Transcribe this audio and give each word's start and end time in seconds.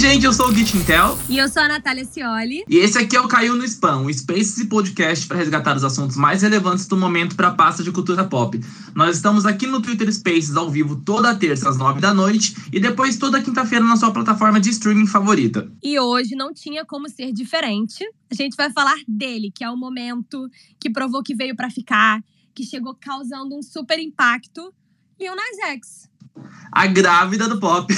gente, 0.00 0.24
eu 0.24 0.32
sou 0.32 0.48
o 0.48 0.54
Git 0.54 0.74
Intel. 0.78 1.18
E 1.28 1.36
eu 1.36 1.46
sou 1.46 1.62
a 1.62 1.68
Natália 1.68 2.06
Cioli. 2.06 2.64
E 2.66 2.78
esse 2.78 2.96
aqui 2.96 3.14
é 3.14 3.20
o 3.20 3.28
Caiu 3.28 3.54
no 3.54 3.62
Spam, 3.66 4.06
o 4.06 4.14
Spaces 4.14 4.56
e 4.56 4.66
podcast 4.66 5.26
para 5.26 5.36
resgatar 5.36 5.76
os 5.76 5.84
assuntos 5.84 6.16
mais 6.16 6.40
relevantes 6.40 6.86
do 6.86 6.96
momento 6.96 7.36
para 7.36 7.48
a 7.48 7.54
pasta 7.54 7.82
de 7.82 7.92
cultura 7.92 8.24
pop. 8.24 8.58
Nós 8.94 9.16
estamos 9.16 9.44
aqui 9.44 9.66
no 9.66 9.82
Twitter 9.82 10.10
Spaces 10.10 10.56
ao 10.56 10.70
vivo 10.70 10.96
toda 10.96 11.34
terça 11.34 11.68
às 11.68 11.76
nove 11.76 12.00
da 12.00 12.14
noite 12.14 12.56
e 12.72 12.80
depois 12.80 13.18
toda 13.18 13.42
quinta-feira 13.42 13.84
na 13.84 13.94
sua 13.94 14.10
plataforma 14.10 14.58
de 14.58 14.70
streaming 14.70 15.06
favorita. 15.06 15.70
E 15.82 16.00
hoje 16.00 16.34
não 16.34 16.54
tinha 16.54 16.82
como 16.82 17.06
ser 17.06 17.30
diferente. 17.30 18.02
A 18.30 18.34
gente 18.34 18.56
vai 18.56 18.72
falar 18.72 18.96
dele, 19.06 19.52
que 19.54 19.62
é 19.62 19.68
o 19.68 19.76
momento 19.76 20.48
que 20.80 20.88
provou 20.88 21.22
que 21.22 21.34
veio 21.34 21.54
para 21.54 21.68
ficar, 21.68 22.24
que 22.54 22.64
chegou 22.64 22.96
causando 22.98 23.54
um 23.54 23.62
super 23.62 23.98
impacto, 23.98 24.72
Lil 25.20 25.36
Nas 25.36 25.70
X 25.72 26.09
a 26.72 26.86
grávida 26.86 27.48
do 27.48 27.58
pop. 27.58 27.92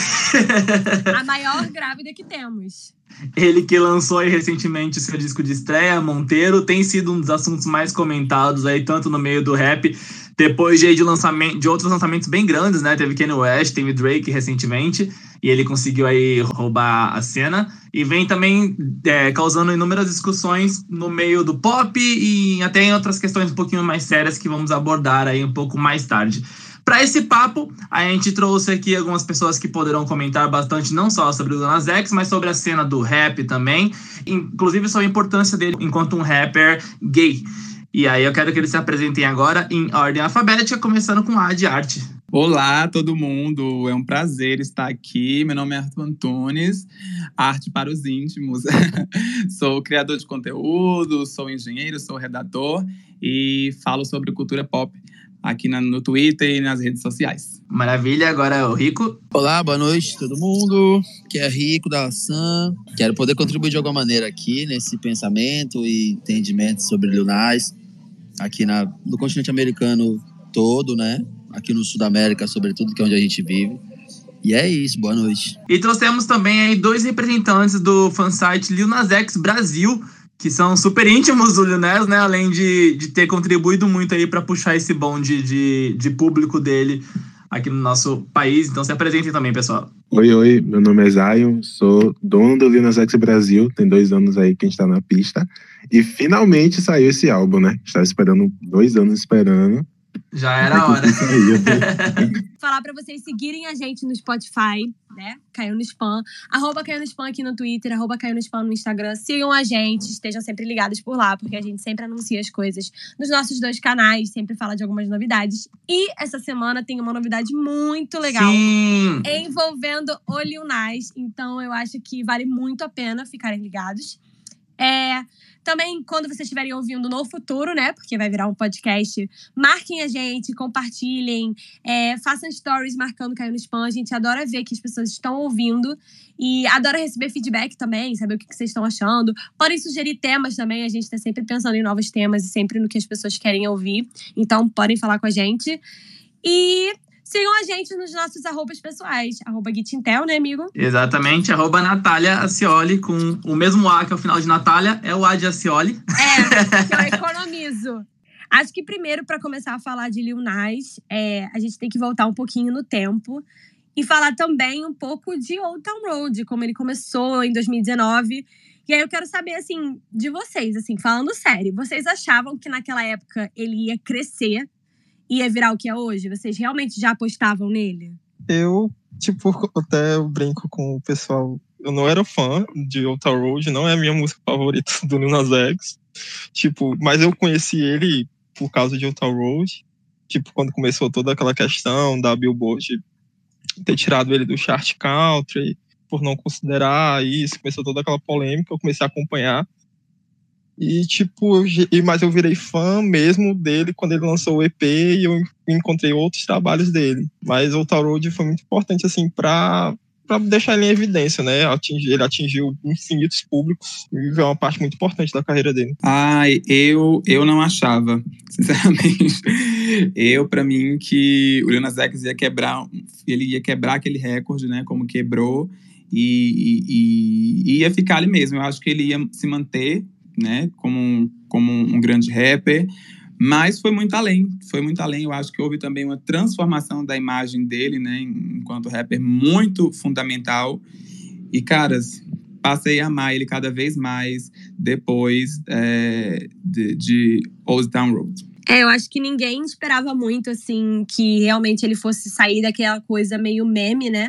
a 1.15 1.25
maior 1.25 1.67
grávida 1.69 2.13
que 2.15 2.25
temos. 2.25 2.95
Ele 3.37 3.63
que 3.63 3.79
lançou 3.79 4.19
aí 4.19 4.29
recentemente 4.29 5.01
seu 5.01 5.19
disco 5.19 5.43
de 5.43 5.53
estreia, 5.53 6.01
Monteiro, 6.01 6.63
tem 6.63 6.83
sido 6.83 7.13
um 7.13 7.21
dos 7.21 7.31
assuntos 7.31 7.67
mais 7.67 7.93
comentados 7.93 8.65
aí, 8.67 8.85
tanto 8.85 9.11
no 9.11 9.19
meio 9.19 9.45
do 9.45 9.55
rap, 9.55 9.97
depois 10.37 10.81
de, 10.81 10.95
de, 10.95 11.03
lançamento, 11.03 11.59
de 11.59 11.69
outros 11.69 11.91
lançamentos 11.91 12.27
bem 12.27 12.47
grandes, 12.47 12.83
né? 12.83 12.97
Teve 12.97 13.15
Kanye 13.15 13.33
West, 13.33 13.75
teve 13.75 13.93
Drake 13.93 14.31
recentemente, 14.31 15.13
e 15.43 15.51
ele 15.51 15.63
conseguiu 15.65 16.07
aí 16.07 16.41
roubar 16.41 17.15
a 17.15 17.21
cena. 17.21 17.69
E 17.93 18.03
vem 18.03 18.27
também 18.27 18.75
é, 19.05 19.31
causando 19.33 19.73
inúmeras 19.73 20.07
discussões 20.07 20.83
no 20.89 21.11
meio 21.11 21.45
do 21.45 21.59
pop 21.59 22.01
e 22.01 22.63
até 22.63 22.83
em 22.83 22.95
outras 22.95 23.19
questões 23.19 23.53
um 23.53 23.55
pouquinho 23.55 23.85
mais 23.85 24.05
sérias 24.05 24.39
que 24.39 24.49
vamos 24.49 24.71
abordar 24.71 25.29
aí 25.29 25.45
um 25.45 25.53
pouco 25.53 25.77
mais 25.77 26.07
tarde. 26.07 26.43
Para 26.85 27.03
esse 27.03 27.23
papo, 27.23 27.73
a 27.91 28.09
gente 28.09 28.33
trouxe 28.33 28.73
aqui 28.73 28.97
algumas 28.97 29.23
pessoas 29.23 29.59
que 29.59 29.69
poderão 29.69 30.05
comentar 30.05 30.51
bastante, 30.51 30.93
não 30.93 31.09
só 31.09 31.33
sobre 31.33 31.55
o 31.55 31.61
Nas 31.61 31.87
X, 31.87 32.11
mas 32.13 32.29
sobre 32.29 32.49
a 32.49 32.55
cena 32.55 32.85
do 32.85 33.01
rap 33.01 33.45
também, 33.45 33.93
inclusive 34.27 34.89
sobre 34.89 35.07
a 35.07 35.11
importância 35.11 35.57
dele 35.57 35.77
enquanto 35.81 36.17
um 36.17 36.23
rapper 36.23 36.83
gay. 37.01 37.43
E 37.95 38.09
aí 38.09 38.25
eu 38.25 38.33
quero 38.33 38.53
que 38.53 38.59
eles 38.59 38.71
se 38.71 38.77
apresentem 38.77 39.25
agora 39.25 39.69
em 39.71 39.95
ordem 39.95 40.23
alfabética, 40.23 40.79
começando 40.79 41.23
com 41.23 41.39
A 41.39 41.53
de 41.53 41.67
arte. 41.67 42.03
Olá, 42.33 42.89
todo 42.89 43.15
mundo. 43.15 43.89
É 43.89 43.95
um 43.95 44.03
prazer 44.03 44.59
estar 44.59 44.89
aqui. 44.89 45.45
Meu 45.45 45.55
nome 45.55 45.75
é 45.75 45.79
Arthur 45.79 46.03
Antunes, 46.03 46.87
arte 47.37 47.71
para 47.71 47.91
os 47.91 48.07
íntimos. 48.07 48.63
sou 49.59 49.83
criador 49.83 50.17
de 50.17 50.27
conteúdo, 50.27 51.27
sou 51.27 51.51
engenheiro, 51.51 52.01
sou 52.01 52.17
redator 52.17 52.83
e 53.21 53.77
falo 53.85 54.05
sobre 54.05 54.33
cultura 54.33 54.65
pop 54.65 54.91
aqui 55.43 55.69
na, 55.69 55.81
no 55.81 56.01
Twitter 56.01 56.57
e 56.57 56.61
nas 56.61 56.81
redes 56.81 57.03
sociais. 57.03 57.61
Maravilha, 57.69 58.29
agora 58.29 58.57
é 58.57 58.67
o 58.67 58.75
Rico. 58.75 59.19
Olá, 59.35 59.63
boa 59.63 59.79
noite 59.79 60.17
todo 60.19 60.39
mundo. 60.39 61.01
Que 61.29 61.39
é 61.39 61.49
Rico 61.49 61.89
da 61.89 62.07
Ação. 62.07 62.75
Quero 62.97 63.15
poder 63.15 63.35
contribuir 63.35 63.71
de 63.71 63.77
alguma 63.77 63.95
maneira 64.01 64.27
aqui 64.27 64.67
nesse 64.67 64.99
pensamento 64.99 65.85
e 65.85 66.13
entendimento 66.13 66.83
sobre 66.83 67.11
Lunais 67.11 67.75
aqui 68.41 68.65
na, 68.65 68.87
no 69.05 69.19
continente 69.19 69.51
americano 69.51 70.23
todo, 70.53 70.97
né? 70.97 71.25
Aqui 71.53 71.75
no 71.75 71.85
Sul 71.85 71.99
da 71.99 72.07
América, 72.07 72.47
sobretudo, 72.47 72.95
que 72.95 73.03
é 73.03 73.05
onde 73.05 73.15
a 73.15 73.19
gente 73.19 73.43
vive. 73.43 73.79
E 74.45 74.55
é 74.55 74.69
isso, 74.69 74.99
boa 74.99 75.15
noite. 75.15 75.57
E 75.69 75.79
trouxemos 75.79 76.27
também 76.27 76.61
aí 76.61 76.75
dois 76.75 77.05
representantes 77.05 77.79
do 77.79 78.11
fansite 78.11 78.73
Lil 78.73 78.89
Nas 78.89 79.11
X 79.11 79.37
Brasil, 79.37 80.03
que 80.39 80.51
são 80.51 80.77
super 80.77 81.07
íntimos 81.07 81.55
do 81.55 81.65
Lionel, 81.65 82.07
né? 82.07 82.17
Além 82.17 82.51
de, 82.51 82.97
de 82.97 83.09
ter 83.09 83.27
contribuído 83.27 83.89
muito 83.89 84.15
aí 84.15 84.27
para 84.27 84.43
puxar 84.43 84.75
esse 84.75 84.93
bonde 84.93 85.43
de, 85.43 85.95
de 85.99 86.11
público 86.11 86.59
dele 86.59 87.05
aqui 87.53 87.69
no 87.69 87.77
nosso 87.77 88.27
país. 88.33 88.69
Então 88.69 88.83
se 88.83 88.91
apresentem 88.91 89.31
também, 89.31 89.53
pessoal. 89.53 89.91
Oi, 90.11 90.33
oi, 90.33 90.61
meu 90.61 90.81
nome 90.81 91.07
é 91.07 91.11
Zion, 91.11 91.63
sou 91.63 92.15
dono 92.23 92.59
do 92.59 92.69
Lil 92.69 92.83
Nas 92.83 92.97
X 92.97 93.15
Brasil, 93.15 93.69
tem 93.77 93.87
dois 93.87 94.13
anos 94.13 94.39
aí 94.39 94.57
que 94.57 94.65
a 94.65 94.69
gente 94.69 94.79
tá 94.79 94.87
na 94.87 95.03
pista. 95.03 95.47
E 95.91 96.03
finalmente 96.03 96.81
saiu 96.81 97.11
esse 97.11 97.29
álbum, 97.29 97.61
né? 97.61 97.79
Estava 97.85 98.03
esperando, 98.03 98.51
dois 98.63 98.97
anos 98.97 99.21
esperando. 99.21 99.87
Já 100.33 100.57
era 100.57 100.79
a 100.79 100.91
hora. 100.91 101.03
Falar 102.59 102.81
para 102.81 102.95
vocês 102.95 103.23
seguirem 103.23 103.67
a 103.67 103.75
gente 103.75 104.07
no 104.07 104.15
Spotify, 104.17 104.91
né? 105.15 105.37
Caiu 105.53 105.75
no 105.75 105.81
spam. 105.81 106.23
Arroba 106.51 106.83
caiu 106.83 106.99
no 106.99 107.05
spam 107.05 107.29
aqui 107.29 107.43
no 107.43 107.55
Twitter, 107.55 107.93
arroba 107.93 108.17
caiu 108.17 108.35
no 108.35 108.41
spam 108.41 108.65
no 108.65 108.73
Instagram. 108.73 109.15
Sigam 109.15 109.53
a 109.53 109.63
gente, 109.63 110.11
estejam 110.11 110.41
sempre 110.41 110.65
ligados 110.65 111.01
por 111.01 111.17
lá, 111.17 111.37
porque 111.37 111.57
a 111.57 111.63
gente 111.63 111.81
sempre 111.81 112.05
anuncia 112.05 112.41
as 112.41 112.51
coisas 112.51 112.91
nos 113.19 113.31
nossos 113.31 113.61
dois 113.61 113.79
canais, 113.81 114.31
sempre 114.31 114.57
fala 114.57 114.75
de 114.75 114.83
algumas 114.83 115.09
novidades. 115.09 115.69
E 115.89 116.13
essa 116.21 116.39
semana 116.39 116.85
tem 116.85 117.01
uma 117.01 117.13
novidade 117.13 117.55
muito 117.55 118.19
legal 118.19 118.51
Sim. 118.51 119.23
envolvendo 119.27 120.19
o 120.27 120.41
Lil 120.41 120.65
Nas. 120.65 121.13
Então 121.17 121.61
eu 121.61 121.73
acho 121.73 122.01
que 122.01 122.25
vale 122.25 122.45
muito 122.45 122.83
a 122.83 122.89
pena 122.89 123.27
ficarem 123.27 123.61
ligados. 123.61 124.21
É, 124.79 125.25
também, 125.63 126.03
quando 126.03 126.27
vocês 126.27 126.41
estiverem 126.41 126.73
ouvindo 126.73 127.09
no 127.09 127.25
futuro, 127.25 127.75
né? 127.75 127.93
Porque 127.93 128.19
vai 128.19 128.29
virar 128.29 128.47
um 128.47 128.55
podcast, 128.55 129.29
marquem 129.55 130.03
a 130.03 130.09
gente, 130.09 130.53
compartilhem, 130.53 131.55
é, 131.85 132.19
façam 132.19 132.51
stories 132.51 132.97
marcando 132.97 133.35
Caiu 133.35 133.51
no 133.51 133.57
Spam. 133.57 133.85
A 133.85 133.91
gente 133.91 134.15
adora 134.15 134.45
ver 134.47 134.65
que 134.65 134.75
as 134.75 134.81
pessoas 134.81 135.11
estão 135.11 135.37
ouvindo 135.37 135.97
e 136.39 136.67
adora 136.67 136.99
receber 136.99 137.31
feedback 137.31 137.77
também, 137.77 138.15
saber 138.17 138.35
o 138.35 138.39
que 138.39 138.47
vocês 138.53 138.71
estão 138.71 138.85
achando. 138.85 139.33
Podem 139.57 139.79
sugerir 139.79 140.17
temas 140.17 140.57
também, 140.57 140.83
a 140.85 140.89
gente 140.89 141.05
está 141.05 141.19
sempre 141.19 141.45
pensando 141.45 141.75
em 141.75 141.83
novos 141.83 142.11
temas 142.11 142.45
e 142.45 142.49
sempre 142.49 142.81
no 142.81 142.89
que 142.89 142.99
as 142.99 143.07
pessoas 143.07 143.39
querem 143.39 143.67
ouvir. 143.69 144.09
Então, 144.37 144.69
podem 144.69 144.97
falar 144.97 145.19
com 145.19 145.27
a 145.27 145.31
gente. 145.31 145.81
E 146.45 146.93
Sigam 147.33 147.59
a 147.59 147.63
gente 147.63 147.97
nos 147.97 148.13
nossos 148.13 148.45
arrobas 148.45 148.79
pessoais. 148.79 149.39
Arroba 149.47 149.73
Gitintel, 149.75 150.27
né, 150.27 150.37
amigo? 150.37 150.67
Exatamente. 150.75 151.51
Arroba 151.51 151.81
Natália 151.81 152.41
Acioli, 152.41 153.01
com 153.01 153.41
o 153.47 153.57
mesmo 153.57 153.89
A 153.89 154.05
que 154.05 154.13
é 154.13 154.17
o 154.17 154.19
final 154.19 154.39
de 154.39 154.47
Natália, 154.47 155.01
é 155.03 155.15
o 155.15 155.25
A 155.25 155.35
de 155.35 155.47
Acioli. 155.47 155.99
É, 156.11 157.09
eu 157.09 157.17
economizo. 157.19 158.07
Acho 158.51 158.71
que 158.71 158.83
primeiro, 158.83 159.25
para 159.25 159.41
começar 159.41 159.73
a 159.73 159.79
falar 159.79 160.11
de 160.11 160.21
Lil 160.21 160.43
Nas, 160.43 161.01
é, 161.11 161.49
a 161.55 161.59
gente 161.59 161.79
tem 161.79 161.89
que 161.89 161.99
voltar 161.99 162.27
um 162.27 162.35
pouquinho 162.35 162.71
no 162.71 162.85
tempo 162.85 163.43
e 163.97 164.05
falar 164.05 164.35
também 164.35 164.85
um 164.85 164.93
pouco 164.93 165.35
de 165.39 165.59
Old 165.59 165.83
Town 165.83 166.03
Road, 166.03 166.45
como 166.45 166.65
ele 166.65 166.75
começou 166.75 167.43
em 167.43 167.51
2019. 167.51 168.45
E 168.87 168.93
aí 168.93 169.01
eu 169.01 169.09
quero 169.09 169.27
saber, 169.27 169.55
assim, 169.55 169.99
de 170.13 170.29
vocês, 170.29 170.77
assim, 170.77 170.99
falando 170.99 171.35
sério, 171.35 171.75
vocês 171.75 172.07
achavam 172.07 172.59
que 172.59 172.69
naquela 172.69 173.03
época 173.03 173.51
ele 173.57 173.87
ia 173.87 173.97
crescer 173.97 174.69
ia 175.39 175.49
virar 175.51 175.73
o 175.73 175.79
que 175.79 175.89
é 175.89 175.95
hoje? 175.95 176.29
Vocês 176.29 176.59
realmente 176.59 177.01
já 177.01 177.11
apostavam 177.11 177.69
nele? 177.69 178.13
Eu, 178.49 178.91
tipo, 179.19 179.51
até 179.77 180.17
eu 180.17 180.29
brinco 180.29 180.69
com 180.69 180.97
o 180.97 181.01
pessoal. 181.01 181.61
Eu 181.81 181.93
não 181.93 182.09
era 182.09 182.25
fã 182.25 182.65
de 182.89 183.07
Outer 183.07 183.39
Road, 183.39 183.71
não 183.71 183.89
é 183.89 183.95
a 183.95 183.97
minha 183.97 184.13
música 184.13 184.41
favorita 184.45 184.93
do 185.05 185.19
Lil 185.19 185.31
Nas 185.31 185.51
X. 185.51 185.99
Tipo, 186.53 186.97
mas 187.01 187.21
eu 187.21 187.35
conheci 187.35 187.81
ele 187.81 188.29
por 188.55 188.71
causa 188.71 188.97
de 188.99 189.07
Outer 189.07 189.35
Road. 189.35 189.85
Tipo, 190.29 190.53
quando 190.53 190.73
começou 190.73 191.11
toda 191.11 191.33
aquela 191.33 191.55
questão 191.55 192.21
da 192.21 192.37
Billboard 192.37 193.03
ter 193.85 193.97
tirado 193.97 194.35
ele 194.35 194.45
do 194.45 194.57
chart 194.57 194.95
country, 194.99 195.79
por 196.09 196.21
não 196.21 196.37
considerar 196.37 197.25
isso, 197.25 197.59
começou 197.59 197.83
toda 197.83 198.03
aquela 198.03 198.19
polêmica, 198.19 198.73
eu 198.73 198.79
comecei 198.79 199.05
a 199.05 199.09
acompanhar. 199.09 199.67
E, 200.79 201.07
tipo, 201.07 201.63
mas 202.05 202.23
eu 202.23 202.31
virei 202.31 202.55
fã 202.55 203.03
mesmo 203.03 203.55
dele 203.55 203.93
quando 203.93 204.13
ele 204.13 204.27
lançou 204.27 204.57
o 204.57 204.63
EP 204.63 204.83
e 204.83 205.25
eu 205.25 205.39
encontrei 205.69 206.13
outros 206.13 206.47
trabalhos 206.47 206.91
dele. 206.91 207.27
Mas 207.43 207.75
o 207.75 207.83
Road 207.83 208.31
foi 208.31 208.47
muito 208.47 208.63
importante, 208.63 209.05
assim, 209.05 209.29
pra, 209.29 209.95
pra 210.27 210.39
deixar 210.39 210.75
ele 210.75 210.87
em 210.87 210.91
evidência, 210.91 211.45
né? 211.45 211.67
Atingir, 211.67 212.13
ele 212.13 212.23
atingiu 212.23 212.77
infinitos 212.85 213.43
públicos 213.43 214.07
e 214.13 214.41
é 214.41 214.45
uma 214.45 214.57
parte 214.57 214.81
muito 214.81 214.95
importante 214.95 215.33
da 215.33 215.45
carreira 215.45 215.75
dele. 215.75 215.95
Ai, 216.03 216.63
eu, 216.67 217.23
eu 217.27 217.45
não 217.45 217.61
achava, 217.61 218.23
sinceramente. 218.51 219.41
Eu, 220.17 220.49
para 220.49 220.65
mim, 220.65 220.99
que 220.99 221.63
o 221.67 221.71
Lil 221.71 221.81
Nas 221.81 221.99
X 221.99 222.25
ia 222.25 222.35
quebrar, 222.35 222.87
ele 223.27 223.45
ia 223.45 223.61
quebrar 223.61 223.95
aquele 223.95 224.19
recorde, 224.19 224.67
né? 224.67 224.83
Como 224.87 225.07
quebrou. 225.07 225.71
E, 226.15 226.83
e, 226.89 227.73
e 227.73 227.79
ia 227.79 227.91
ficar 227.91 228.17
ali 228.17 228.27
mesmo. 228.27 228.59
Eu 228.59 228.63
acho 228.63 228.81
que 228.81 228.91
ele 228.91 229.05
ia 229.05 229.19
se 229.33 229.47
manter 229.47 230.05
né, 230.37 230.71
como 230.77 230.99
um, 230.99 231.31
como 231.49 231.73
um 231.73 232.01
grande 232.01 232.31
rapper, 232.31 232.87
mas 233.41 233.81
foi 233.81 233.91
muito 233.91 234.15
além, 234.15 234.49
foi 234.71 234.81
muito 234.81 235.01
além. 235.01 235.25
Eu 235.25 235.33
acho 235.33 235.51
que 235.51 235.61
houve 235.61 235.79
também 235.79 236.05
uma 236.05 236.17
transformação 236.17 237.05
da 237.05 237.17
imagem 237.17 237.65
dele, 237.67 237.99
né, 237.99 238.21
enquanto 238.21 238.89
rapper 238.89 239.21
muito 239.21 239.93
fundamental. 239.93 240.81
E 241.53 241.61
caras, 241.61 242.25
passei 242.63 243.01
a 243.01 243.07
amar 243.07 243.35
ele 243.35 243.45
cada 243.45 243.71
vez 243.71 243.97
mais 243.97 244.51
depois 244.79 245.61
é, 245.69 246.47
de, 246.65 246.95
de 246.95 247.43
Old 247.67 247.91
Town 247.91 248.13
Road. 248.13 248.53
É, 248.69 248.83
eu 248.83 248.89
acho 248.89 249.11
que 249.11 249.21
ninguém 249.21 249.61
esperava 249.63 250.15
muito, 250.15 250.51
assim, 250.51 251.05
que 251.09 251.41
realmente 251.41 251.85
ele 251.85 251.97
fosse 251.97 252.31
sair 252.31 252.63
daquela 252.63 253.01
coisa 253.01 253.37
meio 253.37 253.67
meme, 253.67 254.09
né? 254.09 254.29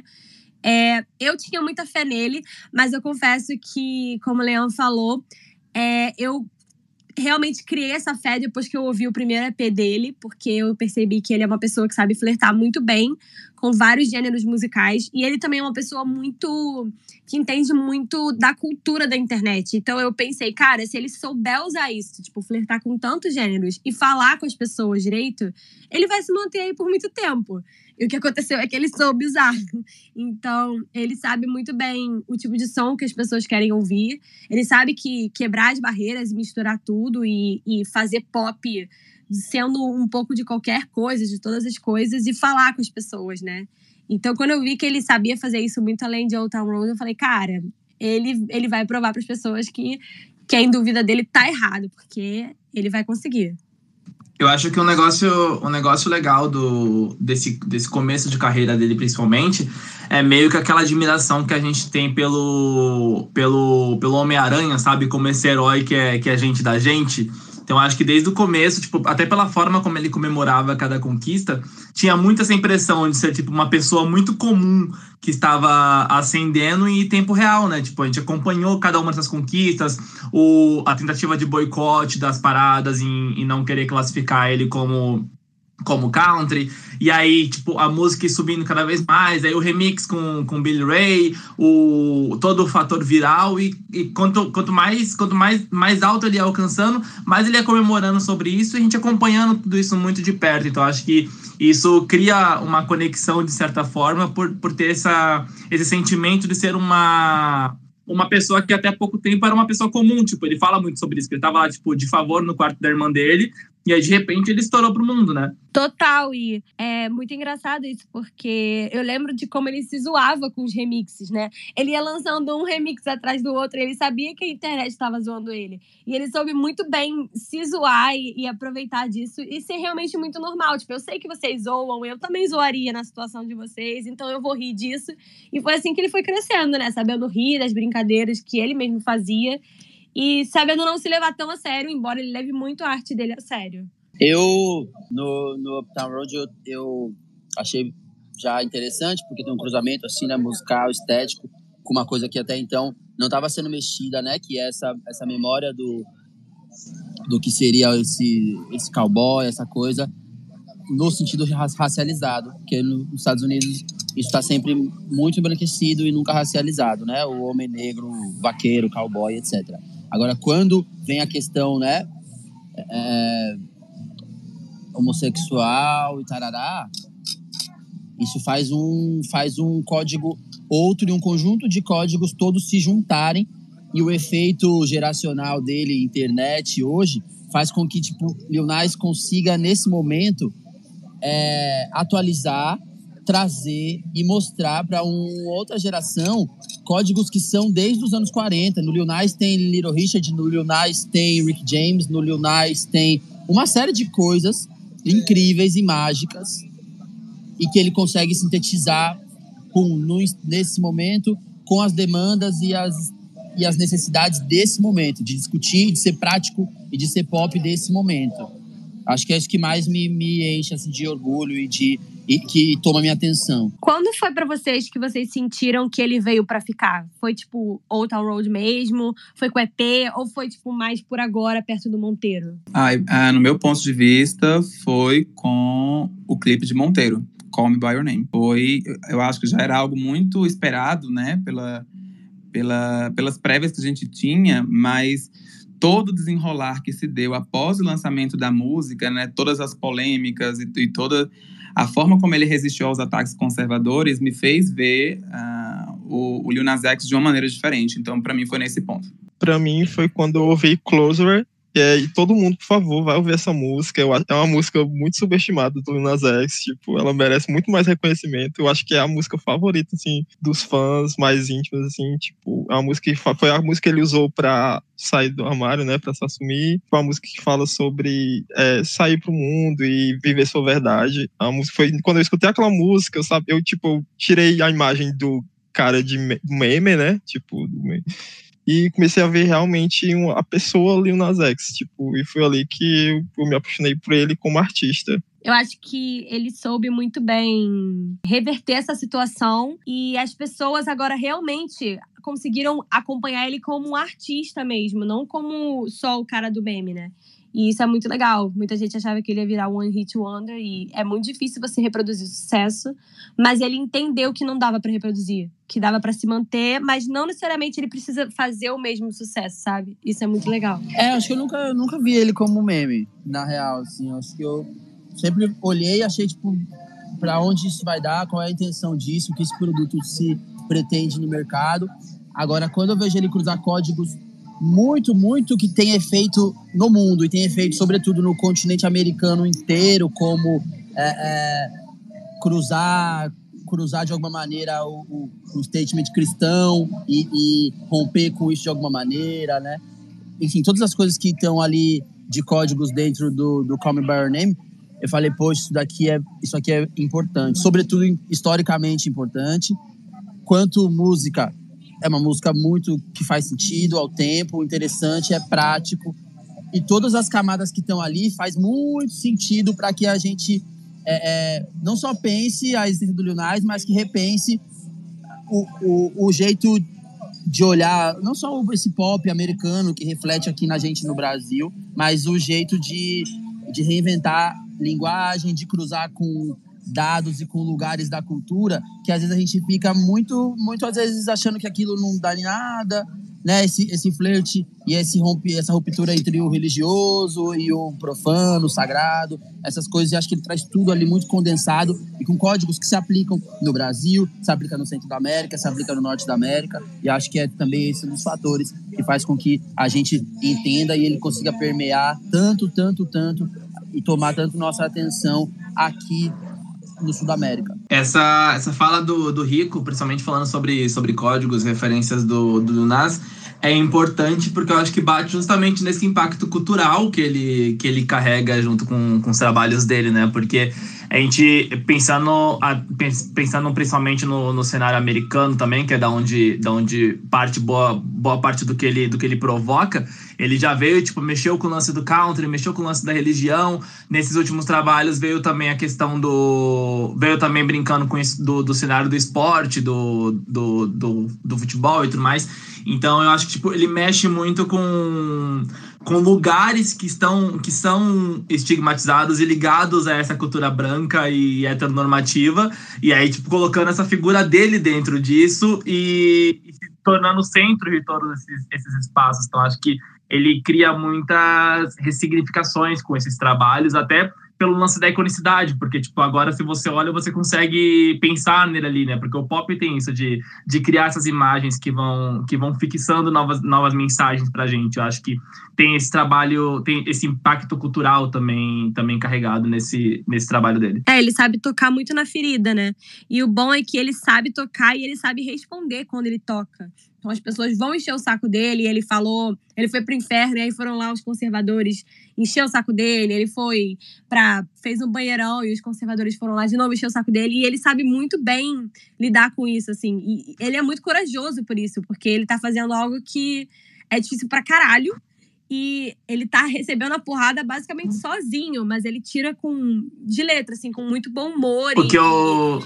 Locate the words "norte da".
406.02-406.34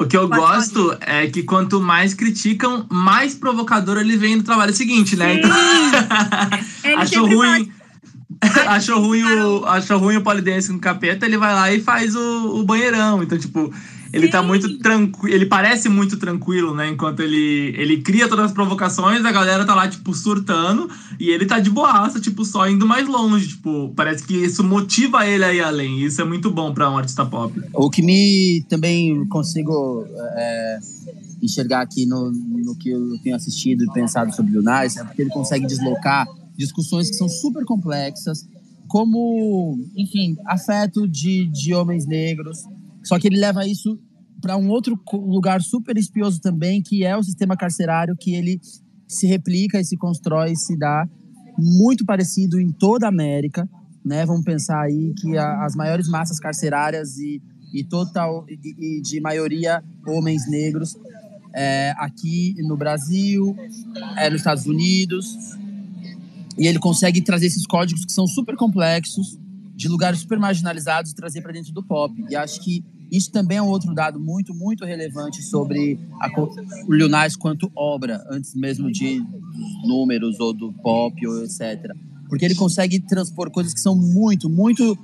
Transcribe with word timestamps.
o 0.00 0.06
que 0.06 0.16
eu 0.16 0.28
gosto 0.28 0.96
é 1.00 1.26
que 1.26 1.42
quanto 1.42 1.80
mais 1.80 2.14
criticam, 2.14 2.86
mais 2.88 3.34
provocador 3.34 3.98
ele 3.98 4.16
vem 4.16 4.36
no 4.36 4.44
trabalho 4.44 4.72
seguinte, 4.72 5.16
né? 5.16 5.34
Então, 5.34 5.50
achou 6.96 7.26
ruim. 7.26 7.72
achou 8.66 9.00
ruim 9.00 9.22
o 9.22 9.64
achou 9.64 9.98
ruim 9.98 10.16
o 10.16 10.22
polidense 10.22 10.70
com 10.72 10.78
capeta, 10.78 11.26
ele 11.26 11.36
vai 11.36 11.54
lá 11.54 11.72
e 11.72 11.80
faz 11.80 12.14
o, 12.14 12.60
o 12.60 12.64
banheirão. 12.64 13.22
Então, 13.22 13.38
tipo, 13.38 13.72
ele 14.12 14.26
Sim. 14.26 14.32
tá 14.32 14.42
muito 14.42 14.78
tranquilo, 14.78 15.34
ele 15.34 15.46
parece 15.46 15.88
muito 15.88 16.16
tranquilo, 16.16 16.74
né? 16.74 16.88
Enquanto 16.88 17.20
ele, 17.20 17.74
ele 17.76 18.00
cria 18.00 18.28
todas 18.28 18.46
as 18.46 18.52
provocações, 18.52 19.24
a 19.24 19.32
galera 19.32 19.64
tá 19.64 19.74
lá, 19.74 19.88
tipo, 19.88 20.14
surtando, 20.14 20.88
e 21.18 21.30
ele 21.30 21.46
tá 21.46 21.58
de 21.58 21.70
boaça, 21.70 22.20
tipo, 22.20 22.44
só 22.44 22.68
indo 22.68 22.86
mais 22.86 23.06
longe. 23.06 23.48
Tipo, 23.48 23.92
parece 23.94 24.24
que 24.24 24.34
isso 24.34 24.64
motiva 24.64 25.26
ele 25.26 25.44
a 25.44 25.52
ir 25.52 25.62
além. 25.62 26.02
Isso 26.02 26.20
é 26.20 26.24
muito 26.24 26.50
bom 26.50 26.72
para 26.72 26.90
um 26.90 26.96
artista 26.96 27.26
pop. 27.26 27.52
O 27.74 27.90
que 27.90 28.02
me 28.02 28.64
também 28.68 29.26
consigo 29.26 30.06
é, 30.36 30.78
enxergar 31.42 31.82
aqui 31.82 32.06
no, 32.06 32.30
no 32.30 32.74
que 32.76 32.90
eu 32.90 33.18
tenho 33.22 33.36
assistido 33.36 33.84
e 33.84 33.92
pensado 33.92 34.34
sobre 34.34 34.56
o 34.56 34.62
Nas 34.62 34.96
é 34.96 35.04
porque 35.04 35.22
ele 35.22 35.30
consegue 35.30 35.66
deslocar 35.66 36.26
discussões 36.58 37.08
que 37.08 37.16
são 37.16 37.28
super 37.28 37.64
complexas, 37.64 38.46
como, 38.88 39.78
enfim, 39.96 40.36
afeto 40.46 41.06
de, 41.06 41.48
de 41.50 41.72
homens 41.72 42.06
negros, 42.06 42.64
só 43.04 43.18
que 43.18 43.28
ele 43.28 43.38
leva 43.38 43.66
isso 43.66 43.98
para 44.40 44.56
um 44.56 44.68
outro 44.68 44.98
lugar 45.12 45.62
super 45.62 45.96
espioso 45.96 46.40
também, 46.40 46.82
que 46.82 47.04
é 47.04 47.16
o 47.16 47.22
sistema 47.22 47.56
carcerário, 47.56 48.16
que 48.16 48.34
ele 48.34 48.60
se 49.06 49.26
replica 49.26 49.80
e 49.80 49.84
se 49.84 49.96
constrói, 49.96 50.54
se 50.54 50.76
dá 50.76 51.08
muito 51.58 52.04
parecido 52.04 52.60
em 52.60 52.70
toda 52.70 53.06
a 53.06 53.08
América, 53.08 53.68
né? 54.04 54.24
Vamos 54.24 54.44
pensar 54.44 54.82
aí 54.82 55.12
que 55.14 55.36
a, 55.36 55.64
as 55.64 55.74
maiores 55.74 56.08
massas 56.08 56.38
carcerárias 56.38 57.18
e, 57.18 57.42
e 57.72 57.82
total 57.82 58.44
e, 58.48 58.98
e 58.98 59.02
de 59.02 59.20
maioria 59.20 59.82
homens 60.06 60.48
negros 60.48 60.96
é, 61.52 61.92
aqui 61.98 62.54
no 62.58 62.76
Brasil, 62.76 63.56
é, 64.16 64.30
nos 64.30 64.40
Estados 64.40 64.66
Unidos, 64.66 65.58
e 66.58 66.66
ele 66.66 66.78
consegue 66.78 67.20
trazer 67.20 67.46
esses 67.46 67.66
códigos 67.66 68.04
que 68.04 68.12
são 68.12 68.26
super 68.26 68.56
complexos 68.56 69.38
de 69.76 69.88
lugares 69.88 70.18
super 70.20 70.38
marginalizados 70.38 71.12
e 71.12 71.14
trazer 71.14 71.40
para 71.40 71.52
dentro 71.52 71.72
do 71.72 71.84
pop. 71.84 72.12
E 72.28 72.34
acho 72.34 72.60
que 72.60 72.84
Isso 73.10 73.30
também 73.30 73.56
é 73.56 73.62
um 73.62 73.68
outro 73.68 73.94
dado 73.94 74.20
muito, 74.20 74.52
muito 74.52 74.84
relevante 74.84 75.42
sobre 75.42 75.98
a, 76.20 76.28
o 76.86 76.92
Lil 76.92 77.08
Nas 77.08 77.36
quanto 77.36 77.70
obra, 77.74 78.22
antes 78.30 78.54
mesmo 78.54 78.92
de 78.92 79.22
números 79.86 80.38
ou 80.40 80.52
do 80.52 80.72
pop 80.72 81.26
ou 81.26 81.42
etc. 81.42 81.94
Porque 82.28 82.44
ele 82.44 82.54
consegue 82.54 83.00
transpor 83.00 83.50
coisas 83.50 83.72
que 83.72 83.80
são 83.80 83.96
muito, 83.96 84.50
muito, 84.50 84.98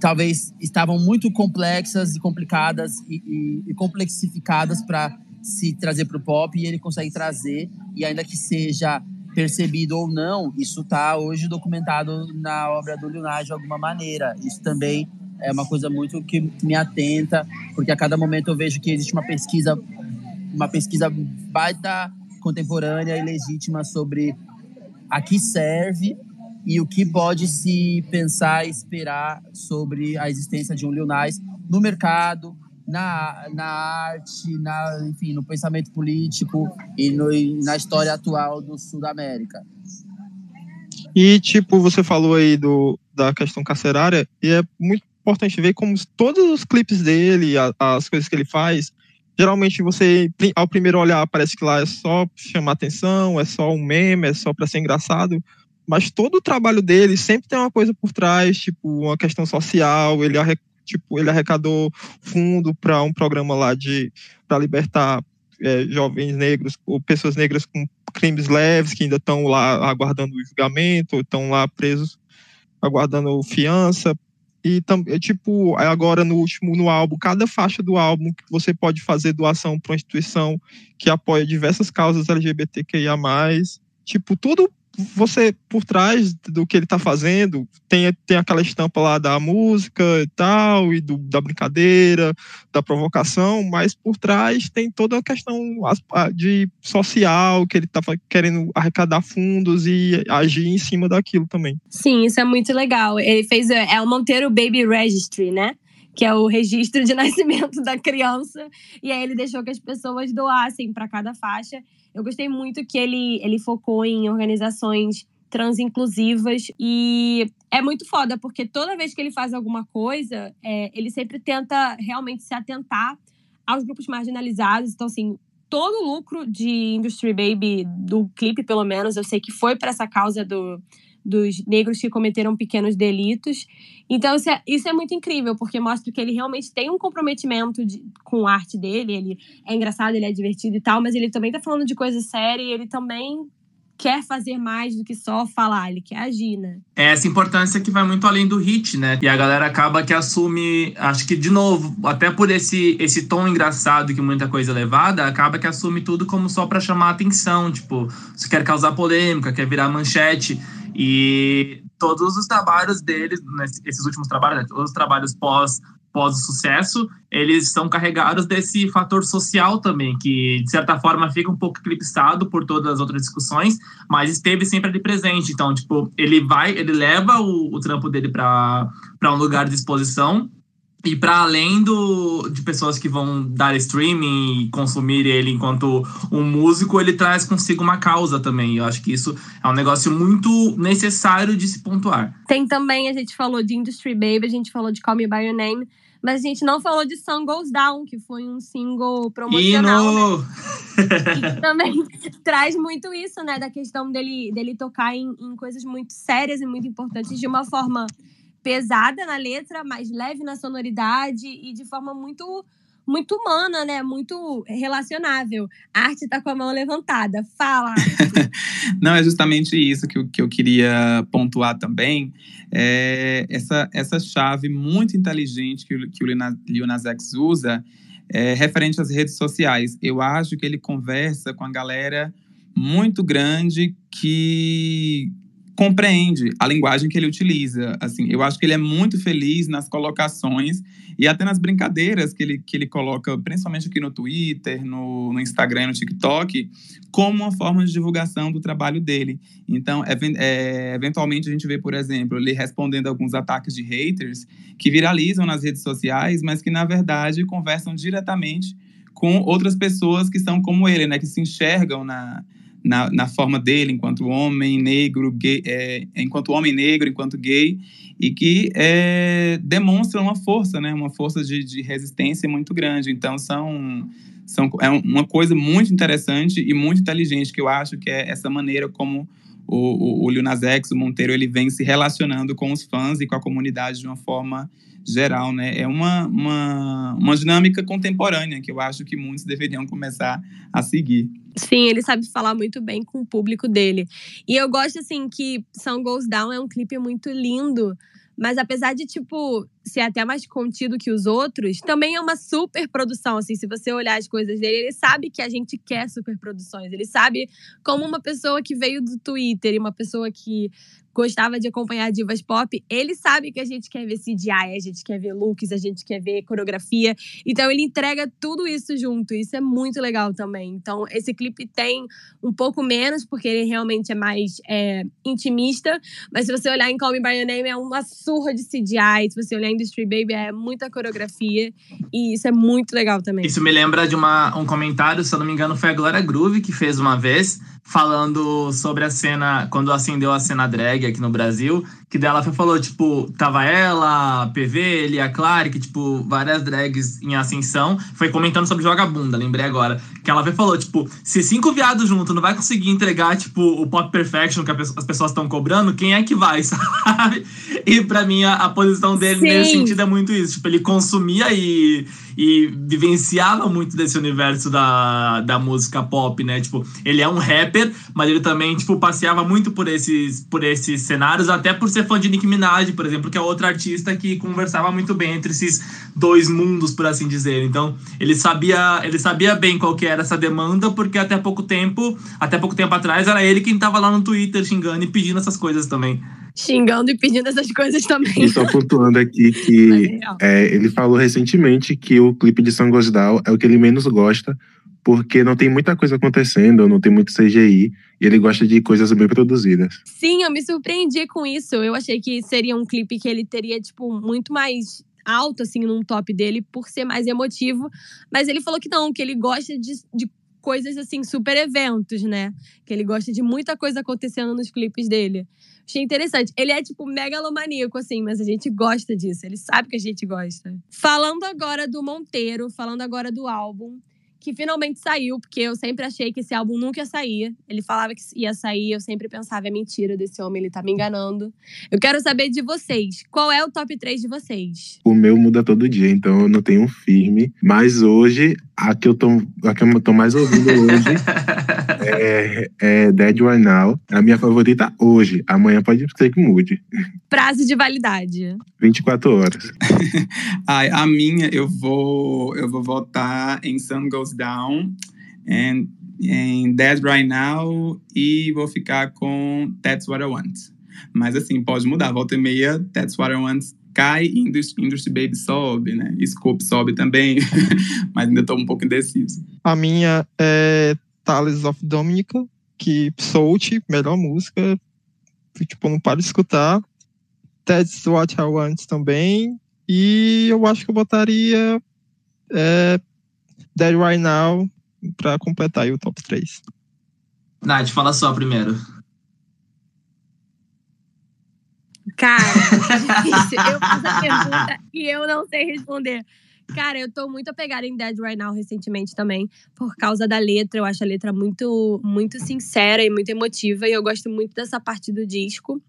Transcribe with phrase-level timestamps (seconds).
[0.00, 6.20] talvez estavam muito complexas e complicadas e, e, e complexificadas para se trazer para o
[6.20, 9.02] pop e ele consegue trazer e ainda que seja
[9.34, 14.34] percebido ou não, isso está hoje documentado na obra do Nas de alguma maneira.
[14.42, 15.08] Isso também
[15.40, 19.12] é uma coisa muito que me atenta, porque a cada momento eu vejo que existe
[19.12, 19.78] uma pesquisa,
[20.52, 21.10] uma pesquisa
[21.50, 24.34] baita contemporânea e legítima sobre
[25.10, 26.16] a que serve
[26.66, 31.40] e o que pode se pensar e esperar sobre a existência de um Lil Nas
[31.68, 37.28] no mercado, na, na arte, na, enfim, no pensamento político e, no,
[37.62, 39.64] na história atual do Sul da América.
[41.14, 45.94] E, tipo, você falou aí do, da questão carcerária, e é muito importante ver como
[46.16, 48.92] todos os clipes dele, a, as coisas que ele faz,
[49.38, 53.82] geralmente você, ao primeiro olhar, parece que lá é só chamar atenção, é só um
[53.82, 55.42] meme, é só para ser engraçado,
[55.86, 60.24] mas todo o trabalho dele sempre tem uma coisa por trás, tipo, uma questão social,
[60.24, 60.38] ele
[60.84, 64.12] tipo, ele arrecadou fundo para um programa lá de
[64.46, 65.22] para libertar
[65.60, 70.44] é, jovens negros ou pessoas negras com crimes leves que ainda estão lá aguardando o
[70.44, 72.18] julgamento, estão lá presos
[72.80, 74.14] aguardando fiança.
[74.64, 79.02] E é, tipo, agora no último no álbum, cada faixa do álbum que você pode
[79.02, 80.58] fazer doação para uma instituição
[80.96, 83.16] que apoia diversas causas LGBTQIA+.
[84.06, 84.70] Tipo, tudo
[85.14, 90.02] você, por trás do que ele está fazendo, tem, tem aquela estampa lá da música
[90.22, 92.32] e tal, e do, da brincadeira,
[92.72, 95.58] da provocação, mas por trás tem toda a questão
[96.32, 101.76] de social, que ele está querendo arrecadar fundos e agir em cima daquilo também.
[101.88, 103.18] Sim, isso é muito legal.
[103.18, 105.74] Ele fez, é o Monteiro Baby Registry, né?
[106.14, 108.68] que é o registro de nascimento da criança,
[109.02, 111.82] e aí ele deixou que as pessoas doassem para cada faixa.
[112.14, 118.66] Eu gostei muito que ele, ele focou em organizações transinclusivas e é muito foda, porque
[118.66, 123.18] toda vez que ele faz alguma coisa, é, ele sempre tenta realmente se atentar
[123.66, 124.92] aos grupos marginalizados.
[124.92, 129.50] Então, assim, todo o lucro de Industry Baby, do clipe pelo menos, eu sei que
[129.50, 130.80] foi para essa causa do,
[131.24, 133.66] dos negros que cometeram pequenos delitos.
[134.08, 137.84] Então, isso é, isso é muito incrível, porque mostra que ele realmente tem um comprometimento
[137.84, 139.14] de, com a arte dele.
[139.14, 142.20] Ele é engraçado, ele é divertido e tal, mas ele também tá falando de coisa
[142.20, 143.48] séria e ele também
[143.96, 146.78] quer fazer mais do que só falar, ele quer agir, né?
[146.96, 149.18] É essa importância que vai muito além do hit, né?
[149.22, 153.46] E a galera acaba que assume, acho que de novo, até por esse esse tom
[153.46, 157.70] engraçado que muita coisa é levada, acaba que assume tudo como só para chamar atenção,
[157.70, 160.60] tipo, você quer causar polêmica, quer virar manchete.
[160.94, 163.40] E todos os trabalhos deles,
[163.84, 165.80] esses últimos trabalhos, né, todos os trabalhos pós
[166.14, 171.56] pós sucesso, eles são carregados desse fator social também, que de certa forma fica um
[171.56, 173.76] pouco eclipsado por todas as outras discussões,
[174.08, 175.52] mas esteve sempre ali presente.
[175.52, 178.88] Então, tipo, ele vai, ele leva o, o trampo dele para
[179.24, 180.48] um lugar de exposição
[181.04, 186.42] e para além do, de pessoas que vão dar streaming e consumir ele enquanto um
[186.42, 188.78] músico, ele traz consigo uma causa também.
[188.78, 192.34] Eu acho que isso é um negócio muito necessário de se pontuar.
[192.46, 195.46] Tem também, a gente falou de Industry Baby, a gente falou de Call Me By
[195.46, 195.86] Your Name,
[196.22, 200.38] mas a gente não falou de Sun Goes Down, que foi um single promocional.
[200.38, 200.44] Né?
[201.54, 202.02] que também
[202.42, 203.58] traz muito isso, né?
[203.58, 207.62] Da questão dele, dele tocar em, em coisas muito sérias e muito importantes de uma
[207.62, 208.06] forma
[208.64, 212.64] pesada na letra, mas leve na sonoridade e de forma muito
[213.06, 214.02] muito humana, né?
[214.02, 215.68] Muito relacionável.
[215.92, 217.44] A arte tá com a mão levantada.
[217.58, 217.94] Fala!
[218.98, 222.32] Não, é justamente isso que eu, que eu queria pontuar também.
[222.72, 226.26] É essa, essa chave muito inteligente que, que o
[226.66, 227.84] Lil Nas X usa
[228.32, 229.98] é, referente às redes sociais.
[230.00, 232.32] Eu acho que ele conversa com a galera
[232.74, 235.30] muito grande que
[235.76, 237.96] compreende a linguagem que ele utiliza.
[238.00, 240.82] Assim, eu acho que ele é muito feliz nas colocações
[241.18, 245.40] e até nas brincadeiras que ele, que ele coloca, principalmente aqui no Twitter, no, no
[245.40, 246.70] Instagram, no TikTok,
[247.10, 249.40] como uma forma de divulgação do trabalho dele.
[249.68, 254.46] Então, é, eventualmente a gente vê, por exemplo, ele respondendo alguns ataques de haters
[254.78, 258.76] que viralizam nas redes sociais, mas que na verdade conversam diretamente
[259.12, 262.44] com outras pessoas que são como ele, né, que se enxergam na
[262.84, 267.78] na, na forma dele, enquanto homem negro, gay, é, enquanto homem negro, enquanto gay,
[268.20, 273.10] e que é, demonstra uma força, né, uma força de, de resistência muito grande.
[273.10, 274.08] Então, são,
[274.46, 278.50] são, é uma coisa muito interessante e muito inteligente, que eu acho que é essa
[278.50, 279.26] maneira como
[279.66, 283.20] o, o, o Lil Nas X, o Monteiro, ele vem se relacionando com os fãs
[283.20, 284.70] e com a comunidade de uma forma
[285.06, 285.78] geral, né?
[285.78, 290.40] É uma, uma, uma dinâmica contemporânea que eu acho que muitos deveriam começar
[290.72, 291.28] a seguir.
[291.56, 294.06] Sim, ele sabe falar muito bem com o público dele.
[294.48, 297.96] E eu gosto, assim, que Sun Goes Down é um clipe muito lindo,
[298.36, 302.88] mas apesar de, tipo, ser até mais contido que os outros, também é uma super
[302.88, 303.36] produção.
[303.36, 306.92] Assim, se você olhar as coisas dele, ele sabe que a gente quer super produções.
[306.92, 307.48] Ele sabe
[307.84, 310.70] como uma pessoa que veio do Twitter e uma pessoa que
[311.14, 315.02] gostava de acompanhar divas pop, ele sabe que a gente quer ver CGI, a gente
[315.04, 317.14] quer ver looks, a gente quer ver coreografia.
[317.46, 319.32] Então ele entrega tudo isso junto.
[319.32, 320.74] Isso é muito legal também.
[320.74, 322.06] Então esse clipe tem
[322.42, 326.00] um pouco menos, porque ele realmente é mais é, intimista.
[326.32, 329.30] Mas se você olhar em Call Me By Your Name, é uma surra de CGI.
[329.30, 331.72] Se você olhar em Industry Baby, é muita coreografia.
[332.12, 333.46] E isso é muito legal também.
[333.46, 336.20] Isso me lembra de uma, um comentário, se eu não me engano, foi a Glória
[336.20, 341.20] Groove que fez uma vez falando sobre a cena, quando acendeu a cena drag aqui
[341.20, 346.22] no Brasil, que dela falou, tipo, tava ela, a PV, ele, a Clary, que, tipo,
[346.28, 351.08] várias drags em ascensão, foi comentando sobre Joga Bunda, lembrei agora, que ela falou, tipo,
[351.22, 355.30] se cinco viados juntos não vai conseguir entregar, tipo, o pop perfection que as pessoas
[355.30, 357.44] estão cobrando, quem é que vai, sabe?
[357.86, 359.46] E pra mim, a, a posição dele Sim.
[359.46, 365.40] nesse sentido é muito isso, tipo, ele consumia e, e vivenciava muito desse universo da,
[365.40, 366.60] da música pop, né?
[366.60, 371.02] Tipo, ele é um rapper, mas ele também, tipo, passeava muito por esses, por esses
[371.02, 374.36] cenários, até por ser fã de Nicki Minaj, por exemplo, que é outra artista que
[374.36, 375.82] conversava muito bem entre esses
[376.14, 377.64] dois mundos, por assim dizer.
[377.64, 382.18] Então, ele sabia, ele sabia bem qual que era essa demanda, porque até pouco tempo,
[382.38, 385.56] até pouco tempo atrás, era ele quem tava lá no Twitter xingando e pedindo essas
[385.56, 386.20] coisas também
[386.56, 388.44] xingando e pedindo essas coisas também.
[388.44, 393.42] E só pontuando aqui que é, ele falou recentemente que o clipe de São Gosdal
[393.44, 394.56] é o que ele menos gosta,
[395.04, 399.12] porque não tem muita coisa acontecendo, não tem muito CGI, e ele gosta de coisas
[399.12, 400.00] bem produzidas.
[400.06, 401.74] Sim, eu me surpreendi com isso.
[401.76, 406.02] Eu achei que seria um clipe que ele teria, tipo, muito mais alto, assim, num
[406.02, 407.90] top dele, por ser mais emotivo.
[408.32, 410.30] Mas ele falou que não, que ele gosta de, de
[410.62, 412.54] coisas, assim, super eventos, né?
[412.86, 415.46] Que ele gosta de muita coisa acontecendo nos clipes dele.
[415.86, 416.50] Achei interessante.
[416.56, 419.44] Ele é, tipo, megalomaníaco, assim, mas a gente gosta disso.
[419.44, 420.74] Ele sabe que a gente gosta.
[420.88, 423.98] Falando agora do Monteiro, falando agora do álbum
[424.44, 427.56] que finalmente saiu, porque eu sempre achei que esse álbum nunca ia sair.
[427.66, 430.92] Ele falava que ia sair, eu sempre pensava, é mentira desse homem, ele tá me
[430.92, 431.50] enganando.
[431.90, 435.00] Eu quero saber de vocês, qual é o top 3 de vocês?
[435.02, 437.54] O meu muda todo dia, então eu não tenho um firme.
[437.62, 439.30] Mas hoje, a que eu tô,
[439.64, 441.08] a que eu tô mais ouvindo hoje
[442.04, 443.98] é, é Dead Right Now.
[444.10, 445.42] A minha favorita hoje.
[445.46, 446.82] Amanhã pode ser que mude.
[447.30, 448.56] Prazo de validade.
[448.80, 449.72] 24 horas.
[450.68, 454.94] Ai, a minha, eu vou, eu vou votar em Sun Goes Down
[455.48, 455.86] and,
[456.74, 460.54] Dead Right Now e vou ficar com That's What I Want.
[461.12, 462.12] Mas assim, pode mudar.
[462.12, 466.14] Volta e meia, That's What I Want cai, Industry, Industry Baby sobe, né?
[466.26, 467.38] Scope sobe também,
[468.14, 469.44] mas ainda estou um pouco indeciso.
[469.62, 472.44] A minha é Tales of Dominica,
[472.76, 474.78] que Soult, melhor música,
[475.66, 476.82] tipo, não paro de escutar.
[477.64, 479.58] That's What I Want também.
[479.88, 481.80] E eu acho que eu botaria
[482.52, 483.00] é,
[483.76, 484.68] Dead Right Now
[485.16, 486.62] pra completar o top 3.
[487.62, 488.76] Nath, fala só primeiro.
[492.16, 492.42] Cara,
[493.72, 496.24] eu faço a pergunta e eu não sei responder.
[496.74, 500.80] Cara, eu tô muito apegada em Dead Right Now recentemente também, por causa da letra.
[500.80, 504.80] Eu acho a letra muito, muito sincera e muito emotiva, e eu gosto muito dessa
[504.80, 505.82] parte do disco.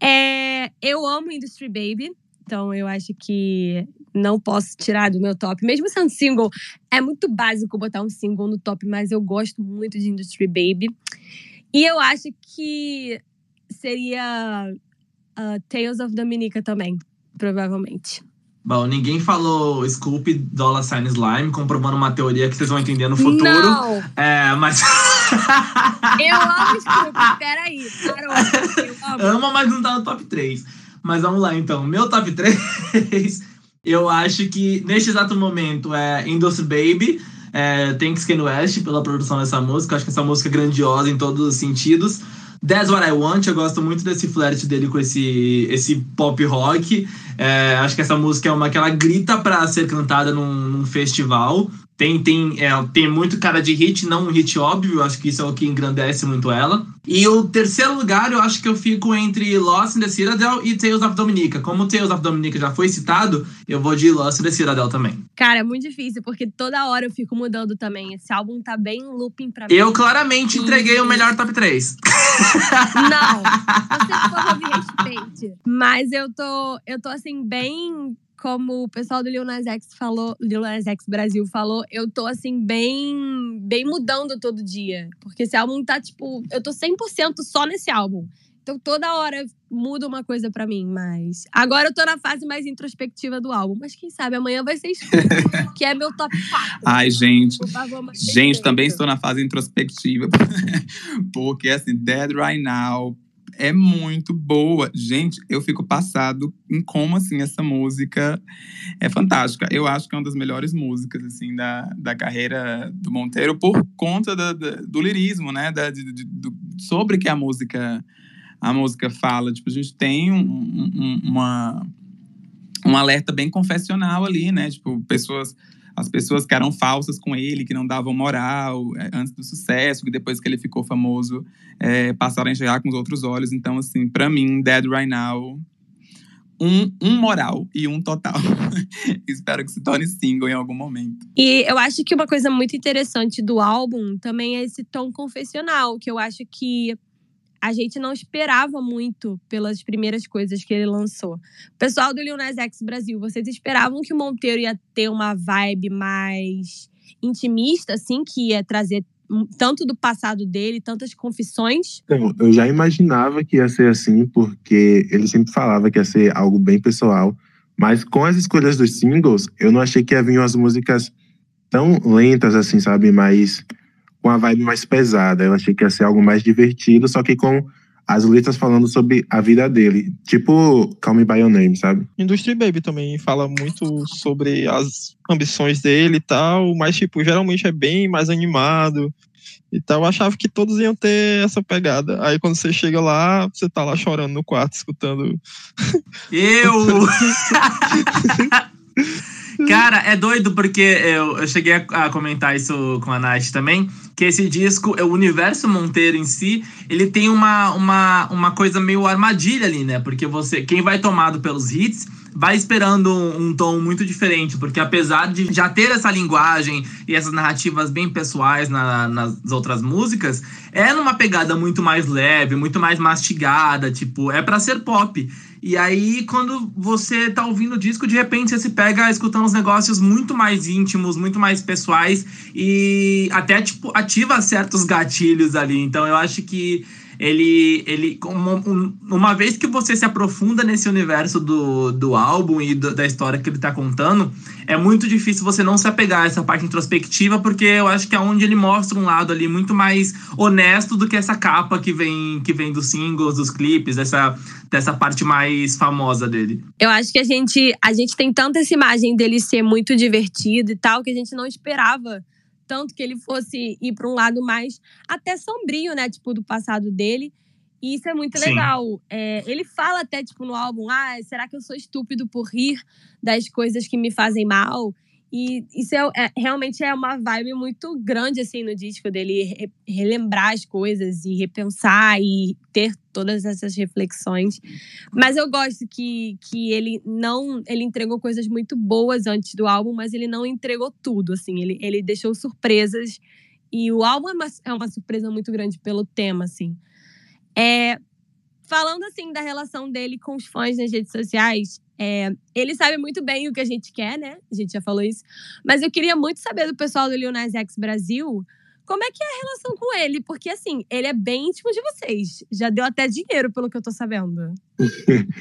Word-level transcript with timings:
É, 0.00 0.70
eu 0.80 1.06
amo 1.06 1.32
Industry 1.32 1.68
Baby, 1.68 2.12
então 2.46 2.72
eu 2.72 2.86
acho 2.86 3.12
que 3.18 3.86
não 4.14 4.38
posso 4.38 4.76
tirar 4.76 5.10
do 5.10 5.20
meu 5.20 5.34
top. 5.34 5.66
Mesmo 5.66 5.88
sendo 5.88 6.08
single, 6.08 6.48
é 6.90 7.00
muito 7.00 7.28
básico 7.28 7.76
botar 7.76 8.02
um 8.02 8.08
single 8.08 8.46
no 8.46 8.56
top, 8.56 8.86
mas 8.86 9.10
eu 9.10 9.20
gosto 9.20 9.60
muito 9.60 9.98
de 9.98 10.08
Industry 10.08 10.46
Baby. 10.46 10.86
E 11.74 11.84
eu 11.84 11.98
acho 11.98 12.28
que 12.40 13.20
seria 13.68 14.72
uh, 15.38 15.62
Tales 15.68 15.98
of 15.98 16.14
Dominica 16.14 16.62
também, 16.62 16.96
provavelmente. 17.36 18.22
Bom, 18.64 18.86
ninguém 18.86 19.20
falou 19.20 19.88
Scoop 19.88 20.32
Dollar 20.34 20.82
Sign 20.82 21.06
Slime, 21.08 21.52
comprovando 21.52 21.96
uma 21.96 22.10
teoria 22.10 22.48
que 22.48 22.56
vocês 22.56 22.68
vão 22.68 22.78
entender 22.78 23.08
no 23.08 23.16
futuro. 23.16 23.44
Não! 23.44 24.02
É, 24.16 24.54
mas. 24.56 24.80
eu 26.18 26.34
amo 26.34 26.80
Scoop, 26.80 27.38
peraí. 27.38 27.86
Parou. 28.06 29.22
Ama, 29.34 29.52
mas 29.52 29.68
não 29.68 29.82
tá 29.82 29.98
no 29.98 30.04
top 30.04 30.24
3. 30.24 30.85
Mas 31.06 31.22
vamos 31.22 31.40
lá, 31.40 31.54
então. 31.54 31.84
Meu 31.84 32.08
top 32.08 32.32
3, 32.32 32.58
eu 33.84 34.08
acho 34.08 34.48
que 34.48 34.82
neste 34.84 35.10
exato 35.10 35.36
momento 35.36 35.94
é 35.94 36.28
Industry 36.28 36.64
Baby. 36.64 37.20
É, 37.52 37.92
Thanks 37.94 38.24
Ken 38.24 38.40
West 38.42 38.82
pela 38.82 39.00
produção 39.04 39.38
dessa 39.38 39.60
música. 39.60 39.94
Acho 39.94 40.04
que 40.04 40.10
essa 40.10 40.24
música 40.24 40.48
é 40.48 40.52
grandiosa 40.52 41.08
em 41.08 41.16
todos 41.16 41.46
os 41.46 41.54
sentidos. 41.54 42.22
That's 42.66 42.90
What 42.90 43.08
I 43.08 43.12
Want, 43.12 43.46
eu 43.46 43.54
gosto 43.54 43.80
muito 43.80 44.02
desse 44.02 44.26
flirt 44.26 44.64
dele 44.64 44.88
com 44.88 44.98
esse, 44.98 45.68
esse 45.70 46.04
pop 46.16 46.44
rock. 46.44 47.06
É, 47.38 47.76
acho 47.76 47.94
que 47.94 48.00
essa 48.00 48.16
música 48.16 48.48
é 48.48 48.52
uma 48.52 48.68
que 48.68 48.76
ela 48.76 48.90
grita 48.90 49.38
para 49.38 49.64
ser 49.68 49.86
cantada 49.86 50.32
num, 50.32 50.52
num 50.52 50.84
festival. 50.84 51.70
Tem, 51.96 52.22
tem, 52.22 52.62
é, 52.62 52.70
tem 52.92 53.10
muito 53.10 53.38
cara 53.38 53.62
de 53.62 53.72
hit, 53.72 54.06
não 54.06 54.26
um 54.26 54.30
hit 54.30 54.58
óbvio, 54.58 55.02
acho 55.02 55.18
que 55.18 55.28
isso 55.30 55.40
é 55.40 55.44
o 55.46 55.54
que 55.54 55.66
engrandece 55.66 56.26
muito 56.26 56.50
ela. 56.50 56.86
E 57.06 57.26
o 57.26 57.44
terceiro 57.44 57.94
lugar, 57.94 58.32
eu 58.32 58.42
acho 58.42 58.60
que 58.60 58.68
eu 58.68 58.76
fico 58.76 59.14
entre 59.14 59.56
Lost 59.58 59.96
in 59.96 60.00
the 60.00 60.08
Citadel 60.08 60.60
e 60.62 60.76
Tales 60.76 61.00
of 61.00 61.14
Dominica. 61.14 61.60
Como 61.60 61.88
Tales 61.88 62.10
of 62.10 62.20
Dominica 62.20 62.58
já 62.58 62.70
foi 62.70 62.88
citado, 62.88 63.46
eu 63.66 63.80
vou 63.80 63.96
de 63.96 64.10
Lost 64.10 64.40
in 64.40 64.42
the 64.42 64.50
Citadel 64.50 64.88
também. 64.90 65.24
Cara, 65.34 65.60
é 65.60 65.62
muito 65.62 65.88
difícil, 65.88 66.22
porque 66.22 66.46
toda 66.46 66.86
hora 66.88 67.06
eu 67.06 67.10
fico 67.10 67.34
mudando 67.34 67.76
também. 67.76 68.12
Esse 68.12 68.30
álbum 68.32 68.60
tá 68.60 68.76
bem 68.76 69.02
looping 69.02 69.50
pra 69.50 69.66
mim. 69.66 69.74
Eu 69.74 69.90
claramente 69.92 70.58
entreguei 70.58 71.00
o 71.00 71.06
melhor 71.06 71.34
top 71.34 71.52
3. 71.52 71.96
Não, 73.08 73.42
você 73.96 74.28
por 74.28 74.30
favor 74.30 74.58
me 74.58 74.64
respeite. 74.64 75.54
Mas 75.64 76.12
eu 76.12 76.30
tô, 76.30 76.78
eu 76.86 77.00
tô 77.00 77.08
assim, 77.08 77.42
bem 77.42 78.16
como 78.40 78.84
o 78.84 78.88
pessoal 78.88 79.22
do 79.22 79.28
Lil 79.28 79.44
Nas 79.44 79.66
X 79.66 79.88
falou, 79.98 80.36
Lil 80.40 80.60
Nas 80.60 80.86
X 80.86 81.04
Brasil 81.08 81.46
falou, 81.46 81.82
eu 81.90 82.10
tô 82.10 82.26
assim 82.26 82.64
bem 82.64 83.58
bem 83.62 83.84
mudando 83.84 84.38
todo 84.38 84.62
dia, 84.62 85.08
porque 85.20 85.44
esse 85.44 85.56
álbum 85.56 85.84
tá 85.84 86.00
tipo, 86.00 86.42
eu 86.52 86.62
tô 86.62 86.70
100% 86.70 87.42
só 87.42 87.64
nesse 87.66 87.90
álbum. 87.90 88.26
Então 88.62 88.80
toda 88.80 89.14
hora 89.14 89.44
muda 89.70 90.08
uma 90.08 90.24
coisa 90.24 90.50
para 90.50 90.66
mim, 90.66 90.86
mas 90.86 91.44
agora 91.52 91.88
eu 91.88 91.94
tô 91.94 92.04
na 92.04 92.18
fase 92.18 92.44
mais 92.44 92.66
introspectiva 92.66 93.40
do 93.40 93.52
álbum, 93.52 93.76
mas 93.78 93.94
quem 93.94 94.10
sabe 94.10 94.34
amanhã 94.34 94.64
vai 94.64 94.76
ser 94.76 94.88
escuro, 94.88 95.22
que 95.76 95.84
é 95.84 95.94
meu 95.94 96.12
top 96.16 96.36
4. 96.50 96.80
Ai, 96.84 97.08
gente. 97.08 97.58
Favor, 97.70 98.04
Gente, 98.12 98.60
também 98.60 98.88
estou 98.88 99.06
na 99.06 99.16
fase 99.16 99.40
introspectiva. 99.40 100.28
Porque, 101.32 101.68
assim, 101.68 101.94
Dead 101.94 102.32
Right 102.32 102.60
Now 102.60 103.16
é 103.54 103.72
muito 103.72 104.32
boa. 104.34 104.90
Gente, 104.94 105.40
eu 105.48 105.60
fico 105.62 105.84
passado 105.84 106.52
em 106.70 106.82
como, 106.82 107.16
assim, 107.16 107.40
essa 107.40 107.62
música 107.62 108.40
é 109.00 109.08
fantástica. 109.08 109.68
Eu 109.70 109.86
acho 109.86 110.08
que 110.08 110.14
é 110.14 110.18
uma 110.18 110.24
das 110.24 110.34
melhores 110.34 110.72
músicas, 110.72 111.24
assim, 111.24 111.54
da, 111.54 111.82
da 111.98 112.14
carreira 112.14 112.90
do 112.94 113.10
Monteiro 113.10 113.58
por 113.58 113.86
conta 113.96 114.34
da- 114.36 114.52
da- 114.52 114.82
do 114.86 115.00
lirismo, 115.00 115.52
né? 115.52 115.70
Da, 115.72 115.90
de- 115.90 116.12
de- 116.12 116.24
do- 116.24 116.54
sobre 116.78 117.18
que 117.18 117.28
a 117.28 117.36
música, 117.36 118.04
a 118.60 118.72
música 118.72 119.08
fala. 119.10 119.52
Tipo, 119.52 119.70
a 119.70 119.72
gente 119.72 119.94
tem 119.96 120.32
um- 120.32 120.40
um- 120.94 121.20
uma, 121.24 121.86
um 122.96 122.98
alerta 122.98 123.32
bem 123.32 123.50
confessional 123.50 124.24
ali, 124.24 124.50
né? 124.50 124.70
Tipo, 124.70 125.00
pessoas 125.02 125.54
as 125.96 126.10
pessoas 126.10 126.44
que 126.44 126.54
eram 126.54 126.70
falsas 126.70 127.18
com 127.18 127.34
ele, 127.34 127.64
que 127.64 127.72
não 127.72 127.86
davam 127.86 128.12
moral 128.12 128.84
é, 128.98 129.08
antes 129.14 129.32
do 129.32 129.42
sucesso, 129.42 130.04
que 130.04 130.10
depois 130.10 130.38
que 130.38 130.46
ele 130.46 130.58
ficou 130.58 130.84
famoso 130.84 131.42
é, 131.80 132.12
passaram 132.12 132.50
a 132.50 132.52
enxergar 132.52 132.82
com 132.82 132.90
os 132.90 132.94
outros 132.94 133.24
olhos. 133.24 133.50
Então, 133.50 133.78
assim, 133.78 134.06
pra 134.06 134.28
mim, 134.28 134.60
Dead 134.60 134.84
Right 134.84 135.08
Now, 135.08 135.58
um, 136.60 136.92
um 137.02 137.16
moral 137.16 137.66
e 137.74 137.88
um 137.88 138.02
total. 138.02 138.34
Espero 139.26 139.64
que 139.64 139.70
se 139.70 139.82
torne 139.82 140.06
single 140.06 140.50
em 140.50 140.52
algum 140.52 140.74
momento. 140.74 141.26
E 141.34 141.64
eu 141.66 141.78
acho 141.78 142.04
que 142.04 142.14
uma 142.14 142.26
coisa 142.26 142.50
muito 142.50 142.76
interessante 142.76 143.42
do 143.42 143.58
álbum 143.58 144.18
também 144.18 144.56
é 144.56 144.64
esse 144.64 144.84
tom 144.84 145.10
confessional, 145.10 145.98
que 145.98 146.10
eu 146.10 146.18
acho 146.18 146.44
que 146.50 146.94
a 147.66 147.72
gente 147.72 147.98
não 147.98 148.12
esperava 148.12 148.80
muito 148.80 149.40
pelas 149.48 149.82
primeiras 149.82 150.24
coisas 150.24 150.62
que 150.62 150.72
ele 150.72 150.86
lançou. 150.86 151.36
Pessoal 151.76 152.14
do 152.14 152.22
Lil 152.22 152.36
Nas 152.36 152.56
X 152.56 152.78
Brasil, 152.80 153.18
vocês 153.18 153.48
esperavam 153.48 154.02
que 154.02 154.14
o 154.14 154.16
Monteiro 154.16 154.60
ia 154.60 154.78
ter 154.94 155.08
uma 155.08 155.34
vibe 155.34 155.90
mais 155.90 156.88
intimista, 157.20 157.94
assim, 157.94 158.22
que 158.22 158.50
ia 158.50 158.62
trazer 158.62 159.04
tanto 159.58 159.84
do 159.84 159.96
passado 159.96 160.46
dele, 160.46 160.80
tantas 160.80 161.12
confissões? 161.12 162.04
Então, 162.04 162.32
eu 162.38 162.52
já 162.52 162.68
imaginava 162.68 163.42
que 163.42 163.56
ia 163.56 163.68
ser 163.68 163.88
assim, 163.88 164.24
porque 164.28 165.08
ele 165.10 165.26
sempre 165.26 165.52
falava 165.52 165.90
que 165.90 165.98
ia 165.98 166.04
ser 166.04 166.36
algo 166.36 166.60
bem 166.60 166.80
pessoal. 166.80 167.36
Mas 167.76 168.04
com 168.04 168.24
as 168.24 168.36
escolhas 168.36 168.76
dos 168.76 169.00
singles, 169.00 169.48
eu 169.58 169.72
não 169.72 169.80
achei 169.80 170.04
que 170.04 170.14
ia 170.14 170.22
vir 170.22 170.38
umas 170.38 170.54
músicas 170.54 171.12
tão 171.68 171.98
lentas 172.04 172.54
assim, 172.54 172.78
sabe? 172.78 173.10
Mas 173.10 173.64
com 174.22 174.30
a 174.30 174.36
vibe 174.36 174.62
mais 174.62 174.84
pesada. 174.84 175.44
Eu 175.44 175.54
achei 175.54 175.74
que 175.74 175.84
ia 175.84 175.90
ser 175.90 176.04
algo 176.04 176.22
mais 176.22 176.42
divertido, 176.42 177.08
só 177.08 177.22
que 177.22 177.36
com 177.36 177.66
as 178.06 178.24
letras 178.24 178.56
falando 178.56 178.86
sobre 178.86 179.26
a 179.28 179.40
vida 179.40 179.68
dele. 179.68 180.12
Tipo 180.24 180.94
Call 181.00 181.14
Me 181.14 181.24
By 181.24 181.40
Your 181.40 181.50
Name, 181.50 181.76
sabe? 181.76 182.06
Industry 182.16 182.54
Baby 182.54 182.80
também 182.80 183.18
fala 183.18 183.48
muito 183.48 184.06
sobre 184.06 184.68
as 184.68 185.16
ambições 185.28 185.80
dele 185.80 186.18
e 186.18 186.20
tal, 186.20 186.74
mas, 186.76 186.96
tipo, 186.96 187.24
geralmente 187.24 187.66
é 187.66 187.72
bem 187.72 188.08
mais 188.08 188.30
animado 188.30 189.12
e 189.72 189.80
tal. 189.80 190.02
Eu 190.02 190.06
achava 190.06 190.36
que 190.36 190.48
todos 190.48 190.78
iam 190.78 190.94
ter 190.94 191.44
essa 191.44 191.62
pegada. 191.62 192.24
Aí 192.24 192.38
quando 192.38 192.54
você 192.54 192.72
chega 192.72 193.00
lá, 193.00 193.48
você 193.52 193.68
tá 193.68 193.84
lá 193.84 193.96
chorando 193.96 194.32
no 194.32 194.44
quarto, 194.44 194.74
escutando. 194.74 195.36
Eu! 196.30 196.72
Cara, 199.68 199.98
é 200.04 200.16
doido 200.16 200.52
porque 200.52 200.80
eu, 200.80 201.38
eu 201.38 201.48
cheguei 201.48 201.74
a, 201.74 201.84
a 202.06 202.10
comentar 202.10 202.54
isso 202.54 203.00
com 203.02 203.12
a 203.12 203.18
Nath 203.18 203.50
também, 203.52 203.88
que 204.14 204.24
esse 204.24 204.48
disco, 204.48 204.94
o 205.00 205.06
universo 205.12 205.68
Monteiro 205.68 206.16
em 206.16 206.24
si, 206.24 206.64
ele 206.88 207.06
tem 207.06 207.28
uma, 207.28 207.72
uma, 207.74 208.28
uma 208.30 208.50
coisa 208.50 208.80
meio 208.80 209.06
armadilha 209.06 209.66
ali, 209.66 209.84
né? 209.84 209.98
Porque 210.00 210.26
você, 210.26 210.62
quem 210.62 210.82
vai 210.82 210.98
tomado 210.98 211.40
pelos 211.40 211.70
hits, 211.72 212.06
vai 212.38 212.54
esperando 212.54 213.10
um, 213.14 213.54
tom 213.54 213.80
muito 213.80 214.04
diferente, 214.04 214.58
porque 214.58 214.78
apesar 214.78 215.32
de 215.32 215.50
já 215.54 215.70
ter 215.70 215.90
essa 215.90 216.10
linguagem 216.10 216.84
e 217.08 217.14
essas 217.14 217.32
narrativas 217.32 217.88
bem 217.90 218.10
pessoais 218.10 218.68
na- 218.68 219.08
nas 219.08 219.36
outras 219.50 219.80
músicas, 219.80 220.42
é 220.70 220.92
numa 220.92 221.14
pegada 221.14 221.56
muito 221.56 221.82
mais 221.82 222.06
leve, 222.06 222.54
muito 222.54 222.78
mais 222.78 222.98
mastigada, 222.98 223.90
tipo, 223.90 224.30
é 224.30 224.42
pra 224.42 224.60
ser 224.60 224.80
pop. 224.80 225.26
E 225.62 225.76
aí, 225.76 226.24
quando 226.24 226.72
você 226.76 227.30
tá 227.30 227.46
ouvindo 227.46 227.74
o 227.74 227.78
disco, 227.78 228.06
de 228.06 228.14
repente 228.14 228.50
você 228.50 228.58
se 228.58 228.70
pega 228.70 229.10
escutando 229.10 229.44
uns 229.44 229.52
negócios 229.52 230.00
muito 230.00 230.34
mais 230.34 230.66
íntimos, 230.66 231.16
muito 231.16 231.38
mais 231.38 231.62
pessoais 231.62 232.24
e 232.54 233.28
até, 233.32 233.60
tipo, 233.62 233.90
ativa 233.94 234.40
certos 234.40 234.84
gatilhos 234.84 235.56
ali. 235.56 235.78
Então, 235.78 236.06
eu 236.06 236.16
acho 236.16 236.42
que 236.42 236.84
ele, 237.18 237.82
ele 237.86 238.18
uma, 238.24 238.54
um- 238.56 238.92
uma 239.10 239.34
vez 239.34 239.56
que 239.56 239.66
você 239.66 239.96
se 239.96 240.04
aprofunda 240.04 240.62
nesse 240.62 240.88
universo 240.88 241.40
do, 241.40 241.92
do 241.92 242.14
álbum 242.16 242.60
e 242.60 242.74
do- 242.74 242.94
da 242.94 243.06
história 243.06 243.38
que 243.38 243.48
ele 243.50 243.58
tá 243.58 243.72
contando, 243.72 244.30
é 244.66 244.76
muito 244.76 245.08
difícil 245.08 245.44
você 245.44 245.62
não 245.62 245.78
se 245.78 245.86
apegar 245.88 246.22
a 246.22 246.26
essa 246.26 246.42
parte 246.42 246.64
introspectiva, 246.64 247.38
porque 247.38 247.64
eu 247.64 247.86
acho 247.86 248.08
que 248.08 248.16
é 248.16 248.20
onde 248.20 248.44
ele 248.44 248.54
mostra 248.56 248.98
um 248.98 249.02
lado 249.04 249.32
ali 249.32 249.46
muito 249.48 249.74
mais 249.74 250.14
honesto 250.36 250.96
do 250.96 251.08
que 251.08 251.16
essa 251.16 251.34
capa 251.36 251.78
que 251.78 251.92
vem, 251.92 252.40
que 252.44 252.52
vem 252.52 252.72
dos 252.72 252.86
singles, 252.86 253.36
dos 253.36 253.50
clipes, 253.50 253.96
dessa, 253.96 254.36
dessa 254.70 254.92
parte 254.92 255.24
mais 255.24 255.76
famosa 255.76 256.28
dele. 256.28 256.62
Eu 256.78 256.90
acho 256.90 257.12
que 257.12 257.18
a 257.18 257.24
gente, 257.24 257.74
a 257.82 257.92
gente 257.92 258.16
tem 258.16 258.32
tanta 258.32 258.58
essa 258.58 258.74
imagem 258.74 259.16
dele 259.16 259.40
ser 259.40 259.62
muito 259.62 259.94
divertido 259.96 260.72
e 260.72 260.76
tal, 260.76 261.02
que 261.02 261.10
a 261.10 261.14
gente 261.14 261.34
não 261.34 261.46
esperava 261.46 262.22
tanto 262.66 262.94
que 262.94 263.02
ele 263.02 263.16
fosse 263.16 263.78
ir 263.80 263.92
para 263.94 264.08
um 264.08 264.14
lado 264.14 264.42
mais 264.42 264.80
até 265.08 265.36
sombrio, 265.36 265.94
né? 265.94 266.08
Tipo, 266.10 266.34
do 266.34 266.42
passado 266.42 266.90
dele. 266.90 267.32
E 267.82 267.94
isso 267.94 268.08
é 268.08 268.14
muito 268.14 268.38
Sim. 268.38 268.46
legal. 268.46 269.00
É, 269.08 269.44
ele 269.46 269.64
fala 269.64 270.00
até, 270.00 270.24
tipo, 270.24 270.44
no 270.44 270.54
álbum, 270.54 270.88
ah, 270.90 271.16
será 271.22 271.46
que 271.46 271.56
eu 271.56 271.60
sou 271.60 271.76
estúpido 271.76 272.26
por 272.26 272.48
rir 272.48 272.80
das 273.22 273.48
coisas 273.48 273.86
que 273.86 273.96
me 273.96 274.10
fazem 274.10 274.44
mal? 274.44 274.94
E 275.32 275.64
isso 275.74 275.94
é, 275.94 276.08
é- 276.16 276.30
realmente 276.36 276.82
é 276.84 276.94
uma 276.94 277.16
vibe 277.18 277.52
muito 277.54 277.98
grande, 277.98 278.40
assim, 278.40 278.62
no 278.62 278.74
disco 278.74 279.10
dele. 279.10 279.42
re- 279.42 279.70
relembrar 279.86 280.52
as 280.54 280.64
coisas 280.64 281.24
e 281.24 281.34
repensar 281.34 282.20
e 282.20 282.56
ter 282.72 282.92
todas 283.12 283.44
essas 283.44 283.76
reflexões. 283.76 284.60
Mas 285.12 285.36
eu 285.36 285.50
gosto 285.50 285.86
que, 285.88 286.38
que 286.50 286.72
ele 286.72 287.02
não. 287.04 287.62
Ele 287.66 287.82
entregou 287.84 288.20
coisas 288.20 288.46
muito 288.46 288.76
boas 288.76 289.26
antes 289.26 289.54
do 289.54 289.66
álbum, 289.66 289.92
mas 289.92 290.14
ele 290.14 290.28
não 290.28 290.46
entregou 290.46 290.92
tudo, 291.02 291.32
assim. 291.32 291.60
Ele, 291.60 291.78
ele 291.80 292.02
deixou 292.02 292.34
surpresas. 292.34 293.18
E 293.72 293.90
o 293.92 294.04
álbum 294.04 294.28
é 294.28 294.32
uma, 294.32 294.46
é 294.64 294.72
uma 294.72 294.88
surpresa 294.88 295.30
muito 295.30 295.50
grande 295.50 295.78
pelo 295.80 296.04
tema, 296.04 296.44
assim. 296.44 296.76
É, 297.56 297.98
falando, 298.66 299.04
assim, 299.04 299.32
da 299.32 299.40
relação 299.40 299.90
dele 299.90 300.18
com 300.18 300.36
os 300.36 300.46
fãs 300.46 300.76
nas 300.76 300.92
redes 300.92 301.12
sociais, 301.12 301.80
é, 301.98 302.30
ele 302.54 302.74
sabe 302.74 302.98
muito 302.98 303.24
bem 303.24 303.48
o 303.48 303.52
que 303.52 303.60
a 303.60 303.64
gente 303.64 303.92
quer, 303.92 304.18
né? 304.18 304.36
A 304.50 304.54
gente 304.54 304.72
já 304.72 304.80
falou 304.80 305.02
isso. 305.02 305.22
Mas 305.64 305.82
eu 305.82 305.90
queria 305.90 306.14
muito 306.14 306.40
saber 306.40 306.66
do 306.66 306.76
pessoal 306.76 307.08
do 307.08 307.16
Lil 307.16 307.32
Nas 307.32 307.54
X 307.54 307.76
Brasil 307.78 308.44
como 308.86 309.02
é 309.02 309.10
que 309.10 309.22
é 309.22 309.26
a 309.26 309.42
relação 309.42 309.76
com 309.76 309.98
ele, 309.98 310.22
porque 310.22 310.48
assim, 310.48 310.84
ele 310.88 311.08
é 311.08 311.12
bem 311.12 311.48
íntimo 311.48 311.72
de 311.72 311.82
vocês. 311.82 312.44
Já 312.52 312.70
deu 312.70 312.84
até 312.84 313.08
dinheiro, 313.08 313.52
pelo 313.52 313.68
que 313.68 313.76
eu 313.76 313.82
tô 313.82 313.90
sabendo. 313.90 314.54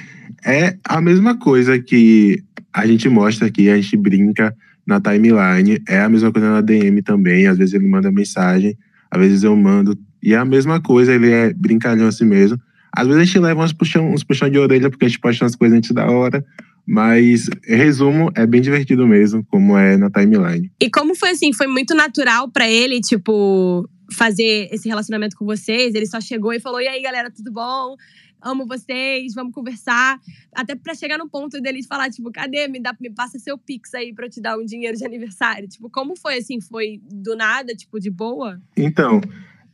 É 0.48 0.78
a 0.84 1.02
mesma 1.02 1.40
coisa 1.40 1.80
que 1.80 2.44
a 2.72 2.86
gente 2.86 3.10
mostra 3.10 3.48
aqui, 3.48 3.68
a 3.68 3.82
gente 3.82 3.98
brinca 3.98 4.56
na 4.86 5.02
timeline. 5.02 5.82
É 5.88 6.02
a 6.02 6.10
mesma 6.10 6.32
coisa 6.32 6.52
na 6.52 6.62
DM 6.62 7.02
também. 7.02 7.48
Às 7.48 7.58
vezes 7.58 7.74
ele 7.74 7.88
manda 7.88 8.12
mensagem, 8.12 8.78
às 9.10 9.20
vezes 9.20 9.44
eu 9.44 9.56
mando. 9.56 9.98
E 10.22 10.34
é 10.34 10.38
a 10.38 10.46
mesma 10.46 10.80
coisa, 10.80 11.16
ele 11.16 11.32
é 11.32 11.52
brincalhão 11.52 12.08
assim 12.08 12.26
mesmo. 12.26 12.60
Às 12.96 13.08
vezes 13.08 13.22
a 13.22 13.26
gente 13.26 13.40
leva 13.40 13.64
uns 13.64 13.74
puxão, 13.74 14.14
uns 14.14 14.24
puxão 14.24 14.50
de 14.50 14.58
orelha 14.58 14.90
porque 14.90 15.06
a 15.06 15.08
gente 15.08 15.20
posta 15.20 15.44
umas 15.44 15.56
coisas 15.56 15.78
antes 15.78 15.92
da 15.92 16.10
hora. 16.10 16.44
Mas, 16.88 17.50
resumo, 17.64 18.32
é 18.36 18.46
bem 18.46 18.62
divertido 18.62 19.08
mesmo, 19.08 19.44
como 19.46 19.76
é 19.76 19.98
na 19.98 20.10
timeline. 20.10 20.72
E 20.80 20.88
como 20.90 21.16
foi 21.16 21.32
assim? 21.32 21.52
Foi 21.52 21.66
muito 21.66 21.96
natural 21.96 22.52
pra 22.52 22.70
ele, 22.70 23.02
tipo, 23.02 23.90
fazer 24.12 24.70
esse 24.72 24.88
relacionamento 24.88 25.36
com 25.36 25.46
vocês? 25.46 25.96
Ele 25.96 26.06
só 26.06 26.22
chegou 26.22 26.54
e 26.54 26.60
falou: 26.60 26.80
e 26.80 26.88
aí, 26.88 27.02
galera, 27.02 27.32
tudo 27.32 27.52
bom? 27.52 27.96
amo 28.46 28.68
vocês, 28.68 29.34
vamos 29.34 29.54
conversar. 29.54 30.20
Até 30.54 30.76
pra 30.76 30.94
chegar 30.94 31.18
no 31.18 31.28
ponto 31.28 31.60
dele 31.60 31.84
falar, 31.84 32.12
tipo, 32.12 32.32
cadê? 32.32 32.68
Me, 32.68 32.80
dá, 32.80 32.96
me 33.02 33.10
passa 33.10 33.40
seu 33.40 33.58
Pix 33.58 33.94
aí 33.96 34.14
pra 34.14 34.28
eu 34.28 34.30
te 34.30 34.40
dar 34.40 34.56
um 34.58 34.64
dinheiro 34.64 34.96
de 34.96 35.04
aniversário. 35.04 35.68
Tipo, 35.68 35.90
como 35.90 36.16
foi 36.16 36.38
assim? 36.38 36.62
Foi 36.62 37.02
do 37.12 37.36
nada, 37.36 37.74
tipo, 37.74 38.00
de 38.00 38.12
boa? 38.12 38.62
Então, 38.78 39.20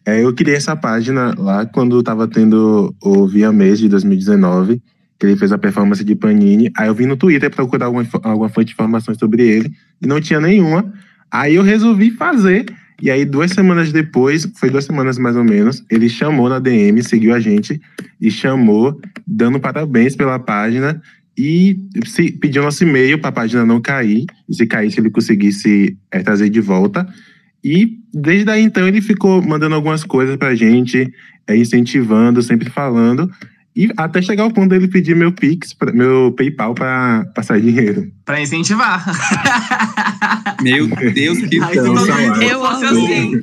é, 0.05 0.23
eu 0.23 0.33
criei 0.33 0.55
essa 0.55 0.75
página 0.75 1.33
lá 1.37 1.65
quando 1.65 2.01
tava 2.01 2.27
tendo 2.27 2.95
o 3.01 3.27
Via 3.27 3.51
Mês 3.51 3.79
de 3.79 3.87
2019, 3.87 4.81
que 5.19 5.25
ele 5.25 5.37
fez 5.37 5.51
a 5.51 5.57
performance 5.57 6.03
de 6.03 6.15
Panini. 6.15 6.71
Aí 6.75 6.87
eu 6.87 6.95
vim 6.95 7.05
no 7.05 7.15
Twitter 7.15 7.49
procurar 7.51 7.85
alguma, 7.85 8.07
alguma 8.23 8.49
fonte 8.49 8.67
de 8.67 8.73
informações 8.73 9.17
sobre 9.17 9.47
ele 9.47 9.71
e 10.01 10.07
não 10.07 10.19
tinha 10.19 10.39
nenhuma. 10.39 10.91
Aí 11.29 11.55
eu 11.55 11.63
resolvi 11.63 12.11
fazer. 12.11 12.65
E 13.01 13.09
aí, 13.09 13.25
duas 13.25 13.51
semanas 13.51 13.91
depois, 13.91 14.47
foi 14.57 14.69
duas 14.69 14.85
semanas 14.85 15.17
mais 15.17 15.35
ou 15.35 15.43
menos, 15.43 15.83
ele 15.89 16.07
chamou 16.07 16.47
na 16.47 16.59
DM, 16.59 17.01
seguiu 17.01 17.33
a 17.33 17.39
gente 17.39 17.81
e 18.19 18.29
chamou, 18.29 19.01
dando 19.25 19.59
parabéns 19.59 20.15
pela 20.15 20.37
página 20.37 21.01
e 21.35 21.79
se, 22.05 22.31
pediu 22.31 22.61
nosso 22.61 22.83
e-mail 22.83 23.17
para 23.17 23.29
a 23.29 23.33
página 23.33 23.65
não 23.65 23.81
cair. 23.81 24.25
E 24.47 24.53
se 24.53 24.67
caísse, 24.67 24.99
ele 24.99 25.09
conseguisse 25.09 25.97
é, 26.11 26.21
trazer 26.21 26.49
de 26.49 26.61
volta. 26.61 27.07
E 27.63 27.99
desde 28.13 28.49
aí 28.49 28.61
então 28.61 28.87
ele 28.87 29.01
ficou 29.01 29.41
mandando 29.41 29.75
algumas 29.75 30.03
coisas 30.03 30.35
pra 30.35 30.55
gente, 30.55 31.11
é, 31.47 31.55
incentivando, 31.55 32.41
sempre 32.41 32.69
falando. 32.69 33.29
E 33.73 33.89
até 33.95 34.21
chegar 34.21 34.43
ao 34.43 34.51
ponto 34.51 34.69
dele 34.69 34.87
pedir 34.87 35.15
meu 35.15 35.31
Pix, 35.31 35.75
meu 35.93 36.33
PayPal 36.33 36.73
para 36.73 37.25
passar 37.33 37.59
dinheiro. 37.59 38.11
Para 38.25 38.41
incentivar. 38.41 39.05
Meu 40.61 40.87
Deus, 40.87 41.39
que 41.39 41.57
então, 41.57 41.95
tudo. 41.95 42.43
Eu 42.43 42.63
amo 42.65 42.85
assim. 42.85 43.31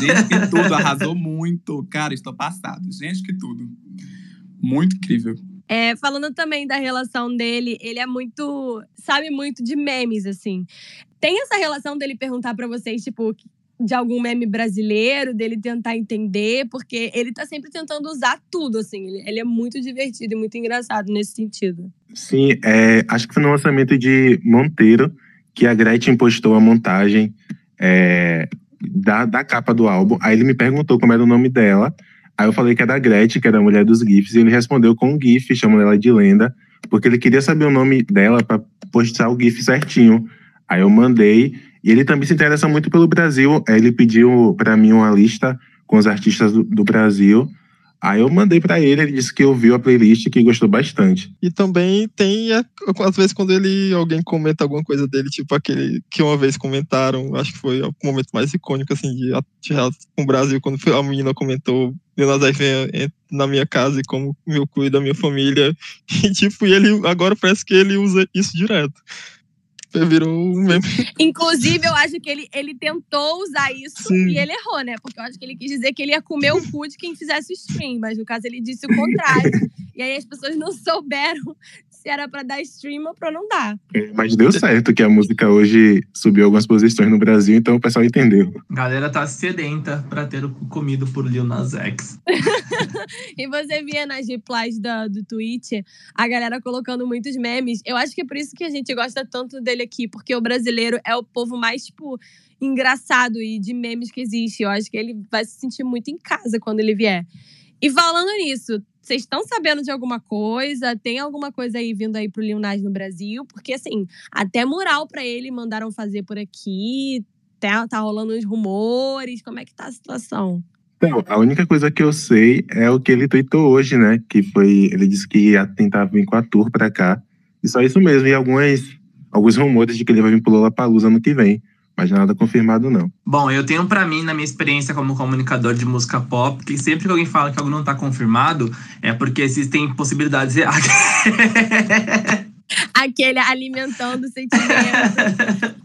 Gente, 0.00 0.28
que 0.28 0.46
tudo. 0.48 0.74
Arrasou 0.74 1.14
muito. 1.14 1.86
Cara, 1.90 2.12
estou 2.12 2.34
passado. 2.34 2.90
Gente, 2.90 3.22
que 3.22 3.32
tudo. 3.34 3.68
Muito 4.60 4.96
incrível. 4.96 5.36
É, 5.68 5.94
falando 5.96 6.32
também 6.34 6.66
da 6.66 6.76
relação 6.76 7.34
dele, 7.34 7.78
ele 7.80 8.00
é 8.00 8.06
muito. 8.06 8.82
sabe 8.96 9.30
muito 9.30 9.62
de 9.62 9.76
memes, 9.76 10.26
assim. 10.26 10.66
Tem 11.22 11.40
essa 11.40 11.56
relação 11.56 11.96
dele 11.96 12.16
perguntar 12.16 12.52
para 12.52 12.66
vocês, 12.66 13.00
tipo, 13.04 13.32
de 13.78 13.94
algum 13.94 14.20
meme 14.20 14.44
brasileiro, 14.44 15.32
dele 15.32 15.56
tentar 15.56 15.96
entender, 15.96 16.66
porque 16.68 17.12
ele 17.14 17.32
tá 17.32 17.46
sempre 17.46 17.70
tentando 17.70 18.06
usar 18.06 18.40
tudo, 18.50 18.78
assim. 18.78 19.06
Ele, 19.06 19.22
ele 19.28 19.38
é 19.38 19.44
muito 19.44 19.80
divertido 19.80 20.34
e 20.34 20.36
muito 20.36 20.56
engraçado 20.56 21.12
nesse 21.12 21.36
sentido. 21.36 21.88
Sim, 22.12 22.58
é, 22.64 23.04
acho 23.06 23.28
que 23.28 23.34
foi 23.34 23.42
no 23.44 23.52
lançamento 23.52 23.96
de 23.96 24.40
Monteiro 24.42 25.14
que 25.54 25.64
a 25.64 25.72
Gretchen 25.72 26.16
postou 26.16 26.56
a 26.56 26.60
montagem 26.60 27.32
é, 27.80 28.48
da, 28.80 29.24
da 29.24 29.44
capa 29.44 29.72
do 29.72 29.86
álbum. 29.86 30.18
Aí 30.20 30.34
ele 30.34 30.42
me 30.42 30.54
perguntou 30.54 30.98
como 30.98 31.12
era 31.12 31.22
o 31.22 31.26
nome 31.26 31.48
dela. 31.48 31.94
Aí 32.36 32.48
eu 32.48 32.52
falei 32.52 32.74
que 32.74 32.82
era 32.82 32.96
a 32.96 32.98
Gretchen, 32.98 33.40
que 33.40 33.46
era 33.46 33.58
a 33.58 33.62
mulher 33.62 33.84
dos 33.84 34.00
GIFs, 34.00 34.34
e 34.34 34.40
ele 34.40 34.50
respondeu 34.50 34.96
com 34.96 35.14
um 35.14 35.20
GIF, 35.20 35.54
chamando 35.54 35.82
ela 35.82 35.96
de 35.96 36.10
lenda, 36.10 36.52
porque 36.90 37.06
ele 37.06 37.18
queria 37.18 37.40
saber 37.40 37.66
o 37.66 37.70
nome 37.70 38.02
dela 38.02 38.42
para 38.42 38.60
postar 38.90 39.28
o 39.28 39.38
GIF 39.38 39.62
certinho. 39.62 40.28
Aí 40.72 40.80
eu 40.80 40.88
mandei 40.88 41.52
e 41.84 41.90
ele 41.90 42.02
também 42.02 42.26
se 42.26 42.32
interessa 42.32 42.66
muito 42.66 42.90
pelo 42.90 43.06
Brasil. 43.06 43.62
Ele 43.68 43.92
pediu 43.92 44.54
para 44.56 44.74
mim 44.74 44.92
uma 44.92 45.10
lista 45.10 45.60
com 45.86 45.98
os 45.98 46.06
artistas 46.06 46.50
do, 46.50 46.62
do 46.62 46.82
Brasil. 46.82 47.46
Aí 48.00 48.22
eu 48.22 48.30
mandei 48.30 48.58
para 48.58 48.80
ele, 48.80 49.02
ele 49.02 49.12
disse 49.12 49.34
que 49.34 49.44
ouviu 49.44 49.74
a 49.74 49.78
playlist 49.78 50.24
e 50.24 50.30
que 50.30 50.42
gostou 50.42 50.70
bastante. 50.70 51.30
E 51.42 51.50
também 51.50 52.08
tem, 52.16 52.52
às 52.52 53.16
vezes, 53.16 53.34
quando 53.34 53.52
ele 53.52 53.92
alguém 53.92 54.22
comenta 54.22 54.64
alguma 54.64 54.82
coisa 54.82 55.06
dele, 55.06 55.28
tipo 55.28 55.54
aquele 55.54 56.02
que 56.10 56.22
uma 56.22 56.38
vez 56.38 56.56
comentaram, 56.56 57.36
acho 57.36 57.52
que 57.52 57.58
foi 57.58 57.82
o 57.82 57.94
momento 58.02 58.30
mais 58.32 58.54
icônico, 58.54 58.94
assim, 58.94 59.14
de, 59.14 59.30
de 59.60 59.74
com 60.16 60.22
o 60.22 60.26
Brasil, 60.26 60.58
quando 60.58 60.78
a 60.90 61.02
menina 61.02 61.34
comentou 61.34 61.94
Leonardo 62.16 62.50
vem 62.54 63.12
na 63.30 63.46
minha 63.46 63.66
casa 63.66 64.00
e 64.00 64.04
como 64.04 64.34
eu 64.46 64.66
cuido 64.66 64.94
da 64.94 65.02
minha 65.02 65.14
família. 65.14 65.76
E, 66.24 66.30
tipo, 66.32 66.64
ele 66.64 67.06
agora 67.06 67.36
parece 67.36 67.62
que 67.62 67.74
ele 67.74 67.96
usa 67.98 68.26
isso 68.34 68.56
direto 68.56 68.94
virou 70.00 70.32
um 70.32 70.54
meme. 70.54 70.82
Inclusive, 71.18 71.86
eu 71.86 71.94
acho 71.94 72.20
que 72.20 72.30
ele, 72.30 72.48
ele 72.52 72.74
tentou 72.74 73.42
usar 73.42 73.72
isso 73.72 74.08
Sim. 74.08 74.28
e 74.28 74.38
ele 74.38 74.52
errou, 74.52 74.82
né? 74.82 74.94
Porque 75.02 75.18
eu 75.18 75.24
acho 75.24 75.38
que 75.38 75.44
ele 75.44 75.56
quis 75.56 75.70
dizer 75.70 75.92
que 75.92 76.02
ele 76.02 76.12
ia 76.12 76.22
comer 76.22 76.52
o 76.52 76.70
cu 76.70 76.88
de 76.88 76.96
quem 76.96 77.14
fizesse 77.14 77.52
o 77.52 77.54
stream, 77.54 77.98
mas 77.98 78.16
no 78.16 78.24
caso 78.24 78.46
ele 78.46 78.60
disse 78.60 78.86
o 78.86 78.94
contrário. 78.94 79.50
e 79.94 80.02
aí 80.02 80.16
as 80.16 80.24
pessoas 80.24 80.56
não 80.56 80.72
souberam 80.72 81.56
se 82.02 82.08
era 82.08 82.28
para 82.28 82.42
dar 82.42 82.60
stream 82.60 83.04
ou 83.06 83.14
para 83.14 83.30
não 83.30 83.46
dar. 83.46 83.78
É, 83.94 84.12
mas 84.12 84.34
deu 84.34 84.50
certo 84.50 84.92
que 84.92 85.04
a 85.04 85.08
música 85.08 85.48
hoje 85.48 86.02
subiu 86.12 86.46
algumas 86.46 86.66
posições 86.66 87.08
no 87.08 87.16
Brasil, 87.16 87.56
então 87.56 87.76
o 87.76 87.80
pessoal 87.80 88.04
entendeu. 88.04 88.52
A 88.70 88.74
galera 88.74 89.08
tá 89.08 89.24
sedenta 89.24 90.04
para 90.10 90.26
ter 90.26 90.42
comido 90.68 91.06
por 91.06 91.30
Lil 91.30 91.44
Nas 91.44 91.74
X. 91.74 92.18
e 93.38 93.46
você 93.46 93.84
via 93.84 94.04
nas 94.04 94.26
replies 94.26 94.80
do, 94.80 95.08
do 95.10 95.24
tweet 95.24 95.84
a 96.12 96.26
galera 96.26 96.60
colocando 96.60 97.06
muitos 97.06 97.36
memes. 97.36 97.80
Eu 97.86 97.96
acho 97.96 98.12
que 98.16 98.22
é 98.22 98.26
por 98.26 98.36
isso 98.36 98.56
que 98.56 98.64
a 98.64 98.70
gente 98.70 98.92
gosta 98.94 99.24
tanto 99.24 99.60
dele 99.60 99.82
aqui, 99.82 100.08
porque 100.08 100.34
o 100.34 100.40
brasileiro 100.40 100.98
é 101.06 101.14
o 101.14 101.22
povo 101.22 101.56
mais, 101.56 101.86
tipo, 101.86 102.18
engraçado 102.60 103.40
e 103.40 103.60
de 103.60 103.72
memes 103.72 104.10
que 104.10 104.20
existe. 104.20 104.64
Eu 104.64 104.70
acho 104.70 104.90
que 104.90 104.96
ele 104.96 105.22
vai 105.30 105.44
se 105.44 105.52
sentir 105.52 105.84
muito 105.84 106.08
em 106.08 106.18
casa 106.18 106.58
quando 106.58 106.80
ele 106.80 106.96
vier. 106.96 107.24
E 107.80 107.90
falando 107.90 108.30
nisso, 108.38 108.82
vocês 109.02 109.22
estão 109.22 109.44
sabendo 109.44 109.82
de 109.82 109.90
alguma 109.90 110.20
coisa? 110.20 110.96
Tem 110.96 111.18
alguma 111.18 111.50
coisa 111.50 111.78
aí 111.78 111.92
vindo 111.92 112.14
aí 112.14 112.28
pro 112.28 112.42
Nas 112.60 112.80
no 112.80 112.90
Brasil? 112.90 113.44
Porque, 113.44 113.74
assim, 113.74 114.06
até 114.30 114.64
mural 114.64 115.08
para 115.08 115.26
ele 115.26 115.50
mandaram 115.50 115.90
fazer 115.90 116.22
por 116.22 116.38
aqui. 116.38 117.24
Tá, 117.58 117.86
tá 117.88 117.98
rolando 117.98 118.32
uns 118.32 118.44
rumores. 118.44 119.42
Como 119.42 119.58
é 119.58 119.64
que 119.64 119.74
tá 119.74 119.86
a 119.86 119.92
situação? 119.92 120.62
Então, 120.96 121.22
a 121.26 121.36
única 121.36 121.66
coisa 121.66 121.90
que 121.90 122.02
eu 122.02 122.12
sei 122.12 122.64
é 122.70 122.88
o 122.88 123.00
que 123.00 123.10
ele 123.10 123.26
tweetou 123.26 123.72
hoje, 123.72 123.98
né? 123.98 124.22
Que 124.28 124.40
foi. 124.40 124.88
Ele 124.92 125.08
disse 125.08 125.26
que 125.26 125.50
ia 125.50 125.66
tentar 125.66 126.04
vir 126.04 126.24
com 126.24 126.36
a 126.36 126.42
tour 126.42 126.70
pra 126.70 126.88
cá. 126.88 127.20
E 127.62 127.68
só 127.68 127.80
isso 127.80 128.00
mesmo. 128.00 128.28
E 128.28 128.32
algumas, 128.32 128.82
alguns 129.32 129.56
rumores 129.56 129.96
de 129.98 130.04
que 130.04 130.12
ele 130.12 130.22
vai 130.22 130.30
vir 130.30 130.40
pro 130.40 130.52
Lollapalooza 130.52 131.08
ano 131.08 131.20
que 131.20 131.34
vem 131.34 131.60
mas 132.02 132.10
nada 132.10 132.34
confirmado 132.34 132.90
não. 132.90 133.10
Bom, 133.24 133.48
eu 133.48 133.64
tenho 133.64 133.86
para 133.86 134.04
mim, 134.04 134.24
na 134.24 134.34
minha 134.34 134.44
experiência 134.44 134.92
como 134.92 135.14
comunicador 135.14 135.72
de 135.72 135.84
música 135.84 136.20
pop, 136.20 136.64
que 136.64 136.76
sempre 136.76 137.04
que 137.04 137.10
alguém 137.10 137.26
fala 137.26 137.52
que 137.52 137.58
algo 137.58 137.70
não 137.70 137.84
tá 137.84 137.94
confirmado, 137.94 138.74
é 139.00 139.12
porque 139.12 139.40
existem 139.40 139.94
possibilidades 139.94 140.56
reais. 140.56 140.84
Aquele 142.92 143.38
alimentando 143.38 144.24
o 144.24 144.28
sentimento. 144.28 145.76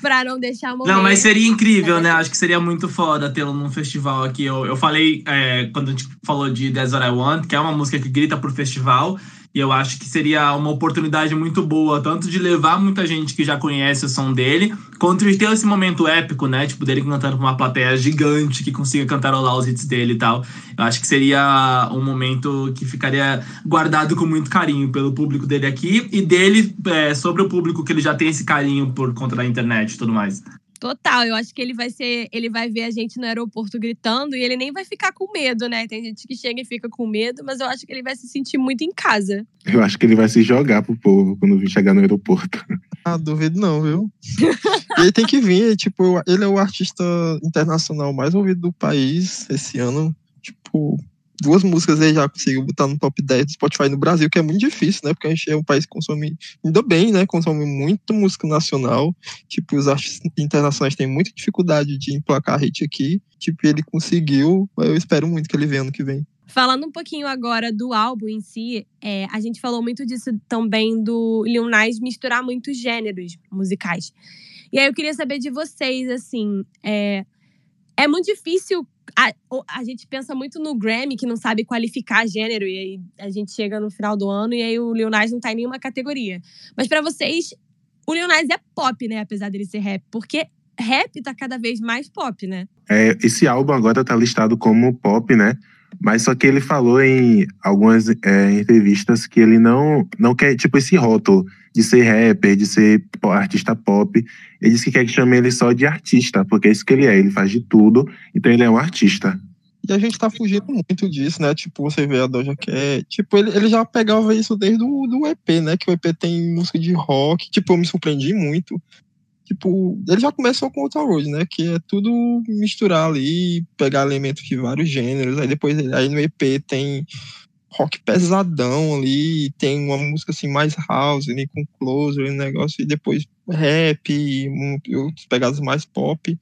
pra 0.00 0.24
não 0.24 0.40
deixar 0.40 0.74
morrer. 0.74 0.90
Não, 0.90 1.02
mas 1.02 1.18
seria 1.18 1.46
incrível, 1.46 2.00
né? 2.00 2.10
Acho 2.12 2.30
que 2.30 2.36
seria 2.36 2.58
muito 2.58 2.88
foda 2.88 3.30
tê-lo 3.30 3.52
num 3.52 3.70
festival 3.70 4.24
aqui. 4.24 4.44
Eu, 4.44 4.64
eu 4.64 4.76
falei, 4.76 5.22
é, 5.26 5.66
quando 5.66 5.88
a 5.88 5.90
gente 5.90 6.08
falou 6.24 6.48
de 6.48 6.70
That's 6.70 6.94
What 6.94 7.06
I 7.06 7.10
Want, 7.10 7.46
que 7.46 7.54
é 7.54 7.60
uma 7.60 7.72
música 7.72 7.98
que 7.98 8.08
grita 8.08 8.38
pro 8.38 8.50
festival. 8.50 9.18
E 9.58 9.60
eu 9.60 9.72
acho 9.72 9.98
que 9.98 10.04
seria 10.04 10.54
uma 10.54 10.70
oportunidade 10.70 11.34
muito 11.34 11.66
boa, 11.66 12.00
tanto 12.00 12.30
de 12.30 12.38
levar 12.38 12.80
muita 12.80 13.04
gente 13.04 13.34
que 13.34 13.42
já 13.42 13.56
conhece 13.56 14.06
o 14.06 14.08
som 14.08 14.32
dele, 14.32 14.72
quanto 15.00 15.24
de 15.24 15.36
ter 15.36 15.50
esse 15.50 15.66
momento 15.66 16.06
épico, 16.06 16.46
né? 16.46 16.64
Tipo, 16.64 16.84
dele 16.84 17.02
cantando 17.02 17.36
com 17.36 17.42
uma 17.42 17.56
plateia 17.56 17.96
gigante 17.96 18.62
que 18.62 18.70
consiga 18.70 19.04
cantarolar 19.04 19.56
os 19.56 19.66
hits 19.66 19.84
dele 19.84 20.12
e 20.12 20.16
tal. 20.16 20.44
Eu 20.78 20.84
acho 20.84 21.00
que 21.00 21.08
seria 21.08 21.90
um 21.90 22.00
momento 22.00 22.72
que 22.76 22.84
ficaria 22.84 23.44
guardado 23.66 24.14
com 24.14 24.26
muito 24.26 24.48
carinho 24.48 24.92
pelo 24.92 25.10
público 25.10 25.44
dele 25.44 25.66
aqui 25.66 26.08
e 26.12 26.22
dele 26.22 26.72
é, 26.86 27.12
sobre 27.12 27.42
o 27.42 27.48
público 27.48 27.82
que 27.82 27.90
ele 27.90 28.00
já 28.00 28.14
tem 28.14 28.28
esse 28.28 28.44
carinho 28.44 28.92
por 28.92 29.12
conta 29.12 29.34
da 29.34 29.44
internet 29.44 29.94
e 29.94 29.98
tudo 29.98 30.12
mais. 30.12 30.40
Total, 30.78 31.24
eu 31.24 31.34
acho 31.34 31.52
que 31.52 31.60
ele 31.60 31.74
vai 31.74 31.90
ser, 31.90 32.28
ele 32.32 32.48
vai 32.48 32.70
ver 32.70 32.84
a 32.84 32.90
gente 32.90 33.18
no 33.18 33.26
aeroporto 33.26 33.78
gritando 33.78 34.36
e 34.36 34.42
ele 34.42 34.56
nem 34.56 34.72
vai 34.72 34.84
ficar 34.84 35.12
com 35.12 35.30
medo, 35.32 35.68
né? 35.68 35.86
Tem 35.88 36.02
gente 36.02 36.26
que 36.26 36.36
chega 36.36 36.60
e 36.60 36.64
fica 36.64 36.88
com 36.88 37.06
medo, 37.06 37.42
mas 37.44 37.58
eu 37.60 37.66
acho 37.66 37.84
que 37.84 37.92
ele 37.92 38.02
vai 38.02 38.14
se 38.14 38.28
sentir 38.28 38.58
muito 38.58 38.82
em 38.82 38.92
casa. 38.92 39.44
Eu 39.66 39.82
acho 39.82 39.98
que 39.98 40.06
ele 40.06 40.14
vai 40.14 40.28
se 40.28 40.42
jogar 40.42 40.82
pro 40.82 40.96
povo 40.96 41.36
quando 41.36 41.58
vir 41.58 41.68
chegar 41.68 41.94
no 41.94 42.00
aeroporto. 42.00 42.64
Ah, 43.04 43.16
duvido 43.16 43.58
não, 43.58 43.80
viu? 43.82 44.12
ele 44.98 45.12
tem 45.12 45.24
que 45.24 45.40
vir, 45.40 45.76
tipo, 45.76 46.22
ele 46.26 46.44
é 46.44 46.46
o 46.46 46.58
artista 46.58 47.04
internacional 47.42 48.12
mais 48.12 48.34
ouvido 48.34 48.60
do 48.60 48.72
país 48.72 49.48
esse 49.48 49.78
ano. 49.78 50.14
Tipo, 50.42 50.98
duas 51.40 51.62
músicas 51.62 52.00
ele 52.00 52.14
já 52.14 52.28
conseguiu 52.28 52.64
botar 52.64 52.86
no 52.86 52.98
top 52.98 53.22
10 53.22 53.46
do 53.46 53.52
Spotify 53.52 53.88
no 53.88 53.96
Brasil, 53.96 54.28
que 54.28 54.38
é 54.38 54.42
muito 54.42 54.58
difícil, 54.58 55.02
né? 55.04 55.14
Porque 55.14 55.26
a 55.26 55.30
gente 55.30 55.50
é 55.50 55.56
um 55.56 55.62
país 55.62 55.84
que 55.84 55.90
consome, 55.90 56.36
ainda 56.64 56.82
bem, 56.82 57.12
né? 57.12 57.26
Consome 57.26 57.64
muito 57.64 58.12
música 58.12 58.46
nacional. 58.46 59.14
Tipo, 59.48 59.76
os 59.76 59.88
artistas 59.88 60.30
internacionais 60.38 60.94
têm 60.94 61.06
muita 61.06 61.30
dificuldade 61.34 61.96
de 61.98 62.16
emplacar 62.16 62.58
hit 62.58 62.84
aqui. 62.84 63.22
Tipo, 63.38 63.66
ele 63.66 63.82
conseguiu. 63.82 64.68
Eu 64.78 64.96
espero 64.96 65.28
muito 65.28 65.48
que 65.48 65.56
ele 65.56 65.66
venha 65.66 65.82
ano 65.82 65.92
que 65.92 66.02
vem. 66.02 66.26
Falando 66.46 66.86
um 66.86 66.90
pouquinho 66.90 67.26
agora 67.26 67.70
do 67.70 67.92
álbum 67.92 68.26
em 68.26 68.40
si, 68.40 68.86
é, 69.02 69.26
a 69.30 69.38
gente 69.38 69.60
falou 69.60 69.82
muito 69.82 70.06
disso 70.06 70.30
também 70.48 71.02
do 71.02 71.44
Lil 71.46 71.68
Nas 71.68 72.00
misturar 72.00 72.42
muitos 72.42 72.76
gêneros 72.78 73.36
musicais. 73.52 74.12
E 74.72 74.78
aí 74.78 74.86
eu 74.86 74.94
queria 74.94 75.12
saber 75.14 75.38
de 75.38 75.50
vocês, 75.50 76.10
assim, 76.10 76.64
é, 76.82 77.24
é 77.96 78.08
muito 78.08 78.26
difícil 78.26 78.86
a, 79.16 79.32
a 79.68 79.84
gente 79.84 80.06
pensa 80.06 80.34
muito 80.34 80.58
no 80.58 80.74
Grammy, 80.74 81.16
que 81.16 81.26
não 81.26 81.36
sabe 81.36 81.64
qualificar 81.64 82.26
gênero, 82.26 82.64
e 82.66 82.78
aí 82.78 83.00
a 83.18 83.30
gente 83.30 83.52
chega 83.52 83.80
no 83.80 83.90
final 83.90 84.16
do 84.16 84.28
ano 84.28 84.54
e 84.54 84.62
aí 84.62 84.78
o 84.78 84.92
Lil 84.92 85.10
Nas 85.10 85.30
não 85.30 85.40
tá 85.40 85.52
em 85.52 85.56
nenhuma 85.56 85.78
categoria. 85.78 86.40
Mas 86.76 86.88
para 86.88 87.00
vocês, 87.00 87.54
o 88.06 88.14
Lil 88.14 88.28
Nas 88.28 88.48
é 88.50 88.58
pop, 88.74 89.08
né? 89.08 89.20
Apesar 89.20 89.50
dele 89.50 89.64
ser 89.64 89.78
rap, 89.78 90.02
porque 90.10 90.46
rap 90.78 91.20
tá 91.22 91.34
cada 91.34 91.58
vez 91.58 91.80
mais 91.80 92.08
pop, 92.08 92.46
né? 92.46 92.68
É, 92.88 93.16
esse 93.22 93.46
álbum 93.46 93.72
agora 93.72 94.04
tá 94.04 94.14
listado 94.14 94.56
como 94.56 94.94
pop, 94.94 95.34
né? 95.34 95.56
Mas 96.00 96.22
só 96.22 96.34
que 96.34 96.46
ele 96.46 96.60
falou 96.60 97.00
em 97.00 97.46
algumas 97.62 98.08
é, 98.08 98.52
entrevistas 98.52 99.26
que 99.26 99.40
ele 99.40 99.58
não, 99.58 100.06
não 100.18 100.34
quer, 100.34 100.54
tipo, 100.54 100.76
esse 100.78 100.96
rótulo 100.96 101.46
de 101.78 101.84
ser 101.84 102.02
rapper, 102.02 102.56
de 102.56 102.66
ser 102.66 103.04
artista 103.22 103.76
pop. 103.76 104.20
Ele 104.60 104.72
disse 104.72 104.86
que 104.86 104.90
quer 104.90 105.04
que 105.04 105.12
chame 105.12 105.36
ele 105.36 105.52
só 105.52 105.72
de 105.72 105.86
artista, 105.86 106.44
porque 106.44 106.66
é 106.66 106.72
isso 106.72 106.84
que 106.84 106.92
ele 106.92 107.06
é. 107.06 107.16
Ele 107.16 107.30
faz 107.30 107.52
de 107.52 107.60
tudo, 107.60 108.04
então 108.34 108.50
ele 108.50 108.64
é 108.64 108.70
um 108.70 108.76
artista. 108.76 109.38
E 109.88 109.92
a 109.92 109.98
gente 109.98 110.18
tá 110.18 110.28
fugindo 110.28 110.66
muito 110.66 111.08
disso, 111.08 111.40
né? 111.40 111.54
Tipo, 111.54 111.84
você 111.84 112.04
vê 112.04 112.18
a 112.18 112.26
Doja 112.26 112.56
Cat. 112.56 113.06
Tipo, 113.08 113.38
ele, 113.38 113.56
ele 113.56 113.68
já 113.68 113.84
pegava 113.84 114.34
isso 114.34 114.56
desde 114.56 114.82
o 114.82 115.06
do 115.06 115.24
EP, 115.28 115.62
né? 115.62 115.76
Que 115.76 115.88
o 115.88 115.92
EP 115.92 116.16
tem 116.18 116.52
música 116.52 116.80
de 116.80 116.92
rock. 116.92 117.48
Tipo, 117.48 117.74
eu 117.74 117.76
me 117.76 117.86
surpreendi 117.86 118.34
muito. 118.34 118.82
Tipo, 119.44 119.96
ele 120.08 120.20
já 120.20 120.32
começou 120.32 120.70
com 120.72 120.82
o 120.84 121.06
Road, 121.06 121.30
né? 121.30 121.46
Que 121.48 121.74
é 121.74 121.78
tudo 121.86 122.42
misturar 122.48 123.08
ali, 123.08 123.64
pegar 123.76 124.02
elementos 124.02 124.42
de 124.42 124.56
vários 124.56 124.90
gêneros. 124.90 125.38
Aí 125.38 125.46
depois, 125.46 125.78
aí 125.92 126.08
no 126.08 126.18
EP 126.18 126.60
tem 126.66 127.06
rock 127.70 128.00
pesadão 128.00 128.96
ali, 128.96 129.50
tem 129.58 129.84
uma 129.86 129.98
música 129.98 130.32
assim 130.32 130.48
mais 130.48 130.74
house, 130.88 131.28
ali, 131.28 131.46
com 131.48 131.64
closer, 131.78 132.30
um 132.30 132.36
negócio, 132.36 132.82
e 132.82 132.86
depois 132.86 133.26
rap, 133.48 134.10
e, 134.10 134.48
e 134.86 134.96
outros 134.96 135.26
pegadas 135.26 135.60
mais 135.60 135.84
pop. 135.84 136.38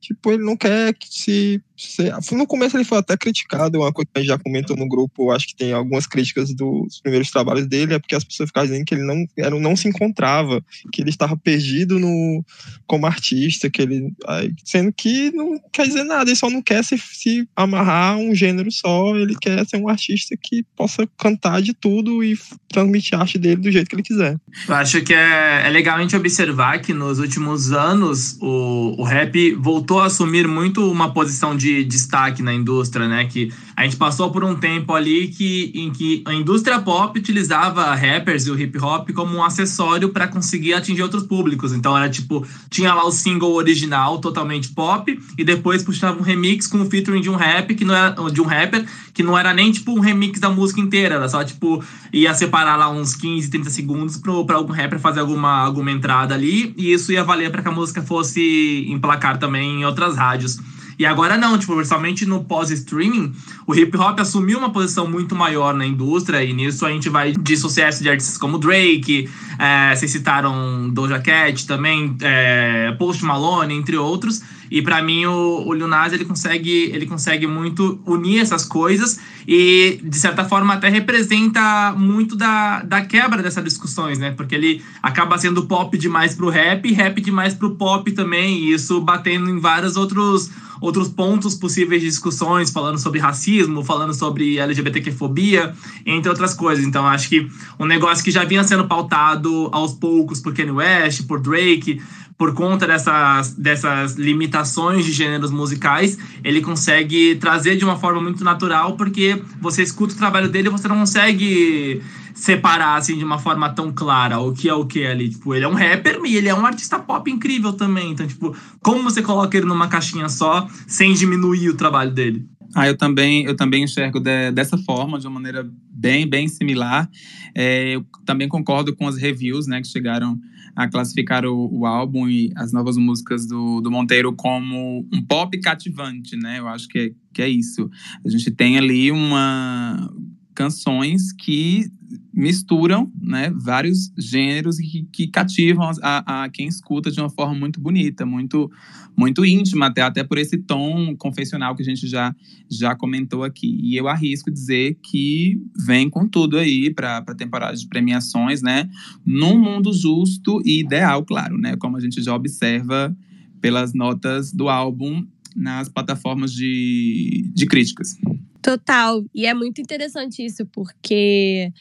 Tipo, 0.00 0.32
ele 0.32 0.44
não 0.44 0.56
quer 0.56 0.94
que 0.94 1.08
se, 1.10 1.62
se, 1.76 2.34
No 2.34 2.46
começo 2.46 2.76
ele 2.76 2.84
foi 2.84 2.98
até 2.98 3.16
criticado, 3.16 3.78
uma 3.78 3.92
coisa 3.92 4.08
que 4.12 4.18
a 4.18 4.20
gente 4.20 4.28
já 4.28 4.38
comentou 4.38 4.76
no 4.76 4.88
grupo, 4.88 5.30
acho 5.30 5.48
que 5.48 5.56
tem 5.56 5.72
algumas 5.72 6.06
críticas 6.06 6.54
dos 6.54 7.00
primeiros 7.00 7.30
trabalhos 7.30 7.66
dele, 7.66 7.94
é 7.94 7.98
porque 7.98 8.14
as 8.14 8.24
pessoas 8.24 8.48
ficavam 8.48 8.68
dizendo 8.68 8.84
que 8.84 8.94
ele 8.94 9.04
não, 9.04 9.26
era, 9.36 9.58
não 9.58 9.76
se 9.76 9.88
encontrava, 9.88 10.64
que 10.92 11.02
ele 11.02 11.10
estava 11.10 11.36
perdido 11.36 11.98
no, 11.98 12.44
como 12.86 13.06
artista, 13.06 13.70
que 13.70 13.82
ele. 13.82 14.12
Aí, 14.26 14.52
sendo 14.64 14.92
que 14.92 15.30
não 15.32 15.60
quer 15.72 15.86
dizer 15.86 16.04
nada, 16.04 16.30
ele 16.30 16.36
só 16.36 16.48
não 16.48 16.62
quer 16.62 16.84
se, 16.84 16.98
se 16.98 17.48
amarrar 17.54 18.16
um 18.18 18.34
gênero 18.34 18.70
só, 18.70 19.16
ele 19.16 19.36
quer 19.40 19.66
ser 19.66 19.76
um 19.76 19.88
artista 19.88 20.36
que 20.40 20.64
possa 20.76 21.06
cantar 21.18 21.60
de 21.60 21.74
tudo 21.74 22.22
e 22.22 22.38
transmitir 22.68 23.18
a 23.18 23.22
arte 23.22 23.38
dele 23.38 23.56
do 23.56 23.70
jeito 23.70 23.88
que 23.88 23.94
ele 23.94 24.02
quiser. 24.02 24.38
Eu 24.66 24.74
acho 24.74 25.02
que 25.02 25.14
é, 25.14 25.66
é 25.66 25.70
legal 25.70 25.98
a 25.98 26.02
gente 26.02 26.16
observar 26.16 26.80
que 26.80 26.92
nos 26.92 27.18
últimos 27.18 27.72
anos 27.72 28.38
o, 28.40 29.00
o 29.00 29.04
rap 29.04 29.54
voltou 29.54 29.97
a 30.00 30.06
assumir 30.06 30.46
muito 30.48 30.90
uma 30.90 31.12
posição 31.12 31.56
de 31.56 31.84
destaque 31.84 32.42
na 32.42 32.52
indústria, 32.52 33.08
né? 33.08 33.26
Que 33.26 33.52
a 33.76 33.84
gente 33.84 33.96
passou 33.96 34.30
por 34.30 34.42
um 34.42 34.54
tempo 34.54 34.94
ali 34.94 35.28
que, 35.28 35.72
em 35.74 35.90
que 35.90 36.22
a 36.26 36.34
indústria 36.34 36.80
pop 36.80 37.18
utilizava 37.18 37.94
rappers 37.94 38.46
e 38.46 38.50
o 38.50 38.60
hip 38.60 38.76
hop 38.78 39.10
como 39.12 39.36
um 39.36 39.44
acessório 39.44 40.08
para 40.08 40.26
conseguir 40.26 40.74
atingir 40.74 41.02
outros 41.02 41.22
públicos. 41.22 41.72
Então 41.72 41.96
era 41.96 42.08
tipo, 42.08 42.46
tinha 42.68 42.92
lá 42.92 43.06
o 43.06 43.12
single 43.12 43.52
original 43.52 44.18
totalmente 44.18 44.70
pop 44.70 45.18
e 45.36 45.44
depois 45.44 45.82
puxava 45.82 46.18
um 46.18 46.22
remix 46.22 46.66
com 46.66 46.80
o 46.80 46.90
featuring 46.90 47.20
de 47.20 47.30
um 47.30 47.36
rap 47.36 47.74
que 47.74 47.84
não 47.84 47.94
era 47.94 48.10
de 48.30 48.40
um 48.40 48.44
rapper 48.44 48.84
que 49.14 49.22
não 49.22 49.36
era 49.36 49.52
nem 49.52 49.72
tipo 49.72 49.92
um 49.92 50.00
remix 50.00 50.38
da 50.38 50.48
música 50.48 50.80
inteira, 50.80 51.16
era 51.16 51.28
só 51.28 51.42
tipo 51.42 51.82
ia 52.12 52.32
separar 52.34 52.76
lá 52.76 52.88
uns 52.88 53.14
15, 53.14 53.50
30 53.50 53.70
segundos 53.70 54.16
para 54.16 54.54
algum 54.54 54.72
rapper 54.72 54.98
fazer 54.98 55.20
alguma 55.20 55.64
alguma 55.64 55.90
entrada 55.90 56.34
ali 56.34 56.72
e 56.76 56.92
isso 56.92 57.12
ia 57.12 57.24
valer 57.24 57.50
para 57.50 57.62
que 57.62 57.68
a 57.68 57.72
música 57.72 58.02
fosse 58.02 58.86
emplacar 58.88 59.38
também 59.38 59.77
em 59.78 59.84
outras 59.84 60.16
rádios. 60.16 60.58
E 60.98 61.06
agora 61.06 61.36
não, 61.36 61.56
tipo, 61.56 61.74
principalmente 61.76 62.26
no 62.26 62.42
pós-streaming, 62.42 63.32
o 63.68 63.74
hip 63.74 63.96
hop 63.96 64.18
assumiu 64.18 64.58
uma 64.58 64.70
posição 64.70 65.08
muito 65.08 65.36
maior 65.36 65.72
na 65.72 65.86
indústria, 65.86 66.42
e 66.42 66.52
nisso 66.52 66.84
a 66.84 66.90
gente 66.90 67.08
vai 67.08 67.32
de 67.32 67.56
sucesso 67.56 68.02
de 68.02 68.10
artistas 68.10 68.36
como 68.36 68.58
Drake, 68.58 69.30
é, 69.60 69.94
vocês 69.94 70.10
citaram 70.10 70.90
Doja 70.90 71.20
Cat 71.20 71.68
também, 71.68 72.16
é, 72.20 72.90
Post 72.98 73.24
Malone, 73.24 73.74
entre 73.74 73.96
outros. 73.96 74.42
E 74.70 74.82
para 74.82 75.02
mim 75.02 75.24
o, 75.24 75.66
o 75.66 75.74
ele 76.12 76.24
consegue, 76.24 76.90
ele 76.92 77.06
consegue 77.06 77.46
muito 77.46 78.00
unir 78.04 78.40
essas 78.40 78.64
coisas 78.64 79.18
e 79.46 79.98
de 80.02 80.16
certa 80.16 80.44
forma 80.44 80.74
até 80.74 80.88
representa 80.88 81.94
muito 81.96 82.36
da, 82.36 82.82
da 82.82 83.00
quebra 83.02 83.42
dessas 83.42 83.64
discussões, 83.64 84.18
né? 84.18 84.32
Porque 84.32 84.54
ele 84.54 84.82
acaba 85.02 85.38
sendo 85.38 85.66
pop 85.66 85.96
demais 85.96 86.34
pro 86.34 86.50
rap 86.50 86.92
rap 86.98 87.20
demais 87.20 87.54
pro 87.54 87.76
pop 87.76 88.10
também, 88.12 88.58
e 88.58 88.72
isso 88.72 89.00
batendo 89.00 89.48
em 89.48 89.58
vários 89.58 89.96
outros 89.96 90.50
outros 90.80 91.08
pontos 91.08 91.56
possíveis 91.56 92.00
de 92.00 92.06
discussões, 92.06 92.70
falando 92.70 92.98
sobre 92.98 93.18
racismo, 93.18 93.82
falando 93.82 94.14
sobre 94.14 94.58
LGBTQ-fobia, 94.58 95.74
entre 96.06 96.30
outras 96.30 96.54
coisas. 96.54 96.84
Então, 96.84 97.04
acho 97.04 97.28
que 97.28 97.50
um 97.80 97.84
negócio 97.84 98.22
que 98.22 98.30
já 98.30 98.44
vinha 98.44 98.62
sendo 98.62 98.86
pautado 98.86 99.68
aos 99.72 99.94
poucos 99.94 100.38
por 100.38 100.54
Kanye 100.54 100.70
West, 100.70 101.26
por 101.26 101.40
Drake, 101.40 102.00
por 102.38 102.54
conta 102.54 102.86
dessas, 102.86 103.52
dessas 103.54 104.14
limitações 104.14 105.04
de 105.04 105.10
gêneros 105.10 105.50
musicais, 105.50 106.16
ele 106.44 106.60
consegue 106.60 107.34
trazer 107.34 107.76
de 107.76 107.84
uma 107.84 107.98
forma 107.98 108.22
muito 108.22 108.44
natural, 108.44 108.96
porque 108.96 109.42
você 109.60 109.82
escuta 109.82 110.14
o 110.14 110.16
trabalho 110.16 110.48
dele 110.48 110.68
e 110.68 110.70
você 110.70 110.86
não 110.86 111.00
consegue 111.00 112.00
separar 112.32 112.96
assim 112.96 113.18
de 113.18 113.24
uma 113.24 113.40
forma 113.40 113.68
tão 113.70 113.92
clara 113.92 114.38
o 114.38 114.52
que 114.52 114.68
é 114.68 114.74
o 114.74 114.86
que 114.86 115.04
ali. 115.04 115.30
Tipo, 115.30 115.52
ele 115.52 115.64
é 115.64 115.68
um 115.68 115.74
rapper 115.74 116.20
e 116.24 116.36
ele 116.36 116.48
é 116.48 116.54
um 116.54 116.64
artista 116.64 116.96
pop 117.00 117.28
incrível 117.28 117.72
também. 117.72 118.12
Então, 118.12 118.24
tipo, 118.24 118.56
como 118.80 119.02
você 119.02 119.20
coloca 119.20 119.56
ele 119.56 119.66
numa 119.66 119.88
caixinha 119.88 120.28
só 120.28 120.68
sem 120.86 121.12
diminuir 121.14 121.68
o 121.68 121.76
trabalho 121.76 122.12
dele? 122.12 122.46
Ah, 122.72 122.86
eu 122.86 122.96
também, 122.96 123.46
eu 123.46 123.56
também 123.56 123.82
enxergo 123.82 124.20
de, 124.20 124.52
dessa 124.52 124.78
forma, 124.78 125.18
de 125.18 125.26
uma 125.26 125.34
maneira 125.34 125.68
bem, 125.90 126.28
bem 126.28 126.46
similar. 126.46 127.10
É, 127.52 127.96
eu 127.96 128.06
também 128.24 128.46
concordo 128.46 128.94
com 128.94 129.08
as 129.08 129.16
reviews, 129.16 129.66
né, 129.66 129.80
que 129.80 129.88
chegaram 129.88 130.38
a 130.78 130.88
classificar 130.88 131.44
o, 131.44 131.68
o, 131.72 131.84
álbum 131.84 132.28
e 132.28 132.52
as 132.54 132.72
novas 132.72 132.96
músicas 132.96 133.44
do, 133.44 133.80
do 133.80 133.90
Monteiro 133.90 134.32
como 134.32 135.04
um 135.12 135.20
pop 135.20 135.58
cativante, 135.58 136.36
né? 136.36 136.60
Eu 136.60 136.68
acho 136.68 136.86
que 136.86 136.98
é, 136.98 137.10
que 137.34 137.42
é 137.42 137.48
isso. 137.48 137.90
A 138.24 138.28
gente 138.28 138.48
tem 138.52 138.78
ali 138.78 139.10
uma 139.10 140.08
canções 140.54 141.32
que 141.32 141.90
misturam 142.38 143.10
né, 143.20 143.50
vários 143.52 144.12
gêneros 144.16 144.78
que, 144.78 145.08
que 145.12 145.26
cativam 145.26 145.90
a, 146.00 146.44
a, 146.44 146.48
quem 146.48 146.68
escuta 146.68 147.10
de 147.10 147.20
uma 147.20 147.28
forma 147.28 147.52
muito 147.52 147.80
bonita, 147.80 148.24
muito 148.24 148.70
muito 149.16 149.44
íntima, 149.44 149.86
até, 149.86 150.00
até 150.00 150.22
por 150.22 150.38
esse 150.38 150.56
tom 150.56 151.16
confessional 151.16 151.74
que 151.74 151.82
a 151.82 151.84
gente 151.84 152.06
já, 152.06 152.32
já 152.70 152.94
comentou 152.94 153.42
aqui. 153.42 153.76
E 153.82 153.96
eu 153.96 154.06
arrisco 154.06 154.48
dizer 154.48 154.96
que 155.02 155.60
vem 155.84 156.08
com 156.08 156.28
tudo 156.28 156.56
aí 156.56 156.94
para 156.94 157.16
a 157.16 157.34
temporada 157.34 157.76
de 157.76 157.88
premiações, 157.88 158.62
né? 158.62 158.88
Num 159.26 159.58
mundo 159.58 159.92
justo 159.92 160.62
e 160.64 160.78
ideal, 160.78 161.24
claro, 161.24 161.58
né? 161.58 161.76
Como 161.76 161.96
a 161.96 162.00
gente 162.00 162.22
já 162.22 162.32
observa 162.32 163.12
pelas 163.60 163.92
notas 163.92 164.52
do 164.52 164.68
álbum 164.68 165.26
nas 165.56 165.88
plataformas 165.88 166.52
de, 166.52 167.50
de 167.52 167.66
críticas. 167.66 168.16
Total. 168.62 169.24
E 169.34 169.46
é 169.46 169.54
muito 169.54 169.80
interessante 169.80 170.44
isso, 170.44 170.64
porque 170.66 171.72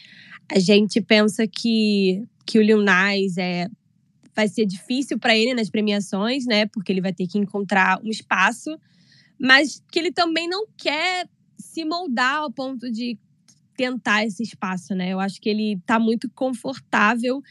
a 0.50 0.60
gente 0.60 1.02
pensa 1.02 1.48
que, 1.48 2.24
que 2.46 2.58
o 2.58 2.62
Lil 2.62 2.82
Nas 2.82 3.38
é, 3.38 3.68
vai 4.36 4.48
ser 4.48 4.66
difícil 4.66 5.18
para 5.20 5.36
ele 5.36 5.54
nas 5.54 5.70
premiações, 5.70 6.46
né? 6.46 6.66
Porque 6.68 6.92
ele 6.92 7.02
vai 7.02 7.14
ter 7.14 7.28
que 7.28 7.38
encontrar 7.38 8.00
um 8.04 8.10
espaço, 8.10 8.78
mas 9.40 9.84
que 9.92 10.00
ele 10.00 10.12
também 10.12 10.48
não 10.48 10.66
quer 10.78 11.28
se 11.58 11.84
moldar 11.84 12.38
ao 12.38 12.52
ponto 12.52 12.92
de 12.92 13.18
tentar 13.76 14.26
esse 14.26 14.44
espaço, 14.44 14.96
né? 14.96 15.10
Eu 15.10 15.20
acho 15.20 15.42
que 15.42 15.50
ele 15.50 15.74
está 15.74 16.00
muito 16.00 16.30
confortável 16.34 17.42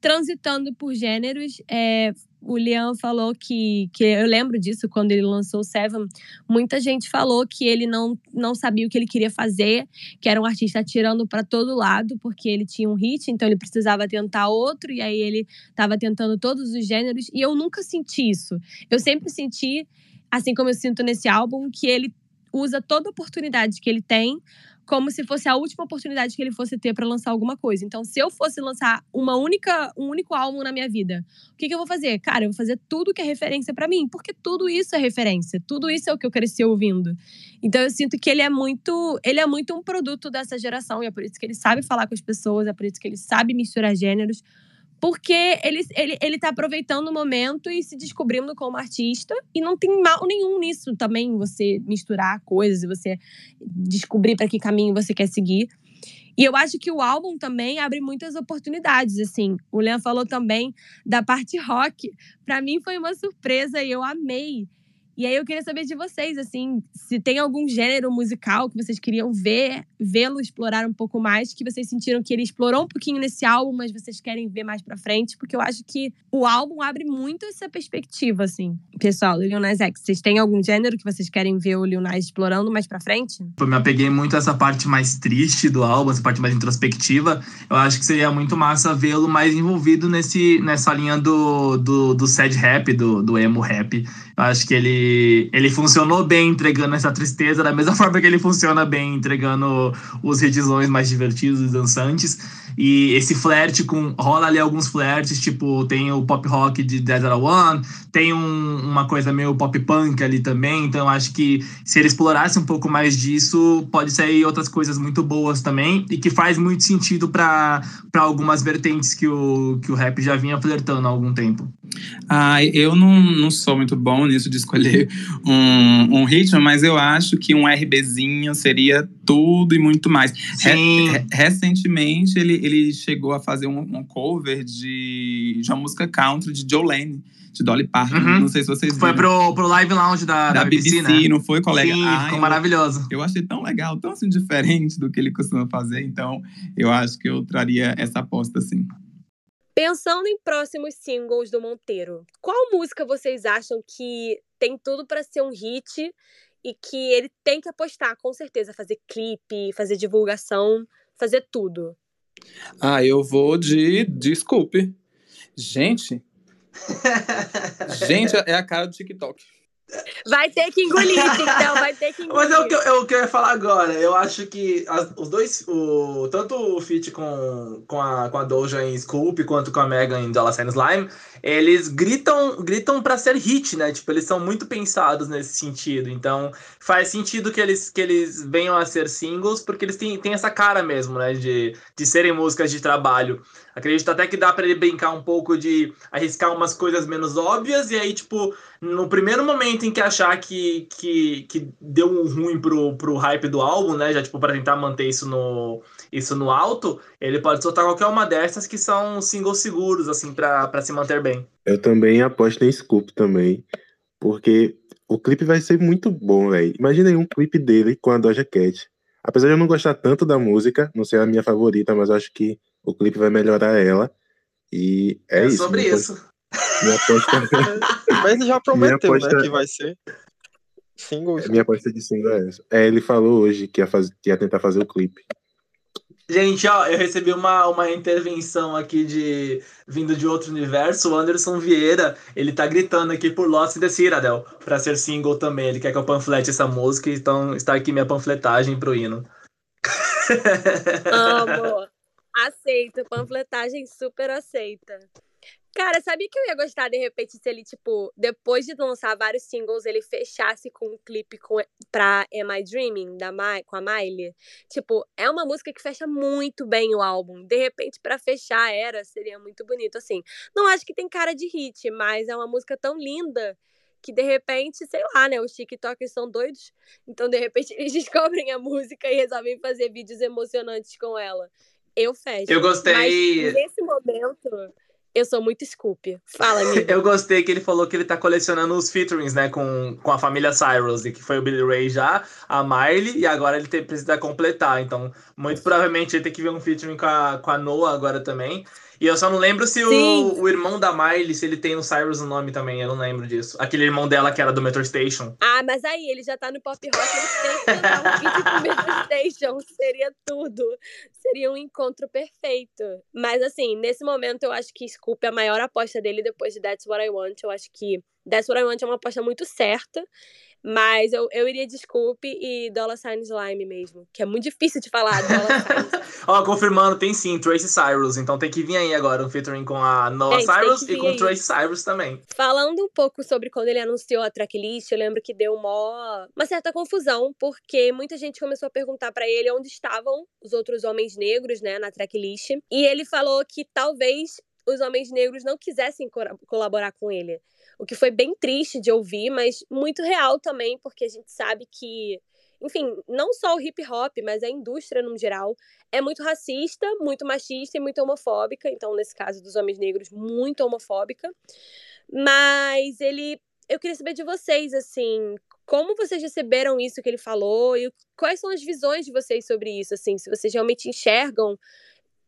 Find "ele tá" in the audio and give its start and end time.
46.20-46.50, 242.36-242.68, 287.96-288.16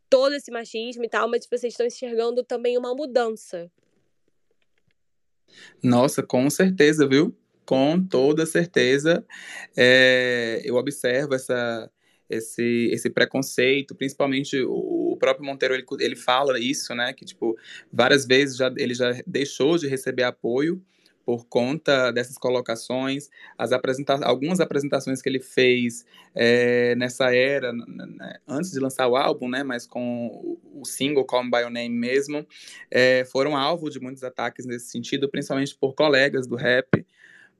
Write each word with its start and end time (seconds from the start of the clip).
todo 0.08 0.34
esse 0.34 0.50
machismo 0.50 1.04
e 1.04 1.08
tal, 1.08 1.28
mas 1.28 1.44
vocês 1.46 1.74
estão 1.74 1.84
enxergando 1.84 2.42
também 2.42 2.78
uma 2.78 2.94
mudança. 2.94 3.70
Nossa, 5.82 6.22
com 6.22 6.48
certeza, 6.50 7.06
viu? 7.06 7.36
Com 7.64 8.02
toda 8.02 8.44
certeza. 8.46 9.24
É, 9.76 10.60
eu 10.64 10.76
observo 10.76 11.34
essa, 11.34 11.90
esse, 12.28 12.88
esse 12.92 13.10
preconceito, 13.10 13.94
principalmente 13.94 14.60
o, 14.62 15.12
o 15.12 15.16
próprio 15.16 15.44
Monteiro, 15.46 15.74
ele, 15.74 15.84
ele 16.00 16.16
fala 16.16 16.58
isso, 16.58 16.94
né? 16.94 17.12
Que, 17.12 17.24
tipo, 17.24 17.56
várias 17.92 18.26
vezes 18.26 18.56
já, 18.56 18.72
ele 18.76 18.94
já 18.94 19.12
deixou 19.26 19.78
de 19.78 19.86
receber 19.86 20.24
apoio 20.24 20.82
por 21.24 21.46
conta 21.46 22.10
dessas 22.10 22.36
colocações, 22.36 23.28
as 23.56 23.72
apresenta 23.72 24.14
algumas 24.24 24.60
apresentações 24.60 25.22
que 25.22 25.28
ele 25.28 25.40
fez 25.40 26.04
é, 26.34 26.94
nessa 26.96 27.34
era, 27.34 27.72
né, 27.72 28.38
antes 28.46 28.72
de 28.72 28.80
lançar 28.80 29.06
o 29.08 29.16
álbum, 29.16 29.48
né, 29.48 29.62
mas 29.62 29.86
com 29.86 30.58
o 30.74 30.84
single 30.84 31.24
Call 31.24 31.44
Me 31.44 31.50
By 31.50 31.58
Your 31.58 31.70
Name 31.70 31.96
mesmo, 31.96 32.46
é, 32.90 33.24
foram 33.24 33.56
alvo 33.56 33.90
de 33.90 34.00
muitos 34.00 34.24
ataques 34.24 34.66
nesse 34.66 34.86
sentido, 34.86 35.28
principalmente 35.28 35.76
por 35.76 35.94
colegas 35.94 36.46
do 36.46 36.56
rap, 36.56 37.04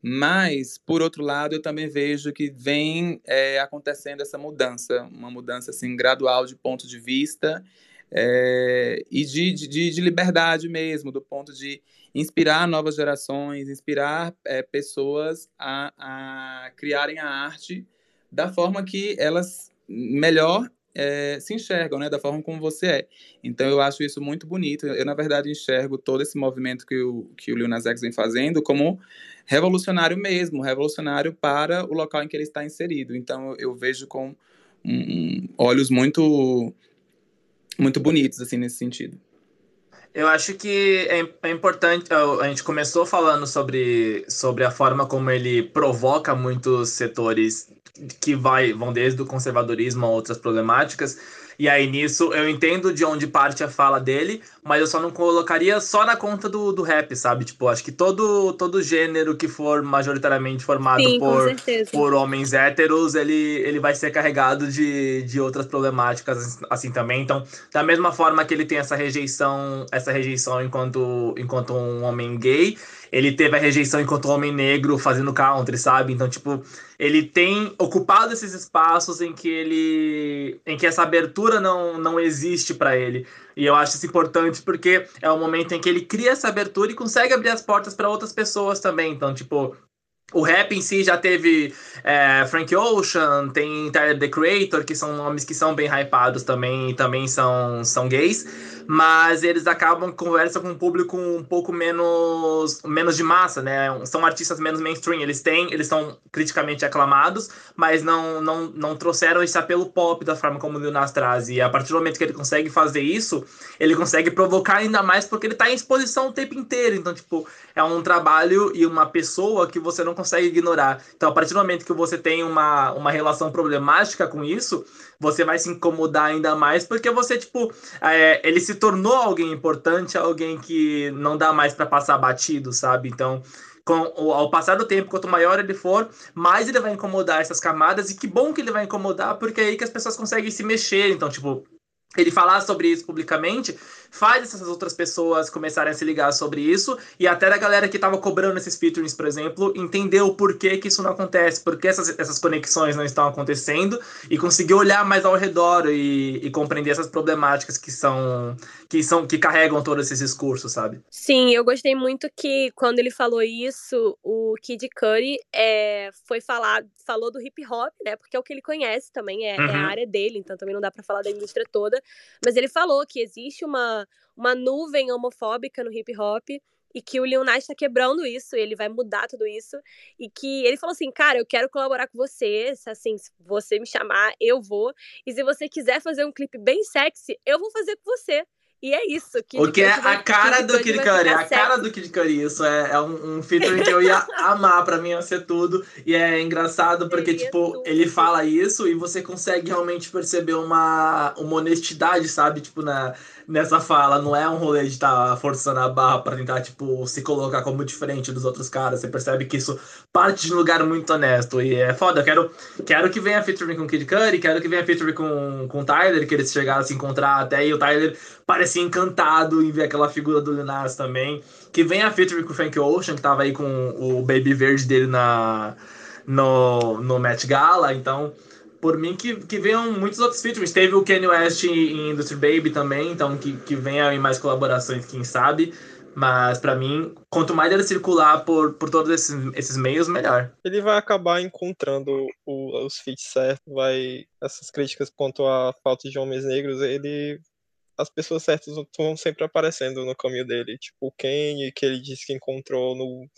mas, 0.04 0.78
por 0.78 1.00
outro 1.00 1.22
lado, 1.22 1.54
eu 1.54 1.62
também 1.62 1.88
vejo 1.88 2.32
que 2.32 2.50
vem 2.50 3.20
é, 3.24 3.60
acontecendo 3.60 4.20
essa 4.20 4.36
mudança, 4.36 5.08
uma 5.12 5.30
mudança 5.30 5.70
assim, 5.70 5.94
gradual 5.94 6.44
de 6.44 6.56
ponto 6.56 6.88
de 6.88 6.98
vista 6.98 7.62
é, 8.10 9.04
e 9.10 9.24
de, 9.24 9.52
de, 9.52 9.90
de 9.90 10.00
liberdade 10.00 10.68
mesmo, 10.68 11.12
do 11.12 11.22
ponto 11.22 11.52
de 11.52 11.80
inspirar 12.14 12.68
novas 12.68 12.96
gerações, 12.96 13.68
inspirar 13.68 14.34
é, 14.44 14.62
pessoas 14.62 15.48
a, 15.58 15.92
a, 15.96 16.70
criarem 16.76 17.18
a 17.18 17.26
arte 17.26 17.86
da 18.30 18.52
forma 18.52 18.82
que 18.82 19.16
elas 19.18 19.70
melhor 19.88 20.70
é, 20.94 21.38
se 21.40 21.54
enxergam, 21.54 21.98
né, 21.98 22.10
da 22.10 22.18
forma 22.18 22.42
como 22.42 22.60
você 22.60 22.86
é. 22.86 23.08
Então 23.42 23.68
eu 23.68 23.80
acho 23.80 24.02
isso 24.02 24.20
muito 24.20 24.46
bonito. 24.46 24.86
Eu 24.86 25.04
na 25.04 25.14
verdade 25.14 25.50
enxergo 25.50 25.96
todo 25.96 26.22
esse 26.22 26.36
movimento 26.36 26.86
que 26.86 27.00
o 27.00 27.30
que 27.36 27.52
o 27.52 27.56
Lil 27.56 27.68
Nas 27.68 27.86
X 27.86 28.00
vem 28.00 28.12
fazendo 28.12 28.62
como 28.62 29.00
revolucionário 29.46 30.16
mesmo, 30.16 30.62
revolucionário 30.62 31.32
para 31.32 31.84
o 31.84 31.94
local 31.94 32.22
em 32.22 32.28
que 32.28 32.36
ele 32.36 32.44
está 32.44 32.64
inserido. 32.64 33.16
Então 33.16 33.54
eu 33.58 33.74
vejo 33.74 34.06
com 34.06 34.34
um, 34.84 35.48
olhos 35.56 35.90
muito 35.90 36.74
muito 37.78 38.00
bonitos 38.00 38.40
assim 38.40 38.58
nesse 38.58 38.76
sentido. 38.76 39.18
Eu 40.14 40.28
acho 40.28 40.54
que 40.54 41.06
é, 41.08 41.48
é, 41.48 41.50
importante. 41.50 42.10
A 42.12 42.48
gente 42.48 42.62
começou 42.62 43.06
falando 43.06 43.46
sobre, 43.46 44.24
sobre 44.28 44.64
a 44.64 44.70
forma 44.70 45.06
como 45.06 45.30
ele 45.30 45.62
provoca 45.62 46.34
muitos 46.34 46.90
setores 46.90 47.70
que 48.20 48.34
vai, 48.34 48.72
vão 48.72 48.92
desde 48.92 49.20
o 49.22 49.26
conservadorismo 49.26 50.04
a 50.04 50.08
outras 50.08 50.38
problemáticas. 50.38 51.18
E 51.58 51.68
aí 51.68 51.88
nisso 51.88 52.32
eu 52.34 52.48
entendo 52.48 52.92
de 52.92 53.04
onde 53.04 53.26
parte 53.26 53.62
a 53.62 53.68
fala 53.68 54.00
dele, 54.00 54.42
mas 54.64 54.80
eu 54.80 54.86
só 54.86 55.00
não 55.00 55.10
colocaria 55.10 55.80
só 55.80 56.06
na 56.06 56.16
conta 56.16 56.48
do, 56.48 56.70
do 56.70 56.82
rap, 56.82 57.16
sabe? 57.16 57.44
Tipo, 57.44 57.66
acho 57.66 57.82
que 57.82 57.90
todo, 57.90 58.52
todo 58.52 58.80
gênero 58.80 59.36
que 59.36 59.48
for 59.48 59.82
majoritariamente 59.82 60.64
formado 60.64 61.02
Sim, 61.02 61.18
por, 61.18 61.56
por 61.90 62.14
homens 62.14 62.52
héteros, 62.52 63.16
ele, 63.16 63.32
ele 63.32 63.80
vai 63.80 63.92
ser 63.92 64.12
carregado 64.12 64.70
de, 64.70 65.24
de 65.24 65.40
outras 65.40 65.66
problemáticas 65.66 66.60
assim 66.70 66.92
também. 66.92 67.22
Então, 67.22 67.44
da 67.72 67.82
mesma 67.82 68.12
forma 68.12 68.44
que 68.44 68.54
ele 68.54 68.64
tem 68.64 68.78
essa 68.78 68.94
rejeição, 68.94 69.84
essa 69.90 70.12
rejeição 70.12 70.62
enquanto, 70.62 71.34
enquanto 71.36 71.74
um 71.74 72.04
homem 72.04 72.38
gay, 72.38 72.78
ele 73.10 73.32
teve 73.32 73.56
a 73.56 73.60
rejeição 73.60 74.00
enquanto 74.00 74.28
homem 74.28 74.52
negro 74.52 74.96
fazendo 74.96 75.32
country, 75.32 75.76
sabe? 75.76 76.12
Então, 76.12 76.28
tipo, 76.28 76.62
ele 76.98 77.24
tem 77.24 77.74
ocupado 77.78 78.32
esses 78.32 78.54
espaços 78.54 79.20
em 79.20 79.32
que 79.32 79.48
ele 79.48 80.60
em 80.64 80.76
que 80.76 80.86
essa 80.86 81.02
abertura 81.02 81.60
não, 81.60 81.98
não 81.98 82.20
existe 82.20 82.72
para 82.72 82.96
ele. 82.96 83.26
E 83.56 83.64
eu 83.66 83.74
acho 83.74 83.96
isso 83.96 84.06
importante 84.06 84.62
porque 84.62 85.06
é 85.20 85.30
o 85.30 85.38
momento 85.38 85.72
em 85.72 85.80
que 85.80 85.88
ele 85.88 86.02
cria 86.02 86.30
essa 86.32 86.48
abertura 86.48 86.92
e 86.92 86.94
consegue 86.94 87.34
abrir 87.34 87.50
as 87.50 87.62
portas 87.62 87.94
para 87.94 88.08
outras 88.08 88.32
pessoas 88.32 88.80
também. 88.80 89.12
Então, 89.12 89.34
tipo, 89.34 89.76
o 90.32 90.42
rap 90.42 90.74
em 90.74 90.80
si 90.80 91.04
já 91.04 91.16
teve 91.16 91.74
é, 92.02 92.44
Frank 92.46 92.74
Ocean, 92.74 93.48
tem 93.50 93.90
Tyler 93.90 94.18
The 94.18 94.28
Creator, 94.28 94.84
que 94.84 94.94
são 94.94 95.16
nomes 95.16 95.44
que 95.44 95.54
são 95.54 95.74
bem 95.74 95.88
hypados 95.88 96.42
também 96.42 96.90
e 96.90 96.94
também 96.94 97.28
são, 97.28 97.84
são 97.84 98.08
gays 98.08 98.71
mas 98.86 99.42
eles 99.42 99.66
acabam 99.66 100.12
conversam 100.12 100.62
com 100.62 100.70
um 100.70 100.78
público 100.78 101.16
um 101.16 101.44
pouco 101.44 101.72
menos 101.72 102.82
menos 102.84 103.16
de 103.16 103.22
massa, 103.22 103.62
né? 103.62 103.88
São 104.04 104.24
artistas 104.24 104.58
menos 104.58 104.80
mainstream. 104.80 105.20
Eles 105.20 105.40
têm, 105.40 105.72
eles 105.72 105.86
são 105.86 106.18
criticamente 106.30 106.84
aclamados, 106.84 107.50
mas 107.76 108.02
não 108.02 108.40
não, 108.40 108.66
não 108.68 108.96
trouxeram 108.96 109.42
esse 109.42 109.56
apelo 109.56 109.86
pop 109.86 110.24
da 110.24 110.36
forma 110.36 110.58
como 110.58 110.78
o 110.78 110.80
Lil 110.80 110.90
Nas 110.90 111.12
traz. 111.12 111.48
E 111.48 111.60
a 111.60 111.68
partir 111.68 111.88
do 111.88 111.98
momento 111.98 112.18
que 112.18 112.24
ele 112.24 112.32
consegue 112.32 112.70
fazer 112.70 113.00
isso, 113.00 113.44
ele 113.78 113.94
consegue 113.94 114.30
provocar 114.30 114.78
ainda 114.78 115.02
mais 115.02 115.24
porque 115.24 115.46
ele 115.46 115.54
está 115.54 115.70
em 115.70 115.74
exposição 115.74 116.28
o 116.28 116.32
tempo 116.32 116.54
inteiro. 116.54 116.96
Então, 116.96 117.14
tipo, 117.14 117.46
é 117.74 117.82
um 117.82 118.02
trabalho 118.02 118.72
e 118.74 118.86
uma 118.86 119.06
pessoa 119.06 119.66
que 119.66 119.78
você 119.78 120.04
não 120.04 120.14
consegue 120.14 120.46
ignorar. 120.46 121.02
Então, 121.16 121.28
a 121.28 121.32
partir 121.32 121.54
do 121.54 121.58
momento 121.58 121.84
que 121.84 121.92
você 121.92 122.18
tem 122.18 122.42
uma, 122.42 122.92
uma 122.92 123.10
relação 123.10 123.50
problemática 123.50 124.26
com 124.26 124.44
isso, 124.44 124.84
você 125.22 125.44
vai 125.44 125.58
se 125.58 125.70
incomodar 125.70 126.26
ainda 126.26 126.56
mais, 126.56 126.84
porque 126.84 127.08
você, 127.10 127.38
tipo, 127.38 127.72
é, 128.00 128.46
ele 128.46 128.60
se 128.60 128.74
tornou 128.74 129.14
alguém 129.14 129.52
importante, 129.52 130.18
alguém 130.18 130.58
que 130.58 131.12
não 131.12 131.38
dá 131.38 131.52
mais 131.52 131.72
para 131.72 131.86
passar 131.86 132.18
batido, 132.18 132.72
sabe? 132.72 133.08
Então, 133.08 133.40
com, 133.84 133.94
ao 133.94 134.50
passar 134.50 134.74
do 134.74 134.84
tempo, 134.84 135.08
quanto 135.08 135.28
maior 135.28 135.60
ele 135.60 135.74
for, 135.74 136.08
mais 136.34 136.68
ele 136.68 136.80
vai 136.80 136.92
incomodar 136.92 137.40
essas 137.40 137.60
camadas, 137.60 138.10
e 138.10 138.16
que 138.16 138.26
bom 138.26 138.52
que 138.52 138.60
ele 138.60 138.72
vai 138.72 138.84
incomodar, 138.84 139.38
porque 139.38 139.60
é 139.60 139.64
aí 139.66 139.76
que 139.76 139.84
as 139.84 139.90
pessoas 139.90 140.16
conseguem 140.16 140.50
se 140.50 140.64
mexer. 140.64 141.10
Então, 141.10 141.28
tipo, 141.28 141.64
ele 142.16 142.32
falar 142.32 142.60
sobre 142.60 142.88
isso 142.88 143.06
publicamente 143.06 143.78
faz 144.12 144.42
essas 144.42 144.68
outras 144.68 144.92
pessoas 144.92 145.48
começarem 145.48 145.90
a 145.90 145.94
se 145.94 146.04
ligar 146.04 146.30
sobre 146.32 146.60
isso 146.60 146.98
e 147.18 147.26
até 147.26 147.46
a 147.46 147.56
galera 147.56 147.88
que 147.88 147.96
estava 147.96 148.18
cobrando 148.18 148.58
esses 148.58 148.76
featurings, 148.76 149.14
por 149.14 149.26
exemplo, 149.26 149.72
entendeu 149.74 150.26
o 150.26 150.34
porquê 150.34 150.76
que 150.76 150.88
isso 150.88 151.02
não 151.02 151.12
acontece, 151.12 151.62
porque 151.64 151.88
essas, 151.88 152.16
essas 152.18 152.38
conexões 152.38 152.94
não 152.94 153.04
estão 153.04 153.26
acontecendo 153.26 153.98
e 154.30 154.36
conseguiu 154.36 154.76
olhar 154.76 155.02
mais 155.02 155.24
ao 155.24 155.34
redor 155.34 155.88
e, 155.88 156.36
e 156.36 156.50
compreender 156.50 156.90
essas 156.90 157.06
problemáticas 157.06 157.78
que 157.78 157.90
são 157.90 158.54
que 158.92 159.02
são 159.02 159.26
que 159.26 159.38
carregam 159.38 159.82
todos 159.82 160.04
esses 160.04 160.18
discursos, 160.18 160.72
sabe? 160.72 161.00
Sim, 161.10 161.54
eu 161.54 161.64
gostei 161.64 161.94
muito 161.94 162.28
que 162.36 162.70
quando 162.74 162.98
ele 162.98 163.10
falou 163.10 163.42
isso, 163.42 164.18
o 164.22 164.54
Kid 164.60 164.86
Cudi 164.90 165.38
é, 165.50 166.10
foi 166.26 166.42
falar, 166.42 166.84
falou 167.06 167.30
do 167.30 167.40
hip 167.40 167.64
hop, 167.64 167.90
né? 168.04 168.16
Porque 168.16 168.36
é 168.36 168.38
o 168.38 168.42
que 168.42 168.52
ele 168.52 168.60
conhece 168.60 169.10
também, 169.10 169.48
é, 169.48 169.56
uhum. 169.56 169.66
é 169.66 169.74
a 169.74 169.78
uhum. 169.78 169.86
área 169.86 170.06
dele, 170.06 170.38
então 170.38 170.58
também 170.58 170.74
não 170.74 170.80
dá 170.82 170.90
para 170.90 171.02
falar 171.02 171.22
da 171.22 171.30
indústria 171.30 171.64
toda. 171.72 172.02
Mas 172.44 172.54
ele 172.54 172.68
falou 172.68 173.02
que 173.06 173.20
existe 173.20 173.64
uma, 173.64 174.01
uma 174.36 174.54
nuvem 174.54 175.10
homofóbica 175.12 175.82
no 175.84 175.92
hip 175.92 176.16
hop 176.18 176.48
e 176.94 177.00
que 177.00 177.20
o 177.20 177.24
Lil 177.24 177.44
Nas 177.44 177.58
está 177.58 177.74
quebrando 177.74 178.24
isso, 178.26 178.54
ele 178.54 178.76
vai 178.76 178.88
mudar 178.88 179.26
tudo 179.26 179.46
isso, 179.46 179.76
e 180.18 180.28
que 180.28 180.64
ele 180.66 180.76
falou 180.76 180.92
assim, 180.92 181.10
cara, 181.10 181.38
eu 181.38 181.46
quero 181.46 181.68
colaborar 181.70 182.06
com 182.06 182.18
você, 182.18 182.74
assim, 182.86 183.16
se 183.16 183.30
você 183.40 183.78
me 183.78 183.86
chamar, 183.86 184.34
eu 184.40 184.60
vou, 184.60 184.92
e 185.26 185.32
se 185.32 185.42
você 185.42 185.68
quiser 185.68 186.00
fazer 186.00 186.24
um 186.24 186.32
clipe 186.32 186.58
bem 186.58 186.82
sexy, 186.84 187.38
eu 187.46 187.58
vou 187.58 187.70
fazer 187.70 187.96
com 187.96 188.10
você. 188.16 188.44
E 188.82 188.92
é 188.92 189.06
isso. 189.06 189.40
Kid 189.48 189.62
o 189.62 189.70
que 189.70 189.80
é 189.80 189.92
a 189.92 190.16
cara 190.16 190.60
do 190.62 190.76
Kid 190.80 190.98
Cudi, 190.98 191.28
a 191.28 191.44
cara 191.44 191.76
do 191.76 191.88
Kid 191.88 192.08
Cudi. 192.08 192.42
Isso 192.42 192.64
é, 192.64 192.90
é 192.90 193.00
um, 193.00 193.38
um 193.38 193.42
featuring 193.42 193.80
que 193.80 193.90
eu 193.90 194.02
ia 194.02 194.26
amar, 194.42 194.84
pra 194.84 194.98
mim 194.98 195.10
ia 195.10 195.22
ser 195.22 195.46
tudo. 195.46 195.86
E 196.04 196.16
é 196.16 196.42
engraçado 196.42 197.08
porque, 197.08 197.32
tipo, 197.32 197.80
ele 197.86 198.08
fala 198.08 198.44
isso 198.44 198.88
e 198.88 198.94
você 198.94 199.22
consegue 199.22 199.68
realmente 199.68 200.10
perceber 200.10 200.54
uma, 200.54 201.32
uma 201.38 201.56
honestidade, 201.58 202.26
sabe? 202.26 202.60
Tipo, 202.60 202.82
na, 202.82 203.14
nessa 203.46 203.78
fala. 203.78 204.20
Não 204.20 204.34
é 204.34 204.48
um 204.48 204.56
rolê 204.56 204.82
de 204.82 204.88
estar 204.88 205.28
tá 205.28 205.36
forçando 205.36 205.78
a 205.78 205.88
barra 205.88 206.18
pra 206.18 206.36
tentar, 206.36 206.60
tipo, 206.60 207.06
se 207.06 207.22
colocar 207.22 207.62
como 207.62 207.84
diferente 207.84 208.32
dos 208.32 208.44
outros 208.44 208.68
caras. 208.68 208.98
Você 208.98 209.06
percebe 209.06 209.44
que 209.44 209.58
isso 209.58 209.78
parte 210.12 210.46
de 210.46 210.52
um 210.52 210.56
lugar 210.56 210.82
muito 210.84 211.12
honesto. 211.12 211.62
E 211.62 211.76
é 211.76 211.94
foda. 211.94 212.20
Eu 212.20 212.24
quero, 212.24 212.50
quero 212.84 213.10
que 213.10 213.20
venha 213.20 213.44
featuring 213.44 213.76
com 213.76 213.86
Kid 213.86 214.06
Cudi, 214.06 214.40
quero 214.40 214.60
que 214.60 214.66
venha 214.66 214.84
featuring 214.84 215.14
com, 215.14 215.68
com 215.68 215.82
o 215.82 215.84
Tyler, 215.84 216.26
que 216.26 216.34
eles 216.34 216.50
chegaram 216.50 216.80
a 216.80 216.84
se 216.84 216.94
encontrar 216.94 217.42
até. 217.42 217.64
E 217.64 217.72
o 217.72 217.78
Tyler 217.78 218.18
parecia 218.72 218.82
encantado 218.82 219.62
em 219.62 219.70
ver 219.70 219.84
aquela 219.84 220.08
figura 220.08 220.40
do 220.40 220.52
Lil 220.52 220.64
também. 220.96 221.42
Que 221.72 221.84
venha 221.84 222.10
featuring 222.10 222.44
com 222.44 222.52
o 222.52 222.54
Frank 222.54 222.78
Ocean, 222.78 223.14
que 223.14 223.22
tava 223.22 223.42
aí 223.42 223.52
com 223.52 223.90
o 223.98 224.22
Baby 224.22 224.54
Verde 224.54 224.84
dele 224.86 225.06
na, 225.06 225.74
no, 226.26 227.00
no 227.00 227.18
Met 227.18 227.46
Gala. 227.46 227.92
Então 227.92 228.32
por 228.80 228.98
mim 228.98 229.14
que, 229.14 229.36
que 229.36 229.60
venham 229.60 229.92
muitos 229.92 230.18
outros 230.18 230.42
features. 230.42 230.72
Teve 230.72 230.94
o 230.94 231.04
Kanye 231.04 231.28
West 231.28 231.62
em 231.62 232.10
Industry 232.10 232.36
Baby 232.36 232.70
também, 232.70 233.12
então 233.12 233.38
que, 233.38 233.56
que 233.58 233.76
venham 233.76 234.20
mais 234.20 234.38
colaborações, 234.38 235.06
quem 235.06 235.22
sabe. 235.22 235.72
Mas 236.14 236.58
para 236.58 236.74
mim, 236.74 237.14
quanto 237.30 237.54
mais 237.54 237.72
ele 237.72 237.84
circular 237.84 238.44
por, 238.44 238.74
por 238.74 238.90
todos 238.90 239.10
esses, 239.10 239.34
esses 239.54 239.76
meios, 239.76 240.08
melhor. 240.08 240.52
Ele 240.64 240.82
vai 240.82 240.98
acabar 240.98 241.40
encontrando 241.40 242.26
o, 242.44 242.84
os 242.84 242.98
feats 242.98 243.24
certos, 243.32 243.72
vai 243.72 244.24
essas 244.42 244.68
críticas 244.68 245.10
quanto 245.14 245.46
à 245.46 245.72
falta 245.82 246.10
de 246.10 246.18
homens 246.18 246.44
negros, 246.44 246.82
ele 246.82 247.40
as 247.96 248.10
pessoas 248.10 248.42
certas 248.42 248.76
estão 248.76 249.16
sempre 249.16 249.44
aparecendo 249.44 250.04
no 250.04 250.16
caminho 250.16 250.46
dele. 250.46 250.78
Tipo, 250.78 251.06
o 251.06 251.12
Kanye, 251.12 251.72
que 251.72 251.84
ele 251.84 252.00
disse 252.00 252.26
que 252.26 252.32
encontrou 252.32 252.96
no, 252.96 253.28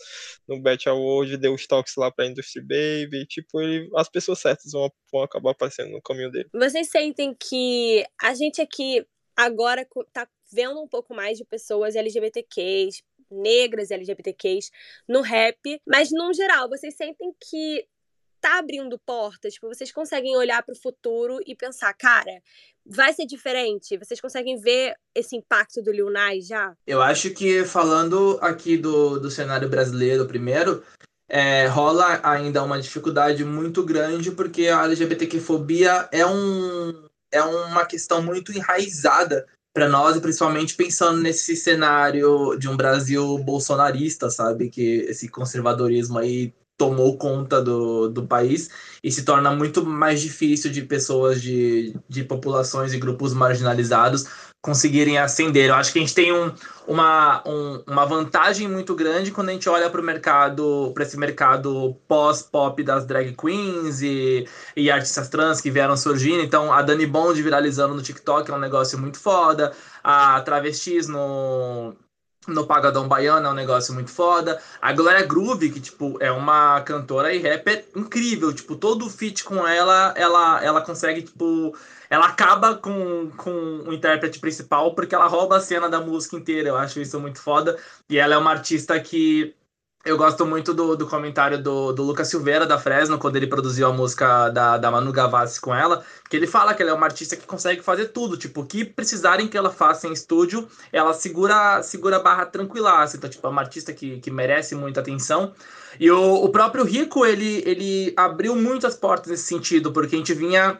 no 0.47 0.61
Bet 0.61 0.87
Award, 0.87 1.37
deu 1.37 1.53
os 1.53 1.67
toques 1.67 1.95
lá 1.95 2.11
pra 2.11 2.25
Industry 2.25 2.61
Baby. 2.61 3.25
Tipo, 3.27 3.61
ele, 3.61 3.89
as 3.95 4.09
pessoas 4.09 4.39
certas 4.39 4.71
vão, 4.71 4.89
vão 5.11 5.23
acabar 5.23 5.51
aparecendo 5.51 5.91
no 5.91 6.01
caminho 6.01 6.31
dele. 6.31 6.49
Vocês 6.53 6.89
sentem 6.89 7.35
que 7.35 8.05
a 8.21 8.33
gente 8.33 8.61
aqui 8.61 9.05
agora 9.35 9.85
tá 10.13 10.27
vendo 10.51 10.81
um 10.81 10.87
pouco 10.87 11.13
mais 11.13 11.37
de 11.37 11.45
pessoas 11.45 11.95
LGBTQs, 11.95 13.03
negras 13.29 13.91
LGBTQs 13.91 14.71
no 15.07 15.21
rap, 15.21 15.81
mas 15.85 16.09
no 16.11 16.33
geral, 16.33 16.69
vocês 16.69 16.95
sentem 16.95 17.33
que 17.41 17.85
tá 18.45 18.59
abrindo 18.59 18.99
portas, 18.99 19.55
tipo, 19.55 19.67
vocês 19.67 19.91
conseguem 19.91 20.37
olhar 20.37 20.61
para 20.61 20.73
o 20.73 20.79
futuro 20.79 21.39
e 21.47 21.55
pensar, 21.55 21.91
cara, 21.95 22.31
vai 22.85 23.11
ser 23.11 23.25
diferente? 23.25 23.97
Vocês 23.97 24.21
conseguem 24.21 24.55
ver 24.59 24.93
esse 25.15 25.35
impacto 25.35 25.81
do 25.81 25.91
Lil 25.91 26.11
Nas 26.11 26.45
já? 26.45 26.75
Eu 26.85 27.01
acho 27.01 27.31
que 27.31 27.65
falando 27.65 28.37
aqui 28.41 28.77
do, 28.77 29.19
do 29.19 29.31
cenário 29.31 29.67
brasileiro 29.67 30.27
primeiro, 30.27 30.83
é, 31.27 31.65
rola 31.65 32.19
ainda 32.21 32.61
uma 32.61 32.79
dificuldade 32.79 33.43
muito 33.43 33.83
grande 33.83 34.29
porque 34.29 34.67
a 34.67 34.83
LGBTQ-fobia 34.83 36.07
é, 36.11 36.23
um, 36.23 37.07
é 37.31 37.41
uma 37.41 37.83
questão 37.83 38.21
muito 38.21 38.51
enraizada 38.51 39.47
para 39.73 39.89
nós, 39.89 40.19
principalmente 40.19 40.75
pensando 40.75 41.19
nesse 41.19 41.55
cenário 41.55 42.55
de 42.59 42.69
um 42.69 42.77
Brasil 42.77 43.39
bolsonarista, 43.39 44.29
sabe? 44.29 44.69
Que 44.69 44.97
esse 45.09 45.27
conservadorismo 45.27 46.19
aí 46.19 46.53
tomou 46.77 47.17
conta 47.17 47.61
do, 47.61 48.09
do 48.09 48.27
país 48.27 48.69
e 49.03 49.11
se 49.11 49.23
torna 49.23 49.51
muito 49.51 49.85
mais 49.85 50.21
difícil 50.21 50.71
de 50.71 50.81
pessoas 50.81 51.41
de, 51.41 51.95
de 52.09 52.23
populações 52.23 52.93
e 52.93 52.99
grupos 52.99 53.33
marginalizados 53.33 54.25
conseguirem 54.65 55.19
ascender. 55.19 55.69
Eu 55.69 55.75
acho 55.75 55.93
que 55.93 55.99
a 55.99 56.01
gente 56.01 56.15
tem 56.15 56.33
um, 56.33 56.51
uma, 56.87 57.43
um, 57.45 57.83
uma 57.85 58.03
vantagem 58.03 58.67
muito 58.67 58.95
grande 58.95 59.29
quando 59.29 59.49
a 59.49 59.51
gente 59.51 59.69
olha 59.69 59.91
para 59.91 60.01
o 60.01 60.03
mercado, 60.03 60.91
para 60.91 61.03
esse 61.03 61.15
mercado 61.17 61.95
pós-pop 62.07 62.81
das 62.81 63.05
drag 63.05 63.35
queens 63.35 64.01
e, 64.01 64.47
e 64.75 64.89
artistas 64.89 65.29
trans 65.29 65.61
que 65.61 65.69
vieram 65.69 65.95
surgindo. 65.95 66.41
Então, 66.41 66.73
a 66.73 66.81
Dani 66.81 67.05
Bond 67.05 67.39
viralizando 67.43 67.93
no 67.93 68.01
TikTok 68.01 68.49
é 68.49 68.55
um 68.55 68.59
negócio 68.59 68.97
muito 68.97 69.19
foda. 69.19 69.71
A 70.03 70.41
travestis 70.41 71.07
no, 71.07 71.95
no 72.47 72.65
Pagadão 72.65 73.07
Baiano 73.07 73.47
é 73.47 73.51
um 73.51 73.55
negócio 73.55 73.93
muito 73.93 74.11
foda. 74.11 74.61
A 74.81 74.93
Glória 74.93 75.25
Groove, 75.25 75.71
que, 75.71 75.79
tipo, 75.79 76.17
é 76.21 76.31
uma 76.31 76.81
cantora 76.81 77.33
e 77.33 77.41
rapper 77.41 77.85
incrível. 77.95 78.53
Tipo, 78.53 78.75
todo 78.75 79.09
feat 79.09 79.43
com 79.43 79.67
ela, 79.67 80.13
ela, 80.15 80.63
ela 80.63 80.81
consegue, 80.81 81.21
tipo... 81.21 81.75
Ela 82.09 82.27
acaba 82.27 82.75
com, 82.75 83.31
com 83.35 83.83
o 83.87 83.91
intérprete 83.91 84.39
principal 84.39 84.93
porque 84.93 85.15
ela 85.15 85.25
rouba 85.25 85.57
a 85.57 85.59
cena 85.59 85.89
da 85.89 85.99
música 85.99 86.35
inteira. 86.35 86.69
Eu 86.69 86.77
acho 86.77 86.99
isso 86.99 87.19
muito 87.19 87.41
foda. 87.41 87.77
E 88.07 88.17
ela 88.17 88.35
é 88.35 88.37
uma 88.37 88.51
artista 88.51 88.99
que 88.99 89.55
eu 90.05 90.17
gosto 90.17 90.45
muito 90.45 90.71
do, 90.71 90.95
do 90.95 91.07
comentário 91.07 91.61
do, 91.61 91.91
do 91.91 92.03
Lucas 92.03 92.27
Silveira, 92.27 92.67
da 92.67 92.77
Fresno, 92.77 93.17
quando 93.17 93.37
ele 93.37 93.47
produziu 93.47 93.87
a 93.87 93.91
música 93.91 94.49
da, 94.49 94.77
da 94.77 94.91
Manu 94.91 95.11
Gavassi 95.11 95.59
com 95.59 95.73
ela, 95.73 96.05
que 96.29 96.37
ele 96.37 96.45
fala 96.45 96.75
que 96.75 96.83
ela 96.83 96.91
é 96.91 96.93
uma 96.93 97.07
artista 97.07 97.35
que 97.35 97.47
consegue 97.47 97.81
fazer 97.81 98.09
tudo, 98.09 98.37
tipo, 98.37 98.61
o 98.61 98.65
que 98.65 98.85
precisarem 98.85 99.47
que 99.47 99.57
ela 99.57 99.71
faça 99.71 100.07
em 100.07 100.13
estúdio, 100.13 100.67
ela 100.93 101.11
segura, 101.11 101.81
segura 101.81 102.17
a 102.17 102.19
barra 102.19 102.45
tranquilaça, 102.45 103.17
então, 103.17 103.27
tipo, 103.27 103.45
é 103.47 103.49
uma 103.49 103.61
artista 103.61 103.91
que, 103.91 104.19
que 104.19 104.29
merece 104.29 104.75
muita 104.75 104.99
atenção. 104.99 105.53
E 105.99 106.11
o, 106.11 106.35
o 106.35 106.49
próprio 106.49 106.83
Rico, 106.83 107.25
ele, 107.25 107.63
ele 107.65 108.13
abriu 108.15 108.55
muitas 108.55 108.95
portas 108.95 109.31
nesse 109.31 109.45
sentido, 109.45 109.91
porque 109.91 110.15
a 110.15 110.19
gente 110.19 110.35
vinha 110.35 110.79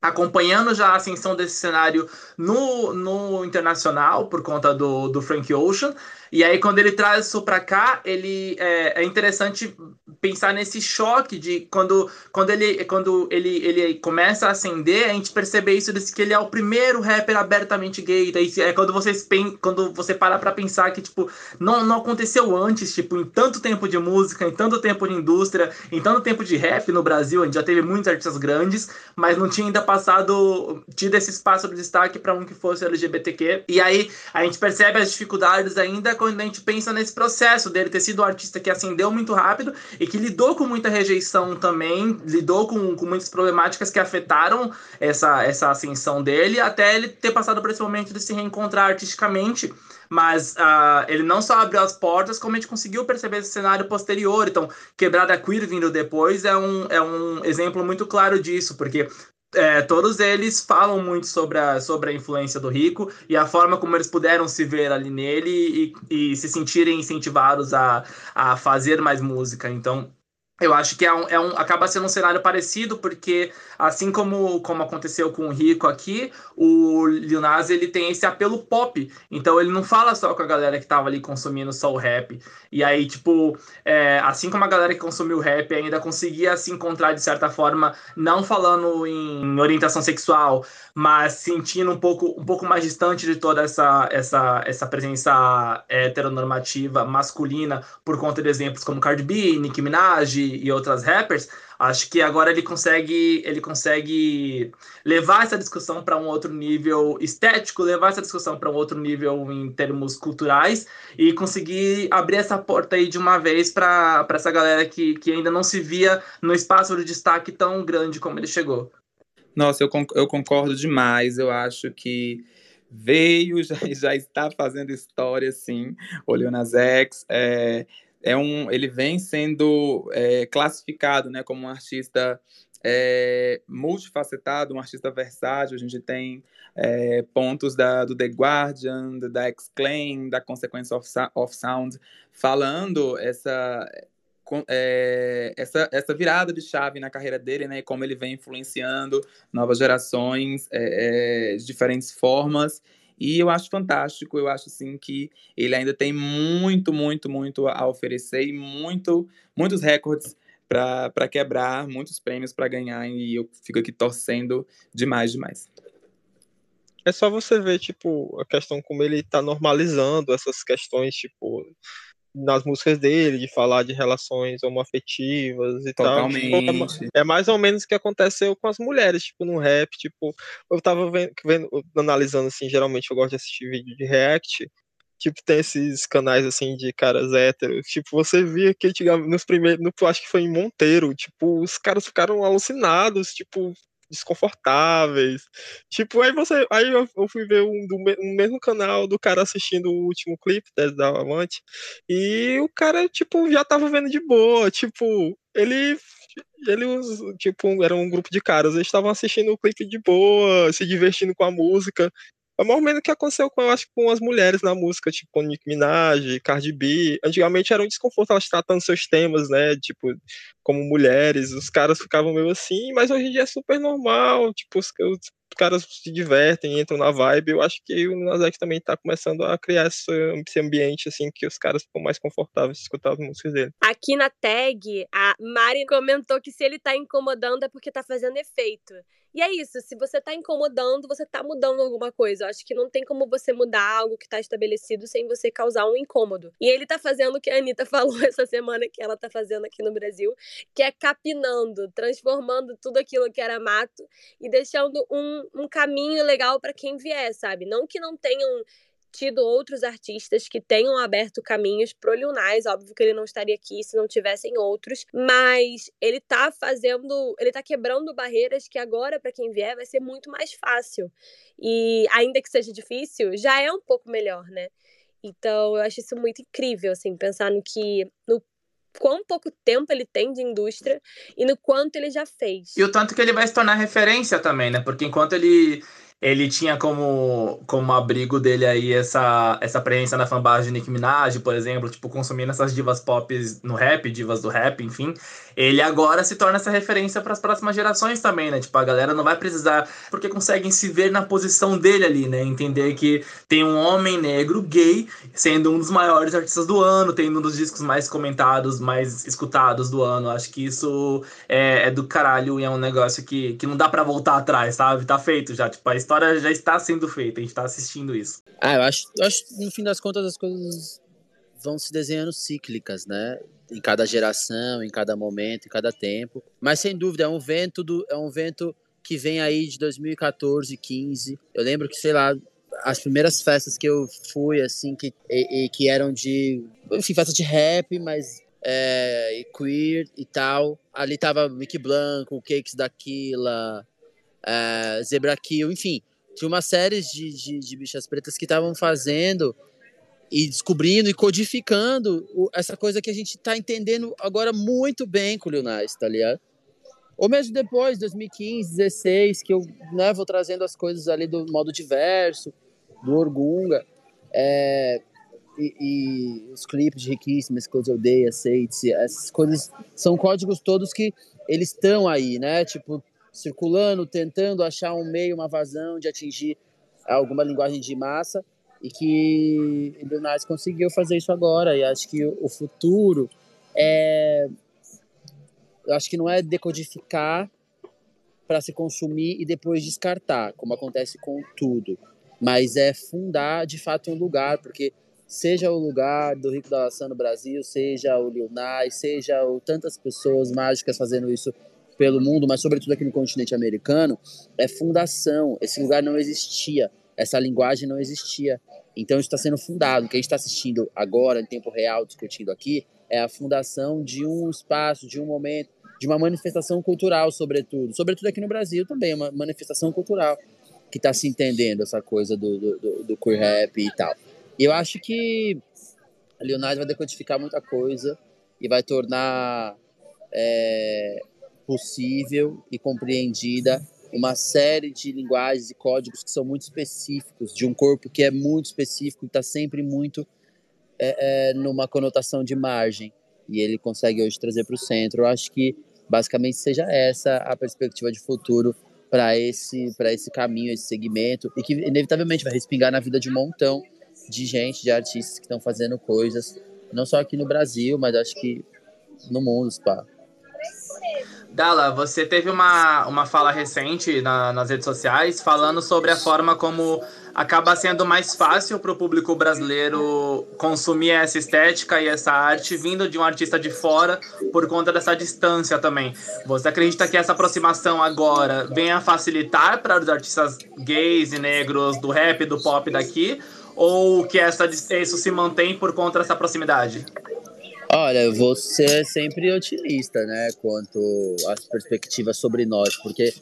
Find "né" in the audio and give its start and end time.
131.30-131.42, 147.66-147.78, 219.48-219.76, 274.50-274.68, 284.70-284.80, 298.50-298.58, 302.28-302.42, 323.06-323.38, 359.92-360.12, 372.38-372.64, 490.26-490.50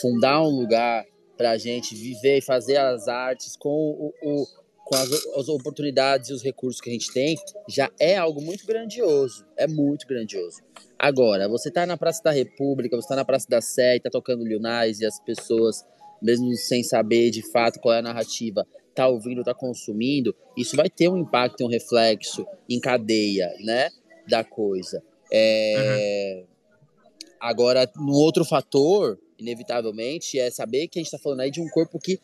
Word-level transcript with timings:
fundar 0.00 0.42
um 0.42 0.50
lugar 0.50 1.04
para 1.36 1.52
a 1.52 1.58
gente 1.58 1.94
viver 1.94 2.38
e 2.38 2.42
fazer 2.42 2.78
as 2.78 3.06
artes 3.06 3.56
com, 3.56 3.68
o, 3.68 4.12
o 4.22 4.46
com 4.84 4.96
as, 4.96 5.08
as, 5.36 5.48
oportunidades 5.48 6.30
e 6.30 6.32
os 6.32 6.42
recursos 6.42 6.80
que 6.80 6.90
a 6.90 6.92
gente 6.92 7.12
tem, 7.12 7.36
já 7.68 7.88
é 8.00 8.16
algo 8.16 8.42
muito 8.42 8.66
grandioso. 8.66 9.46
É 9.56 9.68
muito 9.68 10.06
grandioso. 10.06 10.60
Agora, 10.98 11.48
você 11.48 11.68
está 11.68 11.86
na 11.86 11.96
Praça 11.96 12.22
da 12.24 12.32
República, 12.32 12.96
você 12.96 13.04
está 13.04 13.16
na 13.16 13.24
Praça 13.24 13.46
da 13.48 13.60
Sé, 13.60 13.96
está 13.96 14.10
tocando 14.10 14.44
Lil 14.44 14.60
Nas, 14.60 15.00
e 15.00 15.06
as 15.06 15.20
pessoas, 15.20 15.84
mesmo 16.20 16.52
sem 16.56 16.82
saber 16.82 17.30
de 17.30 17.48
fato 17.50 17.78
qual 17.78 17.94
é 17.94 17.98
a 18.00 18.02
narrativa, 18.02 18.66
tá 18.94 19.08
ouvindo, 19.08 19.44
tá 19.44 19.54
consumindo, 19.54 20.34
isso 20.56 20.76
vai 20.76 20.88
ter 20.88 21.08
um 21.08 21.16
impacto, 21.16 21.64
um 21.64 21.68
reflexo 21.68 22.46
em 22.68 22.78
cadeia, 22.80 23.52
né, 23.60 23.90
da 24.28 24.44
coisa. 24.44 25.02
É... 25.32 26.38
Uhum. 26.38 26.46
Agora, 27.40 27.90
no 27.96 28.12
outro 28.12 28.44
fator, 28.44 29.18
inevitavelmente, 29.36 30.38
é 30.38 30.48
saber 30.50 30.86
que 30.86 30.98
a 30.98 31.00
gente 31.00 31.12
está 31.12 31.18
falando 31.18 31.40
aí 31.40 31.50
de 31.50 31.60
um 31.60 31.68
corpo 31.68 31.98
que 31.98 32.20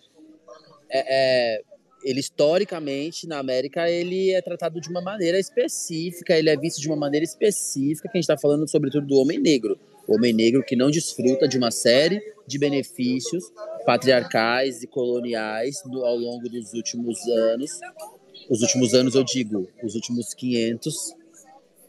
é, 0.91 1.57
é, 1.57 1.63
ele 2.05 2.21
historicamente 2.21 3.27
na 3.27 3.39
América 3.39 3.91
ele 3.91 4.31
é 4.31 4.41
tratado 4.41 4.81
de 4.81 4.89
uma 4.89 5.01
maneira 5.01 5.39
específica, 5.39 6.37
ele 6.37 6.49
é 6.49 6.57
visto 6.57 6.81
de 6.81 6.89
uma 6.89 6.97
maneira 6.97 7.25
específica, 7.25 8.09
que 8.09 8.17
a 8.17 8.21
gente 8.21 8.31
está 8.31 8.39
falando 8.39 8.69
sobretudo 8.69 9.07
do 9.07 9.17
homem 9.17 9.39
negro, 9.39 9.79
o 10.07 10.15
homem 10.15 10.33
negro 10.33 10.63
que 10.63 10.77
não 10.77 10.91
desfruta 10.91 11.49
de 11.49 11.59
uma 11.59 11.71
série 11.71 12.23
de 12.49 12.59
benefícios 12.59 13.45
patriarcais 13.85 14.83
e 14.83 14.87
coloniais 14.87 15.77
do, 15.85 16.05
ao 16.05 16.17
longo 16.17 16.49
dos 16.49 16.73
últimos 16.73 17.21
anos, 17.29 17.71
os 18.51 18.63
últimos 18.63 18.95
anos 18.95 19.15
eu 19.15 19.23
digo, 19.23 19.69
os 19.83 19.95
últimos 19.95 20.35
500, 20.35 21.15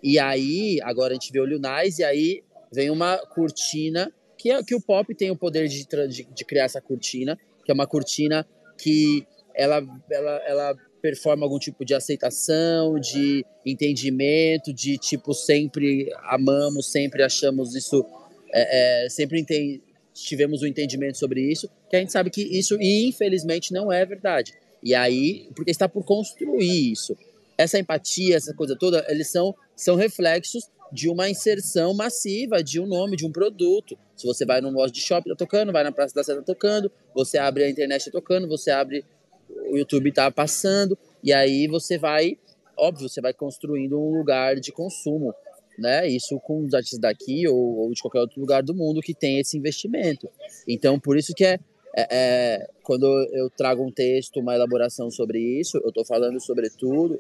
e 0.04 0.20
aí 0.20 0.80
agora 0.84 1.12
a 1.12 1.14
gente 1.14 1.32
vê 1.32 1.40
o 1.40 1.46
Lil 1.46 1.60
Nas, 1.60 2.00
e 2.00 2.04
aí 2.04 2.44
vem 2.72 2.90
uma 2.90 3.18
cortina 3.18 4.14
que, 4.38 4.52
é, 4.52 4.64
que 4.64 4.76
o 4.76 4.82
pop 4.82 5.14
tem 5.16 5.32
o 5.32 5.36
poder 5.36 5.68
de, 5.68 5.86
de, 5.86 6.24
de 6.24 6.46
criar 6.46 6.66
essa 6.66 6.82
cortina, 6.82 7.38
que 7.64 7.72
é 7.72 7.74
uma 7.74 7.88
cortina 7.88 8.48
que 8.78 9.26
ela, 9.54 9.82
ela, 10.10 10.42
ela 10.46 10.76
performa 11.02 11.46
algum 11.46 11.60
tipo 11.60 11.84
de 11.84 11.94
aceitação, 11.94 13.00
de 13.00 13.46
entendimento, 13.66 14.74
de 14.74 14.98
tipo 14.98 15.34
sempre 15.34 16.10
amamos, 16.24 16.92
sempre 16.92 17.24
achamos 17.24 17.76
isso, 17.76 18.06
é, 18.54 19.06
é, 19.06 19.10
sempre 19.10 19.40
entend, 19.40 19.82
tivemos 20.24 20.62
um 20.62 20.68
entendimento 20.68 21.18
sobre 21.18 21.42
isso, 21.42 21.70
que 21.90 21.96
a 21.96 22.00
gente 22.00 22.12
sabe 22.12 22.30
que 22.30 22.42
isso 22.42 22.78
infelizmente 22.80 23.74
não 23.74 23.92
é 23.92 24.06
verdade. 24.06 24.54
E 24.82 24.96
aí, 24.96 25.50
porque 25.56 25.72
está 25.72 25.90
por 25.90 26.04
construir 26.06 26.92
isso. 26.92 27.18
Essa 27.58 27.78
empatia, 27.78 28.38
essa 28.38 28.54
coisa 28.54 28.76
toda, 28.78 29.06
eles 29.10 29.30
são, 29.30 29.54
são 29.76 29.96
reflexos 29.96 30.70
de 30.92 31.10
uma 31.10 31.30
inserção 31.30 31.94
massiva 31.94 32.64
de 32.64 32.80
um 32.80 32.88
nome, 32.88 33.16
de 33.16 33.26
um 33.26 33.32
produto. 33.32 33.98
Se 34.16 34.26
você 34.26 34.46
vai 34.46 34.62
num 34.62 34.72
loja 34.72 34.94
de 34.94 35.02
shopping, 35.02 35.30
tá 35.30 35.36
tocando, 35.36 35.72
vai 35.72 35.84
na 35.84 35.92
Praça 35.92 36.16
da 36.16 36.24
Sé, 36.24 36.36
tá 36.36 36.42
tocando, 36.42 36.92
você 37.14 37.38
abre 37.38 37.64
a 37.64 37.70
internet, 37.70 38.06
tá 38.06 38.12
tocando, 38.12 38.48
você 38.48 38.72
abre 38.72 39.06
o 39.50 39.78
YouTube, 39.78 40.12
tá 40.12 40.32
passando, 40.32 40.98
e 41.24 41.34
aí 41.34 41.68
você 41.68 41.98
vai, 41.98 42.38
óbvio, 42.78 43.10
você 43.10 43.22
vai 43.22 43.34
construindo 43.34 44.00
um 44.00 44.18
lugar 44.18 44.56
de 44.60 44.72
consumo, 44.72 45.34
né? 45.80 46.08
Isso 46.08 46.40
com 46.40 46.64
os 46.64 46.74
artistas 46.74 47.00
daqui 47.00 47.48
ou, 47.48 47.78
ou 47.78 47.94
de 47.94 48.02
qualquer 48.02 48.20
outro 48.20 48.40
lugar 48.40 48.64
do 48.64 48.74
mundo 48.74 49.02
que 49.02 49.14
tem 49.14 49.40
esse 49.40 49.58
investimento. 49.58 50.30
Então, 50.68 51.00
por 51.00 51.18
isso 51.18 51.34
que 51.34 51.46
é, 51.46 51.60
é, 51.96 52.08
é 52.12 52.68
quando 52.84 53.06
eu 53.34 53.50
trago 53.50 53.84
um 53.84 53.92
texto, 53.92 54.40
uma 54.40 54.56
elaboração 54.56 55.10
sobre 55.10 55.40
isso, 55.40 55.78
eu 55.78 55.90
estou 55.90 56.06
falando 56.06 56.40
sobretudo 56.40 57.20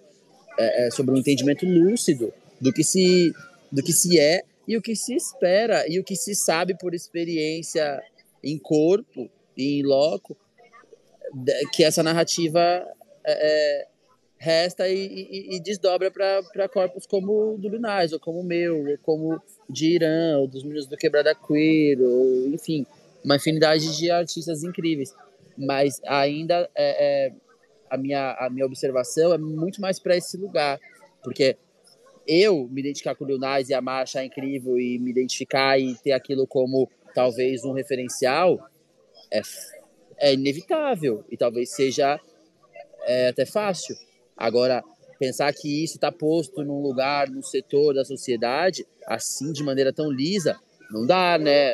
é, 0.58 0.88
é, 0.88 0.92
sobre 0.92 1.14
um 1.14 1.18
entendimento 1.18 1.66
lúcido 1.66 2.34
do 2.60 2.74
que 2.74 2.84
se 2.84 3.34
do 3.72 3.84
que 3.84 3.94
se 3.94 4.20
é 4.20 4.44
e 4.68 4.76
o 4.76 4.82
que 4.82 4.96
se 4.96 5.16
espera 5.16 5.88
e 5.88 6.00
o 6.00 6.04
que 6.04 6.16
se 6.16 6.36
sabe 6.36 6.76
por 6.78 6.94
experiência 6.94 8.02
em 8.44 8.58
corpo 8.58 9.30
e 9.56 9.80
em 9.80 9.84
loco 9.84 10.36
que 11.74 11.84
essa 11.84 12.02
narrativa 12.02 12.60
é, 13.26 13.84
é 13.84 13.88
resta 14.40 14.88
e, 14.88 14.96
e, 14.96 15.56
e 15.56 15.60
desdobra 15.60 16.10
para 16.10 16.70
corpos 16.70 17.06
como 17.06 17.56
o 17.56 17.58
do 17.58 17.68
Lunais, 17.68 18.14
ou 18.14 18.20
como 18.20 18.40
o 18.40 18.44
meu, 18.44 18.88
ou 18.88 18.98
como 19.00 19.42
de 19.70 19.96
Irã, 19.96 20.40
ou 20.40 20.48
dos 20.48 20.64
meninos 20.64 20.88
do 20.88 20.96
Quebrada 20.96 21.36
Queer, 21.36 22.00
ou 22.02 22.48
enfim, 22.48 22.86
uma 23.24 23.36
infinidade 23.36 23.98
de 23.98 24.10
artistas 24.10 24.64
incríveis. 24.64 25.14
Mas 25.58 26.02
ainda 26.06 26.70
é, 26.74 27.28
é 27.28 27.34
a, 27.90 27.98
minha, 27.98 28.32
a 28.40 28.50
minha 28.50 28.66
observação 28.66 29.34
é 29.34 29.38
muito 29.38 29.82
mais 29.82 30.00
para 30.00 30.16
esse 30.16 30.38
lugar, 30.38 30.80
porque 31.22 31.58
eu 32.26 32.68
me 32.70 32.80
identificar 32.80 33.16
com 33.16 33.26
o 33.26 33.28
Lil 33.28 33.40
Nas 33.40 33.68
e 33.68 33.74
a 33.74 33.82
marcha 33.82 34.24
incrível 34.24 34.80
e 34.80 34.98
me 35.00 35.12
identificar 35.12 35.78
e 35.78 35.96
ter 35.96 36.14
aquilo 36.14 36.48
como 36.48 36.90
talvez 37.14 37.66
um 37.66 37.74
referencial 37.74 38.70
é, 39.32 39.42
é 40.18 40.34
inevitável 40.34 41.26
e 41.30 41.36
talvez 41.36 41.72
seja 41.72 42.20
é, 43.02 43.30
até 43.30 43.46
fácil. 43.46 43.96
Agora, 44.40 44.82
pensar 45.20 45.52
que 45.54 45.84
isso 45.84 45.96
está 45.96 46.10
posto 46.12 46.64
num 46.64 46.82
lugar, 46.82 47.30
num 47.30 47.44
setor 47.44 47.94
da 47.94 48.06
sociedade, 48.06 48.88
assim, 49.06 49.52
de 49.52 49.62
maneira 49.62 49.92
tão 49.92 50.10
lisa, 50.10 50.58
não 50.90 51.06
dá, 51.06 51.38
né? 51.38 51.74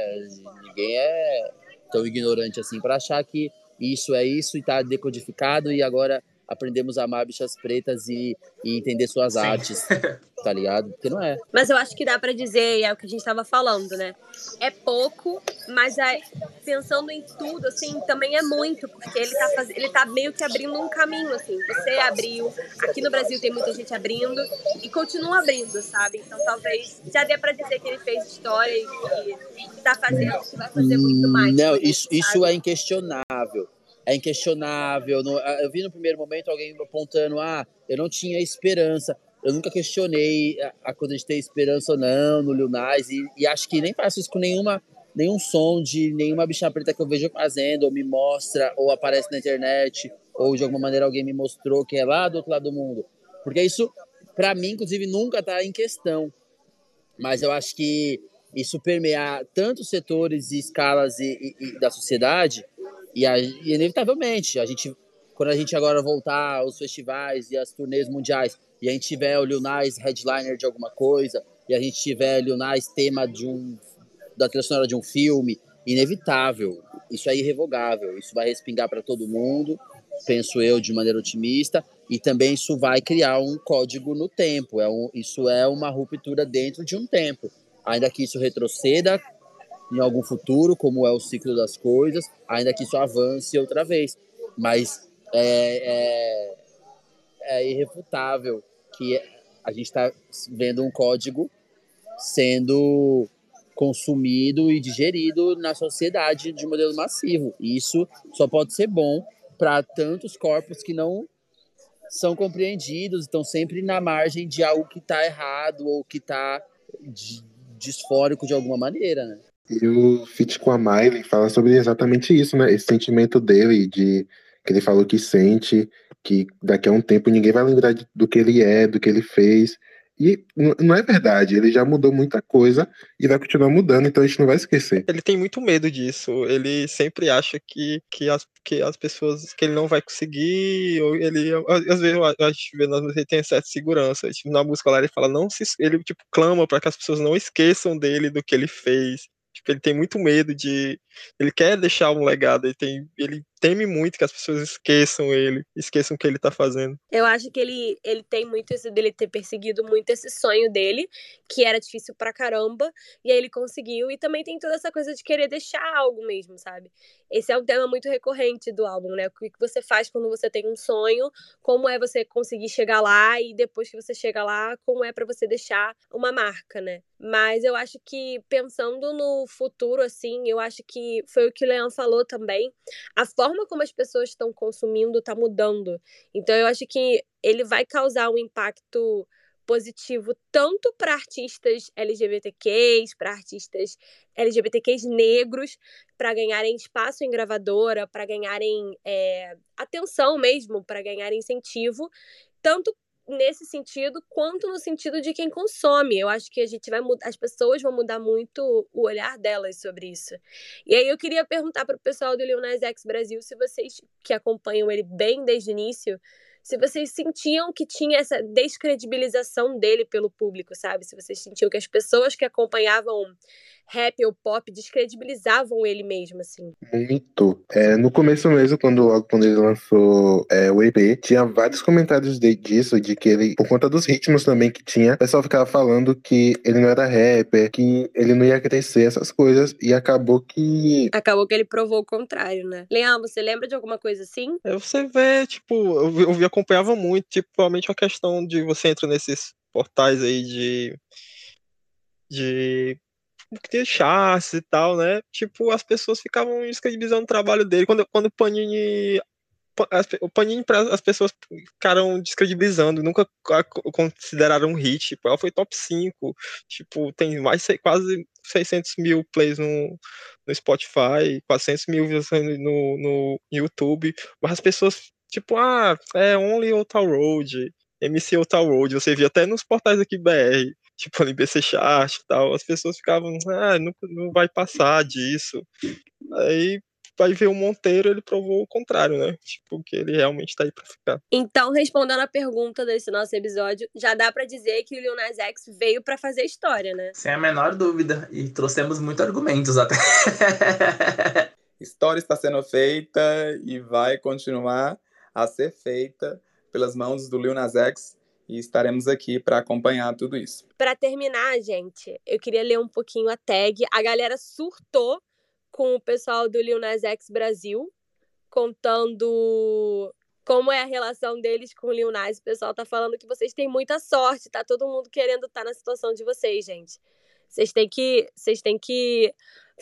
Ninguém 0.64 0.98
é 0.98 1.52
tão 1.92 2.06
ignorante 2.06 2.60
assim 2.60 2.82
para 2.82 2.96
achar 2.96 3.24
que 3.24 3.52
isso 3.80 4.16
é 4.16 4.26
isso 4.26 4.58
e 4.58 4.62
está 4.62 4.82
decodificado 4.82 5.72
e 5.72 5.84
agora 5.84 6.24
aprendemos 6.48 6.98
a 6.98 7.04
amar 7.04 7.26
bichas 7.26 7.56
pretas 7.56 8.08
e, 8.08 8.38
e 8.64 8.78
entender 8.78 9.08
suas 9.08 9.34
Sim. 9.34 9.40
artes, 9.40 9.88
tá 10.44 10.54
ligado? 10.54 10.90
Porque 10.92 11.10
não 11.10 11.22
é. 11.22 11.38
Mas 11.52 11.70
eu 11.70 11.78
acho 11.78 11.96
que 11.96 12.06
dá 12.06 12.20
para 12.20 12.34
dizer, 12.34 12.82
é 12.82 12.92
o 12.92 12.96
que 12.96 13.06
a 13.06 13.10
gente 13.10 13.20
estava 13.20 13.44
falando, 13.44 13.92
né? 13.98 14.16
É 14.60 14.70
pouco, 14.70 15.42
mas 15.70 15.98
é, 15.98 16.20
pensando 16.64 17.10
em 17.10 17.22
tudo, 17.22 17.68
assim, 17.68 18.00
também 18.08 18.36
é 18.36 18.42
muito, 18.42 18.88
porque 18.88 19.18
ele 19.18 19.32
tá, 19.32 19.50
faz... 19.56 19.70
ele 19.70 19.90
tá 19.90 20.06
meio 20.06 20.32
que 20.34 20.44
abrindo 20.44 20.80
um 20.80 20.90
caminho, 20.90 21.34
assim. 21.34 21.58
Você 21.68 21.92
abriu, 21.92 22.54
aqui 22.82 23.02
no 23.02 23.10
Brasil 23.10 23.40
tem 23.40 23.52
muita 23.52 23.74
gente 23.74 23.94
abrindo 23.94 24.42
e 24.82 24.90
continua 24.90 25.40
abrindo, 25.40 25.82
sabe? 25.82 26.22
Então 26.26 26.38
talvez 26.46 27.02
já 27.14 27.24
dê 27.24 27.38
para 27.38 27.52
dizer 27.52 27.80
que 27.80 27.88
ele 27.88 28.00
fez 28.00 28.26
história 28.26 28.76
e 28.76 29.68
que 29.70 29.82
tá 29.82 29.96
fazendo, 29.96 30.40
que 30.50 30.58
vai 30.58 30.70
fazer 30.70 30.98
muito 30.98 31.28
mais. 31.28 31.56
Não, 31.56 31.76
isso, 31.78 32.08
isso 32.12 32.46
é 32.46 32.54
inquestionável 32.54 33.68
é 34.06 34.16
inquestionável. 34.16 35.22
eu 35.62 35.72
vi 35.72 35.82
no 35.82 35.92
primeiro 35.92 36.18
momento 36.18 36.50
alguém 36.50 36.76
apontando: 36.80 37.40
ah, 37.40 37.66
eu 37.90 37.98
não 37.98 38.08
tinha 38.08 38.40
esperança. 38.40 39.18
Eu 39.44 39.54
nunca 39.54 39.70
questionei 39.70 40.60
a, 40.62 40.74
a 40.86 40.94
coisa 40.94 41.16
de 41.16 41.26
ter 41.26 41.38
esperança 41.38 41.92
ou 41.92 41.98
não 41.98 42.42
no 42.42 42.54
Lil 42.54 42.70
Nas, 42.70 43.10
e, 43.10 43.24
e 43.38 43.46
acho 43.46 43.70
que 43.70 43.80
nem 43.82 43.94
faço 43.94 44.20
isso 44.20 44.30
com 44.30 44.40
nenhuma, 44.40 44.82
nenhum 45.16 45.38
som 45.38 45.82
de 45.84 46.12
nenhuma 46.14 46.48
bicha 46.48 46.70
preta 46.72 46.94
que 46.94 47.02
eu 47.02 47.08
vejo 47.08 47.30
fazendo, 47.30 47.84
ou 47.84 47.92
me 47.92 48.04
mostra, 48.04 48.74
ou 48.76 48.92
aparece 48.92 49.32
na 49.32 49.38
internet, 49.38 50.12
ou 50.34 50.56
de 50.56 50.64
alguma 50.64 50.80
maneira 50.80 51.06
alguém 51.06 51.24
me 51.24 51.34
mostrou 51.34 51.86
que 51.86 51.96
é 51.96 52.04
lá 52.04 52.28
do 52.28 52.38
outro 52.38 52.52
lado 52.52 52.64
do 52.64 52.72
mundo. 52.72 53.06
Porque 53.44 53.62
isso, 53.62 53.92
para 54.36 54.56
mim, 54.56 54.72
inclusive, 54.72 55.06
nunca 55.06 55.40
está 55.40 55.64
em 55.64 55.72
questão. 55.72 56.34
Mas 57.18 57.44
eu 57.44 57.52
acho 57.52 57.76
que 57.76 58.20
isso 58.56 58.80
permear 58.80 59.46
tantos 59.54 59.90
setores 59.90 60.52
e 60.52 60.60
escalas 60.60 61.20
e, 61.20 61.56
e, 61.60 61.68
e 61.68 61.80
da 61.80 61.92
sociedade 61.92 62.66
e, 63.16 63.26
a, 63.26 63.40
e, 63.40 63.74
inevitavelmente, 63.74 64.60
a 64.60 64.66
gente, 64.66 64.96
quando 65.34 65.50
a 65.50 65.56
gente 65.56 65.76
agora 65.76 66.02
voltar 66.02 66.60
aos 66.60 66.78
festivais 66.78 67.50
e 67.50 67.58
às 67.58 67.72
turnês 67.72 68.10
mundiais, 68.10 68.58
e 68.82 68.90
a 68.90 68.92
gente 68.92 69.08
tiver 69.08 69.40
o 69.40 69.46
Lil 69.46 69.62
headliner 70.00 70.58
de 70.58 70.66
alguma 70.66 70.90
coisa, 70.92 71.44
e 71.70 71.74
a 71.74 71.80
gente 71.80 72.02
tiver 72.02 72.42
Lil 72.42 72.58
Nas 72.58 72.88
tema 72.88 73.26
de 73.26 73.48
um, 73.48 73.78
da 74.38 74.50
trilha 74.50 74.64
sonora 74.64 74.88
de 74.88 74.96
um 74.96 75.02
filme, 75.02 75.60
inevitável. 75.86 76.82
Isso 77.10 77.30
é 77.30 77.36
irrevogável. 77.36 78.18
Isso 78.18 78.34
vai 78.34 78.48
respingar 78.48 78.90
para 78.90 79.02
todo 79.02 79.28
mundo, 79.28 79.80
penso 80.26 80.62
eu, 80.62 80.80
de 80.80 80.94
maneira 80.94 81.20
otimista. 81.20 81.84
E 82.10 82.20
também 82.20 82.54
isso 82.54 82.78
vai 82.78 83.02
criar 83.02 83.40
um 83.40 83.58
código 83.58 84.16
no 84.16 84.28
tempo. 84.28 84.82
É 84.82 84.90
um, 84.90 85.10
isso 85.14 85.48
é 85.48 85.68
uma 85.68 85.90
ruptura 85.90 86.46
dentro 86.46 86.84
de 86.84 86.96
um 86.96 87.06
tempo. 87.06 87.52
Ainda 87.86 88.10
que 88.10 88.24
isso 88.24 88.40
retroceda 88.40 89.22
em 89.96 90.02
algum 90.02 90.24
futuro, 90.24 90.76
como 90.76 91.06
é 91.08 91.12
o 91.12 91.20
ciclo 91.20 91.56
das 91.56 91.78
coisas, 91.78 92.26
ainda 92.48 92.74
que 92.74 92.84
isso 92.84 92.98
avance 92.98 93.58
outra 93.58 93.84
vez. 93.84 94.18
Mas 94.58 95.10
é, 95.34 96.56
é, 97.44 97.58
é 97.58 97.70
irrefutável 97.70 98.64
que 98.98 99.22
a 99.64 99.72
gente 99.72 99.86
está 99.86 100.12
vendo 100.50 100.84
um 100.84 100.92
código 100.92 101.50
sendo 102.18 103.28
consumido 103.74 104.72
e 104.72 104.80
digerido 104.80 105.56
na 105.58 105.76
sociedade 105.76 106.52
de 106.52 106.66
modelo 106.66 106.96
massivo. 106.96 107.54
Isso 107.60 108.08
só 108.34 108.48
pode 108.48 108.74
ser 108.74 108.88
bom 108.88 109.26
para 109.58 109.84
tantos 109.84 110.38
corpos 110.38 110.82
que 110.82 110.94
não 110.94 111.28
são 112.10 112.36
compreendidos, 112.36 113.22
estão 113.22 113.44
sempre 113.44 113.82
na 113.82 114.00
margem 114.00 114.48
de 114.48 114.64
algo 114.64 114.88
que 114.88 115.00
está 115.00 115.26
errado 115.26 115.86
ou 115.86 116.04
que 116.04 116.18
está 116.18 116.62
disfórico 117.78 118.48
de 118.48 118.54
alguma 118.54 118.78
maneira, 118.78 119.26
né? 119.26 119.40
E 119.70 119.88
o 119.88 120.26
feat 120.26 120.60
com 120.60 120.72
a 120.72 120.78
Miley 120.78 121.24
fala 121.24 121.50
sobre 121.50 121.76
exatamente 121.76 122.40
isso, 122.40 122.56
né? 122.56 122.72
Esse 122.72 122.86
sentimento 122.86 123.40
dele 123.40 123.88
de 123.88 124.28
que 124.66 124.74
ele 124.74 124.82
falou 124.82 125.06
que 125.06 125.20
sente, 125.20 125.90
que 126.24 126.48
daqui 126.62 126.90
a 126.90 126.92
um 126.92 127.02
tempo 127.02 127.30
ninguém 127.30 127.52
vai 127.52 127.64
lembrar 127.64 127.94
do 128.16 128.28
que 128.28 128.40
ele 128.40 128.62
é, 128.62 128.88
do 128.88 129.00
que 129.00 129.10
ele 129.10 129.22
fez. 129.22 129.78
E 130.18 130.46
não 130.56 130.96
é 130.96 131.04
verdade, 131.04 131.58
ele 131.58 131.70
já 131.70 131.84
mudou 131.84 132.10
muita 132.12 132.42
coisa 132.42 132.88
e 133.20 133.28
vai 133.28 133.38
continuar 133.38 133.70
mudando, 133.70 134.08
então 134.08 134.24
a 134.24 134.28
gente 134.28 134.40
não 134.40 134.48
vai 134.48 134.56
esquecer. 134.56 135.04
Ele 135.10 135.22
tem 135.22 135.36
muito 135.36 135.60
medo 135.60 135.92
disso. 135.92 136.46
Ele 136.46 136.88
sempre 136.88 137.30
acha 137.30 137.60
que, 137.60 138.02
que, 138.10 138.30
as, 138.30 138.48
que 138.64 138.82
as 138.82 138.96
pessoas 138.96 139.54
que 139.54 139.66
ele 139.66 139.74
não 139.74 139.88
vai 139.88 140.02
conseguir, 140.02 141.02
ou 141.02 141.18
ele 141.18 141.52
às 141.68 142.00
vezes 142.00 142.18
a 142.40 142.48
gente 142.48 142.78
vê 142.78 142.86
ele 142.86 143.26
tem 143.26 143.44
certa 143.44 143.68
segurança. 143.68 144.30
Tipo, 144.32 144.52
na 144.52 144.64
música 144.64 144.90
lá 144.90 145.00
ele 145.00 145.10
fala 145.10 145.28
não 145.28 145.50
se 145.50 145.66
ele 145.80 146.02
tipo 146.02 146.24
clama 146.32 146.66
para 146.66 146.80
que 146.80 146.88
as 146.88 146.96
pessoas 146.96 147.20
não 147.20 147.36
esqueçam 147.36 147.98
dele 147.98 148.30
do 148.30 148.42
que 148.42 148.56
ele 148.56 148.68
fez. 148.68 149.24
Tipo, 149.56 149.72
ele 149.72 149.80
tem 149.80 149.96
muito 149.96 150.20
medo 150.20 150.54
de. 150.54 151.00
Ele 151.40 151.52
quer 151.52 151.78
deixar 151.78 152.12
um 152.12 152.26
legado, 152.26 152.66
ele, 152.66 152.76
tem, 152.76 153.10
ele 153.18 153.42
teme 153.66 153.88
muito 153.88 154.18
que 154.18 154.24
as 154.24 154.32
pessoas 154.32 154.62
esqueçam 154.62 155.34
ele, 155.34 155.66
esqueçam 155.76 156.14
o 156.14 156.18
que 156.18 156.28
ele 156.28 156.38
tá 156.38 156.52
fazendo. 156.52 157.00
Eu 157.12 157.26
acho 157.26 157.50
que 157.50 157.60
ele, 157.60 157.98
ele 158.04 158.22
tem 158.22 158.46
muito 158.46 158.74
isso 158.74 158.92
dele 158.92 159.12
ter 159.12 159.28
perseguido 159.28 159.84
muito 159.84 160.10
esse 160.12 160.30
sonho 160.30 160.72
dele, 160.72 161.10
que 161.50 161.66
era 161.66 161.80
difícil 161.80 162.14
pra 162.14 162.32
caramba, 162.32 162.92
e 163.24 163.32
aí 163.32 163.38
ele 163.38 163.50
conseguiu. 163.50 164.12
E 164.12 164.18
também 164.18 164.44
tem 164.44 164.60
toda 164.60 164.76
essa 164.76 164.92
coisa 164.92 165.14
de 165.16 165.24
querer 165.24 165.48
deixar 165.48 165.84
algo 165.96 166.26
mesmo, 166.28 166.58
sabe? 166.60 166.92
Esse 167.32 167.52
é 167.52 167.58
um 167.58 167.66
tema 167.66 167.88
muito 167.88 168.08
recorrente 168.08 168.72
do 168.72 168.86
álbum, 168.86 169.10
né? 169.10 169.28
O 169.28 169.32
que 169.32 169.52
você 169.60 169.82
faz 169.82 170.10
quando 170.10 170.30
você 170.30 170.50
tem 170.50 170.68
um 170.68 170.76
sonho, 170.76 171.32
como 171.62 171.90
é 171.90 171.98
você 171.98 172.24
conseguir 172.24 172.70
chegar 172.70 173.02
lá, 173.02 173.42
e 173.42 173.54
depois 173.56 173.90
que 173.90 174.00
você 174.00 174.14
chega 174.14 174.44
lá, 174.44 174.78
como 174.86 175.04
é 175.04 175.12
para 175.12 175.26
você 175.26 175.48
deixar 175.48 175.96
uma 176.14 176.32
marca, 176.32 176.80
né? 176.80 177.02
Mas 177.18 177.64
eu 177.64 177.76
acho 177.76 177.98
que 178.06 178.42
pensando 178.50 179.14
no 179.14 179.46
futuro, 179.48 180.02
assim, 180.02 180.48
eu 180.48 180.60
acho 180.60 180.84
que 180.86 181.24
foi 181.28 181.48
o 181.48 181.52
que 181.52 181.66
o 181.66 181.68
Leão 181.68 181.90
falou 181.90 182.26
também. 182.26 182.72
A 183.16 183.26
forma 183.26 183.55
como 183.68 183.84
as 183.84 183.92
pessoas 183.92 184.30
estão 184.30 184.52
consumindo 184.52 185.20
está 185.20 185.36
mudando. 185.36 186.02
Então 186.34 186.56
eu 186.56 186.68
acho 186.68 186.86
que 186.88 187.24
ele 187.42 187.64
vai 187.64 187.86
causar 187.86 188.30
um 188.30 188.38
impacto 188.38 189.28
positivo 189.66 190.36
tanto 190.52 190.94
para 190.98 191.14
artistas 191.14 191.92
LGBTQs, 191.96 193.16
para 193.16 193.32
artistas 193.32 193.98
LGBTQs 194.36 195.04
negros, 195.06 195.78
para 196.18 196.34
ganharem 196.34 196.76
espaço 196.76 197.24
em 197.24 197.30
gravadora, 197.30 198.08
para 198.08 198.26
ganharem 198.26 198.98
é, 199.04 199.58
atenção 199.76 200.38
mesmo, 200.38 200.84
para 200.84 201.02
ganharem 201.02 201.40
incentivo, 201.40 202.10
tanto 202.62 202.96
nesse 203.28 203.66
sentido 203.66 204.24
quanto 204.30 204.68
no 204.68 204.78
sentido 204.78 205.22
de 205.22 205.34
quem 205.34 205.50
consome. 205.50 206.20
Eu 206.20 206.30
acho 206.30 206.50
que 206.52 206.62
a 206.62 206.66
gente 206.66 206.90
vai 206.90 207.02
mudar, 207.02 207.28
as 207.28 207.36
pessoas 207.36 207.82
vão 207.82 207.92
mudar 207.92 208.20
muito 208.20 208.88
o 208.94 209.06
olhar 209.06 209.38
delas 209.38 209.82
sobre 209.82 210.12
isso. 210.12 210.36
E 210.86 210.96
aí 210.96 211.08
eu 211.08 211.18
queria 211.18 211.46
perguntar 211.46 211.86
para 211.86 211.96
o 211.96 212.00
pessoal 212.00 212.38
do 212.38 212.44
Lil 212.44 212.64
X 212.64 213.04
Brasil 213.06 213.42
se 213.42 213.56
vocês 213.56 214.02
que 214.24 214.34
acompanham 214.34 214.90
ele 214.92 215.04
bem 215.04 215.44
desde 215.44 215.70
o 215.70 215.74
início, 215.74 216.20
se 216.66 216.80
vocês 216.80 217.12
sentiam 217.12 217.72
que 217.72 217.86
tinha 217.86 218.18
essa 218.18 218.42
descredibilização 218.42 219.78
dele 219.78 220.04
pelo 220.04 220.32
público, 220.32 220.74
sabe? 220.76 221.06
Se 221.06 221.16
vocês 221.16 221.38
sentiam 221.38 221.70
que 221.70 221.78
as 221.78 221.86
pessoas 221.86 222.36
que 222.36 222.44
acompanhavam 222.44 223.24
rap 223.88 224.26
ou 224.26 224.34
pop 224.34 224.72
descredibilizavam 224.72 225.86
ele 225.86 226.04
mesmo, 226.04 226.42
assim. 226.42 226.74
Muito. 226.92 227.64
É, 227.72 227.96
no 227.96 228.12
começo 228.12 228.50
mesmo, 228.50 228.78
quando, 228.78 229.04
logo 229.04 229.28
quando 229.30 229.46
ele 229.46 229.56
lançou 229.56 230.46
é, 230.50 230.72
o 230.72 230.82
EP, 230.82 231.20
tinha 231.22 231.46
vários 231.46 231.82
comentários 231.82 232.40
de, 232.40 232.56
disso, 232.56 233.00
de 233.00 233.16
que 233.16 233.30
ele, 233.30 233.56
por 233.56 233.68
conta 233.68 233.90
dos 233.90 234.06
ritmos 234.06 234.44
também 234.44 234.72
que 234.72 234.84
tinha, 234.84 235.14
o 235.14 235.18
pessoal 235.18 235.44
ficava 235.44 235.66
falando 235.66 236.16
que 236.16 236.56
ele 236.66 236.80
não 236.80 236.90
era 236.90 237.06
rapper, 237.06 237.70
que 237.72 238.10
ele 238.16 238.34
não 238.34 238.46
ia 238.46 238.60
crescer, 238.60 239.04
essas 239.04 239.32
coisas, 239.32 239.76
e 239.82 239.94
acabou 239.94 240.42
que. 240.42 241.10
Acabou 241.14 241.48
que 241.48 241.54
ele 241.54 241.66
provou 241.66 242.00
o 242.00 242.06
contrário, 242.06 242.68
né? 242.68 242.86
Leão, 242.92 243.22
você 243.22 243.42
lembra 243.42 243.68
de 243.68 243.76
alguma 243.76 243.98
coisa 243.98 244.24
assim? 244.24 244.58
É, 244.64 244.74
você 244.74 245.08
vê, 245.08 245.46
tipo, 245.46 245.76
eu, 245.76 246.22
eu, 246.22 246.42
eu 246.42 246.50
acompanhava 246.56 246.96
muito, 246.96 247.28
tipo, 247.30 247.50
realmente 247.58 247.92
a 247.92 247.96
questão 247.96 248.46
de 248.46 248.64
você 248.64 248.88
entra 248.90 249.08
nesses 249.08 249.54
portais 249.74 250.24
aí 250.24 250.44
de. 250.44 251.00
de 252.30 253.00
de 253.72 253.86
charts 253.86 254.54
e 254.54 254.62
tal, 254.62 254.98
né? 254.98 255.22
Tipo, 255.32 255.72
as 255.72 255.84
pessoas 255.84 256.20
ficavam 256.20 256.62
descredibilizando 256.62 257.24
o 257.24 257.28
trabalho 257.28 257.64
dele. 257.64 257.86
Quando, 257.86 258.06
quando 258.08 258.26
o 258.26 258.32
Panini. 258.32 259.22
o 260.20 260.30
Panini, 260.30 260.64
as 260.92 261.00
pessoas 261.00 261.32
ficaram 261.74 262.20
descredibilizando, 262.20 263.04
nunca 263.04 263.26
consideraram 263.94 264.70
um 264.70 264.76
hit. 264.76 265.10
Tipo, 265.10 265.28
ela 265.28 265.38
foi 265.38 265.52
top 265.52 265.74
5. 265.76 266.36
Tipo, 266.68 267.14
tem 267.14 267.40
mais 267.40 267.66
quase 267.82 268.28
600 268.44 268.94
mil 268.98 269.24
plays 269.32 269.58
no, 269.60 269.98
no 270.48 270.56
Spotify, 270.56 271.42
400 271.48 271.86
mil 271.88 272.08
no, 272.60 272.98
no 272.98 273.42
YouTube. 273.52 274.14
Mas 274.42 274.54
as 274.54 274.60
pessoas 274.60 275.14
Tipo, 275.36 275.58
ah, 275.58 275.98
é 276.16 276.38
Only 276.38 276.72
Otal 276.72 277.06
Road, 277.06 277.70
MC 278.00 278.38
Otal 278.38 278.66
Road, 278.66 278.94
você 278.94 279.14
via 279.14 279.28
até 279.28 279.46
nos 279.46 279.66
portais 279.66 280.00
aqui 280.00 280.18
BR, 280.18 280.72
tipo 280.96 281.22
ali 281.22 281.34
BC 281.34 281.62
Chart 281.62 282.14
e 282.16 282.26
tal, 282.26 282.54
as 282.54 282.64
pessoas 282.64 282.96
ficavam, 282.96 283.38
ah, 283.50 283.78
não, 283.78 283.92
não 284.04 284.32
vai 284.32 284.48
passar 284.48 285.04
disso. 285.04 285.62
Aí 286.36 286.80
vai 287.20 287.34
ver 287.34 287.48
o 287.48 287.54
Monteiro, 287.54 288.08
ele 288.08 288.22
provou 288.22 288.62
o 288.62 288.68
contrário, 288.68 289.18
né? 289.18 289.36
Tipo, 289.44 289.84
que 289.86 289.98
ele 289.98 290.16
realmente 290.16 290.56
tá 290.56 290.64
aí 290.64 290.72
pra 290.72 290.86
ficar. 290.86 291.20
Então, 291.30 291.74
respondendo 291.74 292.22
a 292.22 292.28
pergunta 292.28 292.86
desse 292.86 293.12
nosso 293.12 293.36
episódio, 293.36 293.90
já 293.94 294.16
dá 294.16 294.32
para 294.32 294.46
dizer 294.46 294.84
que 294.84 294.98
o 294.98 295.02
Lil 295.02 295.18
Nas 295.18 295.38
X 295.38 295.66
veio 295.78 296.02
para 296.02 296.18
fazer 296.18 296.44
história, 296.44 296.96
né? 296.96 297.12
Sem 297.14 297.34
a 297.34 297.38
menor 297.38 297.76
dúvida. 297.76 298.30
E 298.32 298.48
trouxemos 298.48 299.02
muitos 299.02 299.26
argumentos 299.26 299.78
até. 299.78 299.96
história 301.82 302.20
está 302.20 302.38
sendo 302.38 302.64
feita 302.64 303.22
e 303.66 303.80
vai 303.80 304.18
continuar 304.18 304.98
a 305.36 305.46
ser 305.46 305.74
feita 305.74 306.42
pelas 306.72 306.96
mãos 306.96 307.28
do 307.28 307.38
Lil 307.38 307.54
Nas 307.54 307.76
X 307.76 308.18
e 308.48 308.58
estaremos 308.58 309.08
aqui 309.08 309.40
para 309.40 309.58
acompanhar 309.58 310.16
tudo 310.16 310.38
isso. 310.38 310.66
Para 310.78 310.96
terminar, 310.96 311.60
gente, 311.62 312.20
eu 312.26 312.40
queria 312.40 312.64
ler 312.64 312.80
um 312.80 312.88
pouquinho 312.88 313.28
a 313.28 313.36
tag. 313.36 313.84
A 313.92 314.02
galera 314.02 314.38
surtou 314.38 315.22
com 315.72 315.96
o 315.96 316.00
pessoal 316.00 316.48
do 316.48 316.62
Lil 316.62 316.80
Nas 316.80 317.04
X 317.04 317.30
Brasil, 317.30 317.92
contando 318.50 320.14
como 320.46 320.72
é 320.72 320.82
a 320.82 320.86
relação 320.86 321.42
deles 321.42 321.74
com 321.74 321.88
o 321.88 321.92
Lil 321.92 322.12
Nas. 322.12 322.38
O 322.38 322.44
pessoal 322.44 322.74
tá 322.74 322.86
falando 322.86 323.18
que 323.18 323.28
vocês 323.28 323.52
têm 323.52 323.68
muita 323.68 324.00
sorte, 324.00 324.50
tá 324.50 324.64
todo 324.64 324.88
mundo 324.88 325.10
querendo 325.10 325.48
estar 325.48 325.62
tá 325.62 325.66
na 325.66 325.74
situação 325.74 326.14
de 326.14 326.24
vocês, 326.24 326.64
gente. 326.64 327.00
Vocês 327.50 327.74
têm 327.74 327.90
que, 327.90 328.30
vocês 328.36 328.62
têm 328.62 328.78
que 328.78 329.34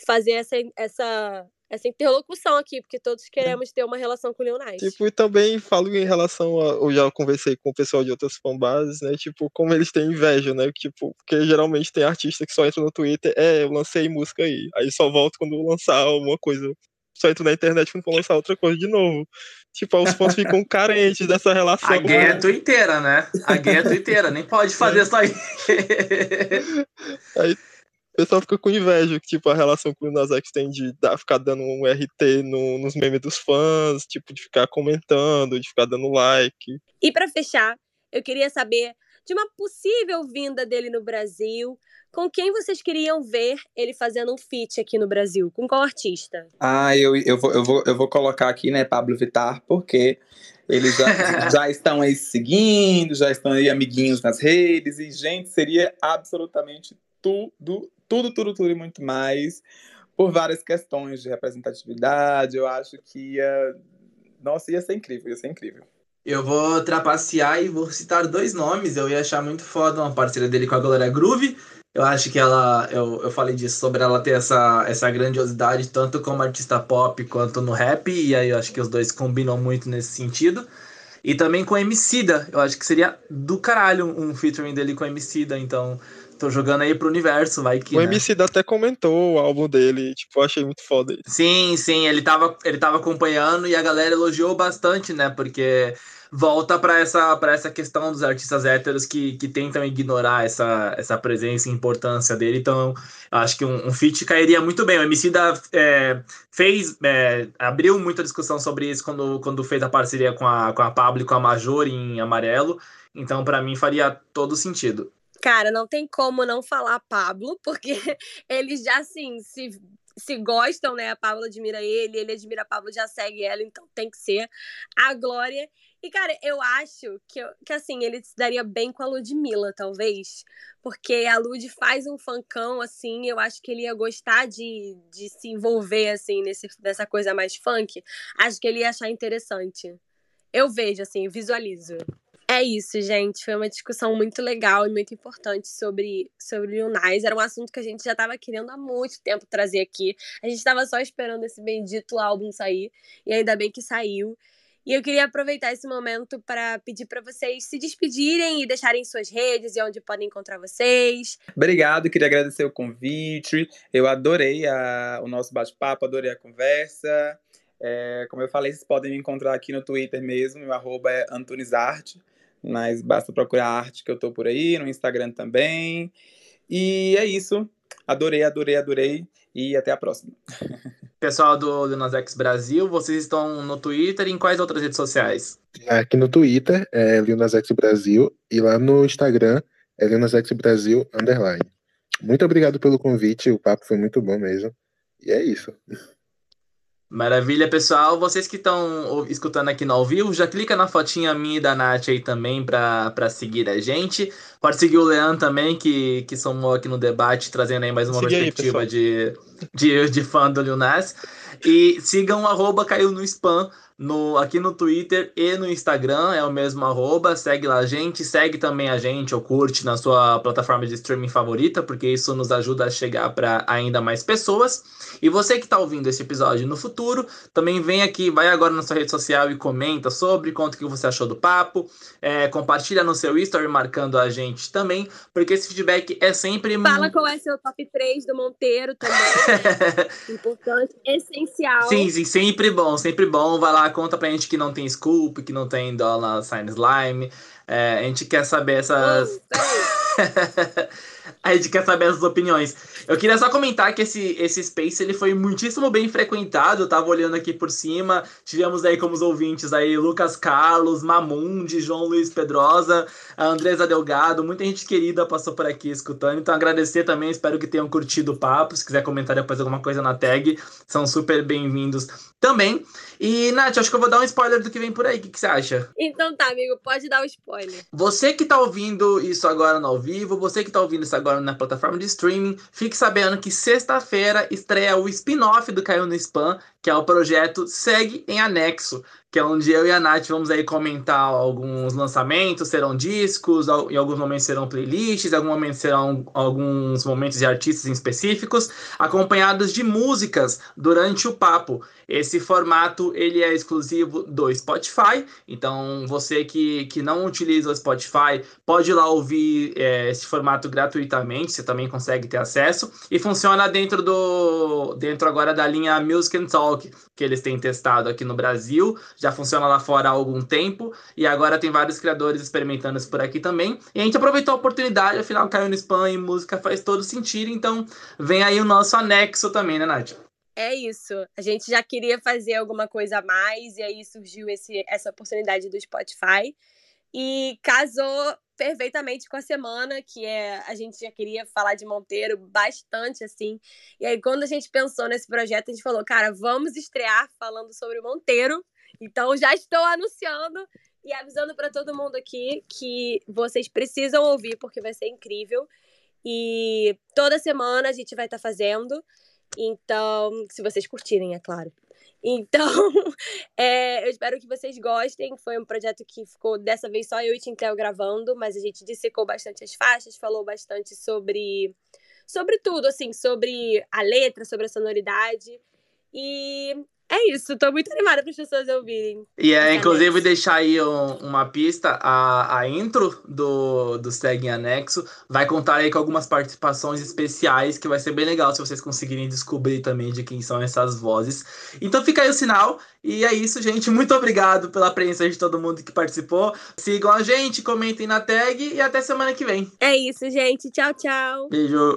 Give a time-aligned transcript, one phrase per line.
[0.06, 4.76] fazer essa, essa essa interlocução aqui, porque todos queremos ter uma relação com o Nas.
[4.76, 6.74] Tipo, e também falo em relação a.
[6.74, 9.14] Eu já conversei com o pessoal de outras fanbases, né?
[9.16, 10.70] Tipo, como eles têm inveja, né?
[10.72, 14.68] Tipo, porque geralmente tem artista que só entra no Twitter, é, eu lancei música aí.
[14.76, 16.72] Aí só volto quando lançar alguma coisa.
[17.16, 19.26] Só entro na internet quando for lançar outra coisa de novo.
[19.72, 21.90] Tipo, os fãs ficam carentes dessa relação.
[21.90, 23.28] A gay é twitteira, né?
[23.44, 25.04] A gay é twitteira, nem pode fazer é.
[25.04, 25.34] só isso
[27.36, 27.56] aí.
[28.14, 30.92] O pessoal fica com inveja, que, tipo, a relação que o Nas X tem de
[31.00, 35.68] dar, ficar dando um RT no, nos memes dos fãs, tipo, de ficar comentando, de
[35.68, 36.78] ficar dando like.
[37.02, 37.76] E para fechar,
[38.12, 38.92] eu queria saber
[39.26, 41.76] de uma possível vinda dele no Brasil.
[42.12, 45.50] Com quem vocês queriam ver ele fazendo um feat aqui no Brasil?
[45.50, 46.46] Com qual artista?
[46.60, 50.20] Ah, eu, eu, vou, eu, vou, eu vou colocar aqui, né, Pablo Vittar, porque
[50.68, 51.06] eles já,
[51.50, 57.90] já estão aí seguindo, já estão aí amiguinhos nas redes, e, gente, seria absolutamente tudo
[58.08, 59.62] tudo, tudo, tudo e muito mais,
[60.16, 62.56] por várias questões de representatividade.
[62.56, 63.76] Eu acho que ia.
[64.42, 65.84] Nossa, ia ser incrível, ia ser incrível.
[66.24, 68.96] Eu vou trapacear e vou citar dois nomes.
[68.96, 71.56] Eu ia achar muito foda uma parceria dele com a Glória Groove.
[71.94, 72.88] Eu acho que ela.
[72.90, 77.60] Eu, eu falei disso sobre ela ter essa, essa grandiosidade, tanto como artista pop quanto
[77.60, 78.10] no rap.
[78.10, 80.66] E aí eu acho que os dois combinam muito nesse sentido.
[81.22, 82.48] E também com Emicida.
[82.50, 85.58] Eu acho que seria do caralho um featuring dele com Emicida.
[85.58, 86.00] Então,
[86.44, 87.96] tô jogando aí pro universo, vai que.
[87.96, 88.04] O né?
[88.04, 91.22] Emicida até comentou o álbum dele, tipo, eu achei muito foda isso.
[91.26, 95.30] Sim, sim, ele tava, ele tava acompanhando e a galera elogiou bastante, né?
[95.30, 95.94] Porque
[96.30, 101.16] volta para essa, pra essa questão dos artistas héteros que, que tentam ignorar essa, essa
[101.16, 102.58] presença e importância dele.
[102.58, 102.92] Então,
[103.30, 104.98] eu acho que um, um feat cairia muito bem.
[104.98, 110.32] O Emicida é, fez, é, abriu muita discussão sobre isso quando, quando fez a parceria
[110.32, 112.78] com a, com a Pablo e com a Major em Amarelo.
[113.14, 115.10] Então, para mim, faria todo sentido.
[115.44, 117.92] Cara, não tem como não falar Pablo, porque
[118.48, 119.78] eles já, assim, se,
[120.16, 121.10] se gostam, né?
[121.10, 124.48] A Pablo admira ele, ele admira a Pablo, já segue ela, então tem que ser
[124.96, 125.68] a Glória.
[126.02, 130.46] E, cara, eu acho que, que assim, ele se daria bem com a Ludmilla, talvez.
[130.80, 135.28] Porque a Lud faz um funkão, assim, eu acho que ele ia gostar de, de
[135.28, 138.02] se envolver, assim, nesse, nessa coisa mais funk.
[138.38, 139.94] Acho que ele ia achar interessante.
[140.50, 141.98] Eu vejo, assim, visualizo.
[142.48, 143.44] É isso, gente.
[143.44, 147.24] Foi uma discussão muito legal e muito importante sobre, sobre Lil Nas.
[147.24, 150.16] Era um assunto que a gente já estava querendo há muito tempo trazer aqui.
[150.42, 152.92] A gente estava só esperando esse bendito álbum sair.
[153.26, 154.36] E ainda bem que saiu.
[154.86, 159.30] E eu queria aproveitar esse momento para pedir para vocês se despedirem e deixarem suas
[159.30, 161.38] redes e onde podem encontrar vocês.
[161.56, 163.66] Obrigado, queria agradecer o convite.
[163.90, 167.38] Eu adorei a, o nosso bate-papo, adorei a conversa.
[167.80, 171.26] É, como eu falei, vocês podem me encontrar aqui no Twitter mesmo, meu arroba é
[171.30, 172.20] Antunesarte,
[172.64, 176.12] mas basta procurar a arte que eu tô por aí, no Instagram também.
[176.68, 177.68] E é isso.
[178.06, 179.26] Adorei, adorei, adorei.
[179.54, 180.32] E até a próxima.
[181.20, 184.96] Pessoal do Lil Nas X Brasil, vocês estão no Twitter e em quais outras redes
[184.96, 185.58] sociais?
[185.86, 189.62] Aqui no Twitter é X Brasil e lá no Instagram
[189.98, 191.64] é X Brasil underline.
[192.20, 194.74] Muito obrigado pelo convite, o papo foi muito bom mesmo.
[195.24, 195.72] E é isso.
[197.08, 198.18] Maravilha, pessoal.
[198.18, 201.74] Vocês que estão escutando aqui no ao vivo, já clica na fotinha minha e da
[201.74, 204.32] Nath aí também para seguir a gente.
[204.60, 208.20] Pode seguir o Leandro também, que, que somou aqui no debate, trazendo aí mais uma
[208.20, 208.86] aí, perspectiva pessoal.
[208.86, 209.32] de,
[209.74, 211.14] de, de fã do Lil Nas.
[211.64, 216.42] E sigam o arroba caiu no spam no, aqui no Twitter e no Instagram, é
[216.44, 220.40] o mesmo arroba, segue lá a gente, segue também a gente ou curte na sua
[220.40, 224.82] plataforma de streaming favorita, porque isso nos ajuda a chegar para ainda mais pessoas.
[225.22, 228.82] E você que está ouvindo esse episódio no futuro, também vem aqui, vai agora na
[228.82, 231.88] sua rede social e comenta sobre, conta o que você achou do papo,
[232.20, 237.10] é, compartilha no seu story marcando a gente também, porque esse feedback é sempre Fala
[237.10, 239.16] qual é seu top 3 do Monteiro também.
[239.16, 240.08] né?
[240.34, 241.88] Importante, essencial.
[241.88, 243.58] Sim, sim, sempre bom, sempre bom.
[243.60, 247.30] Vai lá, conta pra gente que não tem Scoop, que não tem Dollar Sign Slime.
[247.66, 249.40] É, a gente quer saber essas.
[249.48, 250.88] Peraí.
[251.42, 252.76] a gente quer saber essas opiniões.
[253.06, 256.82] Eu queria só comentar que esse, esse Space ele foi muitíssimo bem frequentado.
[256.82, 258.24] Eu tava olhando aqui por cima.
[258.44, 263.06] Tivemos aí como os ouvintes aí Lucas Carlos, Mamundi, João Luiz Pedrosa,
[263.36, 264.42] a Andresa Delgado.
[264.44, 266.38] Muita gente querida passou por aqui escutando.
[266.38, 267.30] Então agradecer também.
[267.30, 268.76] Espero que tenham curtido o papo.
[268.76, 272.06] Se quiser comentar depois alguma coisa na tag, são super bem-vindos
[272.40, 272.84] também.
[273.18, 275.18] E, Nath, acho que eu vou dar um spoiler do que vem por aí.
[275.18, 275.88] O que, que você acha?
[275.98, 277.84] Então tá, amigo, pode dar o spoiler.
[277.92, 281.40] Você que tá ouvindo isso agora no ao vivo, você que tá ouvindo isso agora
[281.40, 286.58] na plataforma de streaming, fique sabendo que sexta-feira estreia o spin-off do Caiu no Spam,
[286.82, 289.04] que é o projeto Segue em Anexo,
[289.34, 293.96] que é onde eu e a Nath vamos aí comentar alguns lançamentos, serão discos, em
[293.96, 299.82] alguns momentos serão playlists, em alguns momentos serão alguns momentos de artistas específicos, acompanhados de
[299.82, 301.82] músicas durante o papo.
[302.06, 308.40] Esse formato ele é exclusivo do Spotify, então você que, que não utiliza o Spotify
[308.64, 313.66] pode ir lá ouvir é, esse formato gratuitamente, você também consegue ter acesso e funciona
[313.66, 318.34] dentro do dentro agora da linha Music and Talk que eles têm testado aqui no
[318.34, 323.10] Brasil, já funciona lá fora há algum tempo e agora tem vários criadores experimentando isso
[323.10, 323.78] por aqui também.
[323.94, 327.50] E a gente aproveitou a oportunidade, afinal caiu no spam e música faz todo sentido,
[327.50, 327.86] então
[328.18, 330.12] vem aí o nosso anexo também, né, Nath?
[330.54, 331.14] É isso.
[331.36, 335.68] A gente já queria fazer alguma coisa a mais, e aí surgiu esse, essa oportunidade
[335.68, 336.54] do Spotify.
[337.12, 342.36] E casou perfeitamente com a semana, que é a gente já queria falar de Monteiro
[342.36, 343.58] bastante, assim.
[343.98, 347.72] E aí, quando a gente pensou nesse projeto, a gente falou, cara, vamos estrear falando
[347.72, 348.64] sobre Monteiro.
[349.00, 350.66] Então, já estou anunciando
[351.04, 355.68] e avisando para todo mundo aqui que vocês precisam ouvir, porque vai ser incrível.
[356.24, 359.04] E toda semana a gente vai estar fazendo.
[359.58, 361.72] Então, se vocês curtirem, é claro.
[362.22, 362.66] Então,
[363.56, 365.36] é, eu espero que vocês gostem.
[365.36, 368.84] Foi um projeto que ficou dessa vez só eu e Tintel gravando, mas a gente
[368.84, 371.74] dissecou bastante as faixas, falou bastante sobre
[372.26, 375.60] sobre tudo, assim, sobre a letra, sobre a sonoridade.
[376.12, 376.74] E
[377.10, 379.24] é isso, tô muito animada para as pessoas ouvirem.
[379.38, 384.50] E é, inclusive, deixar aí um, uma pista: a, a intro do, do Segue em
[384.50, 388.80] Anexo vai contar aí com algumas participações especiais, que vai ser bem legal se vocês
[388.80, 391.76] conseguirem descobrir também de quem são essas vozes.
[391.80, 392.78] Então fica aí o sinal.
[393.02, 393.90] E é isso, gente.
[393.90, 396.54] Muito obrigado pela presença de todo mundo que participou.
[396.74, 399.70] Sigam a gente, comentem na tag e até semana que vem.
[399.78, 400.70] É isso, gente.
[400.70, 401.48] Tchau, tchau.
[401.50, 401.92] Beijo.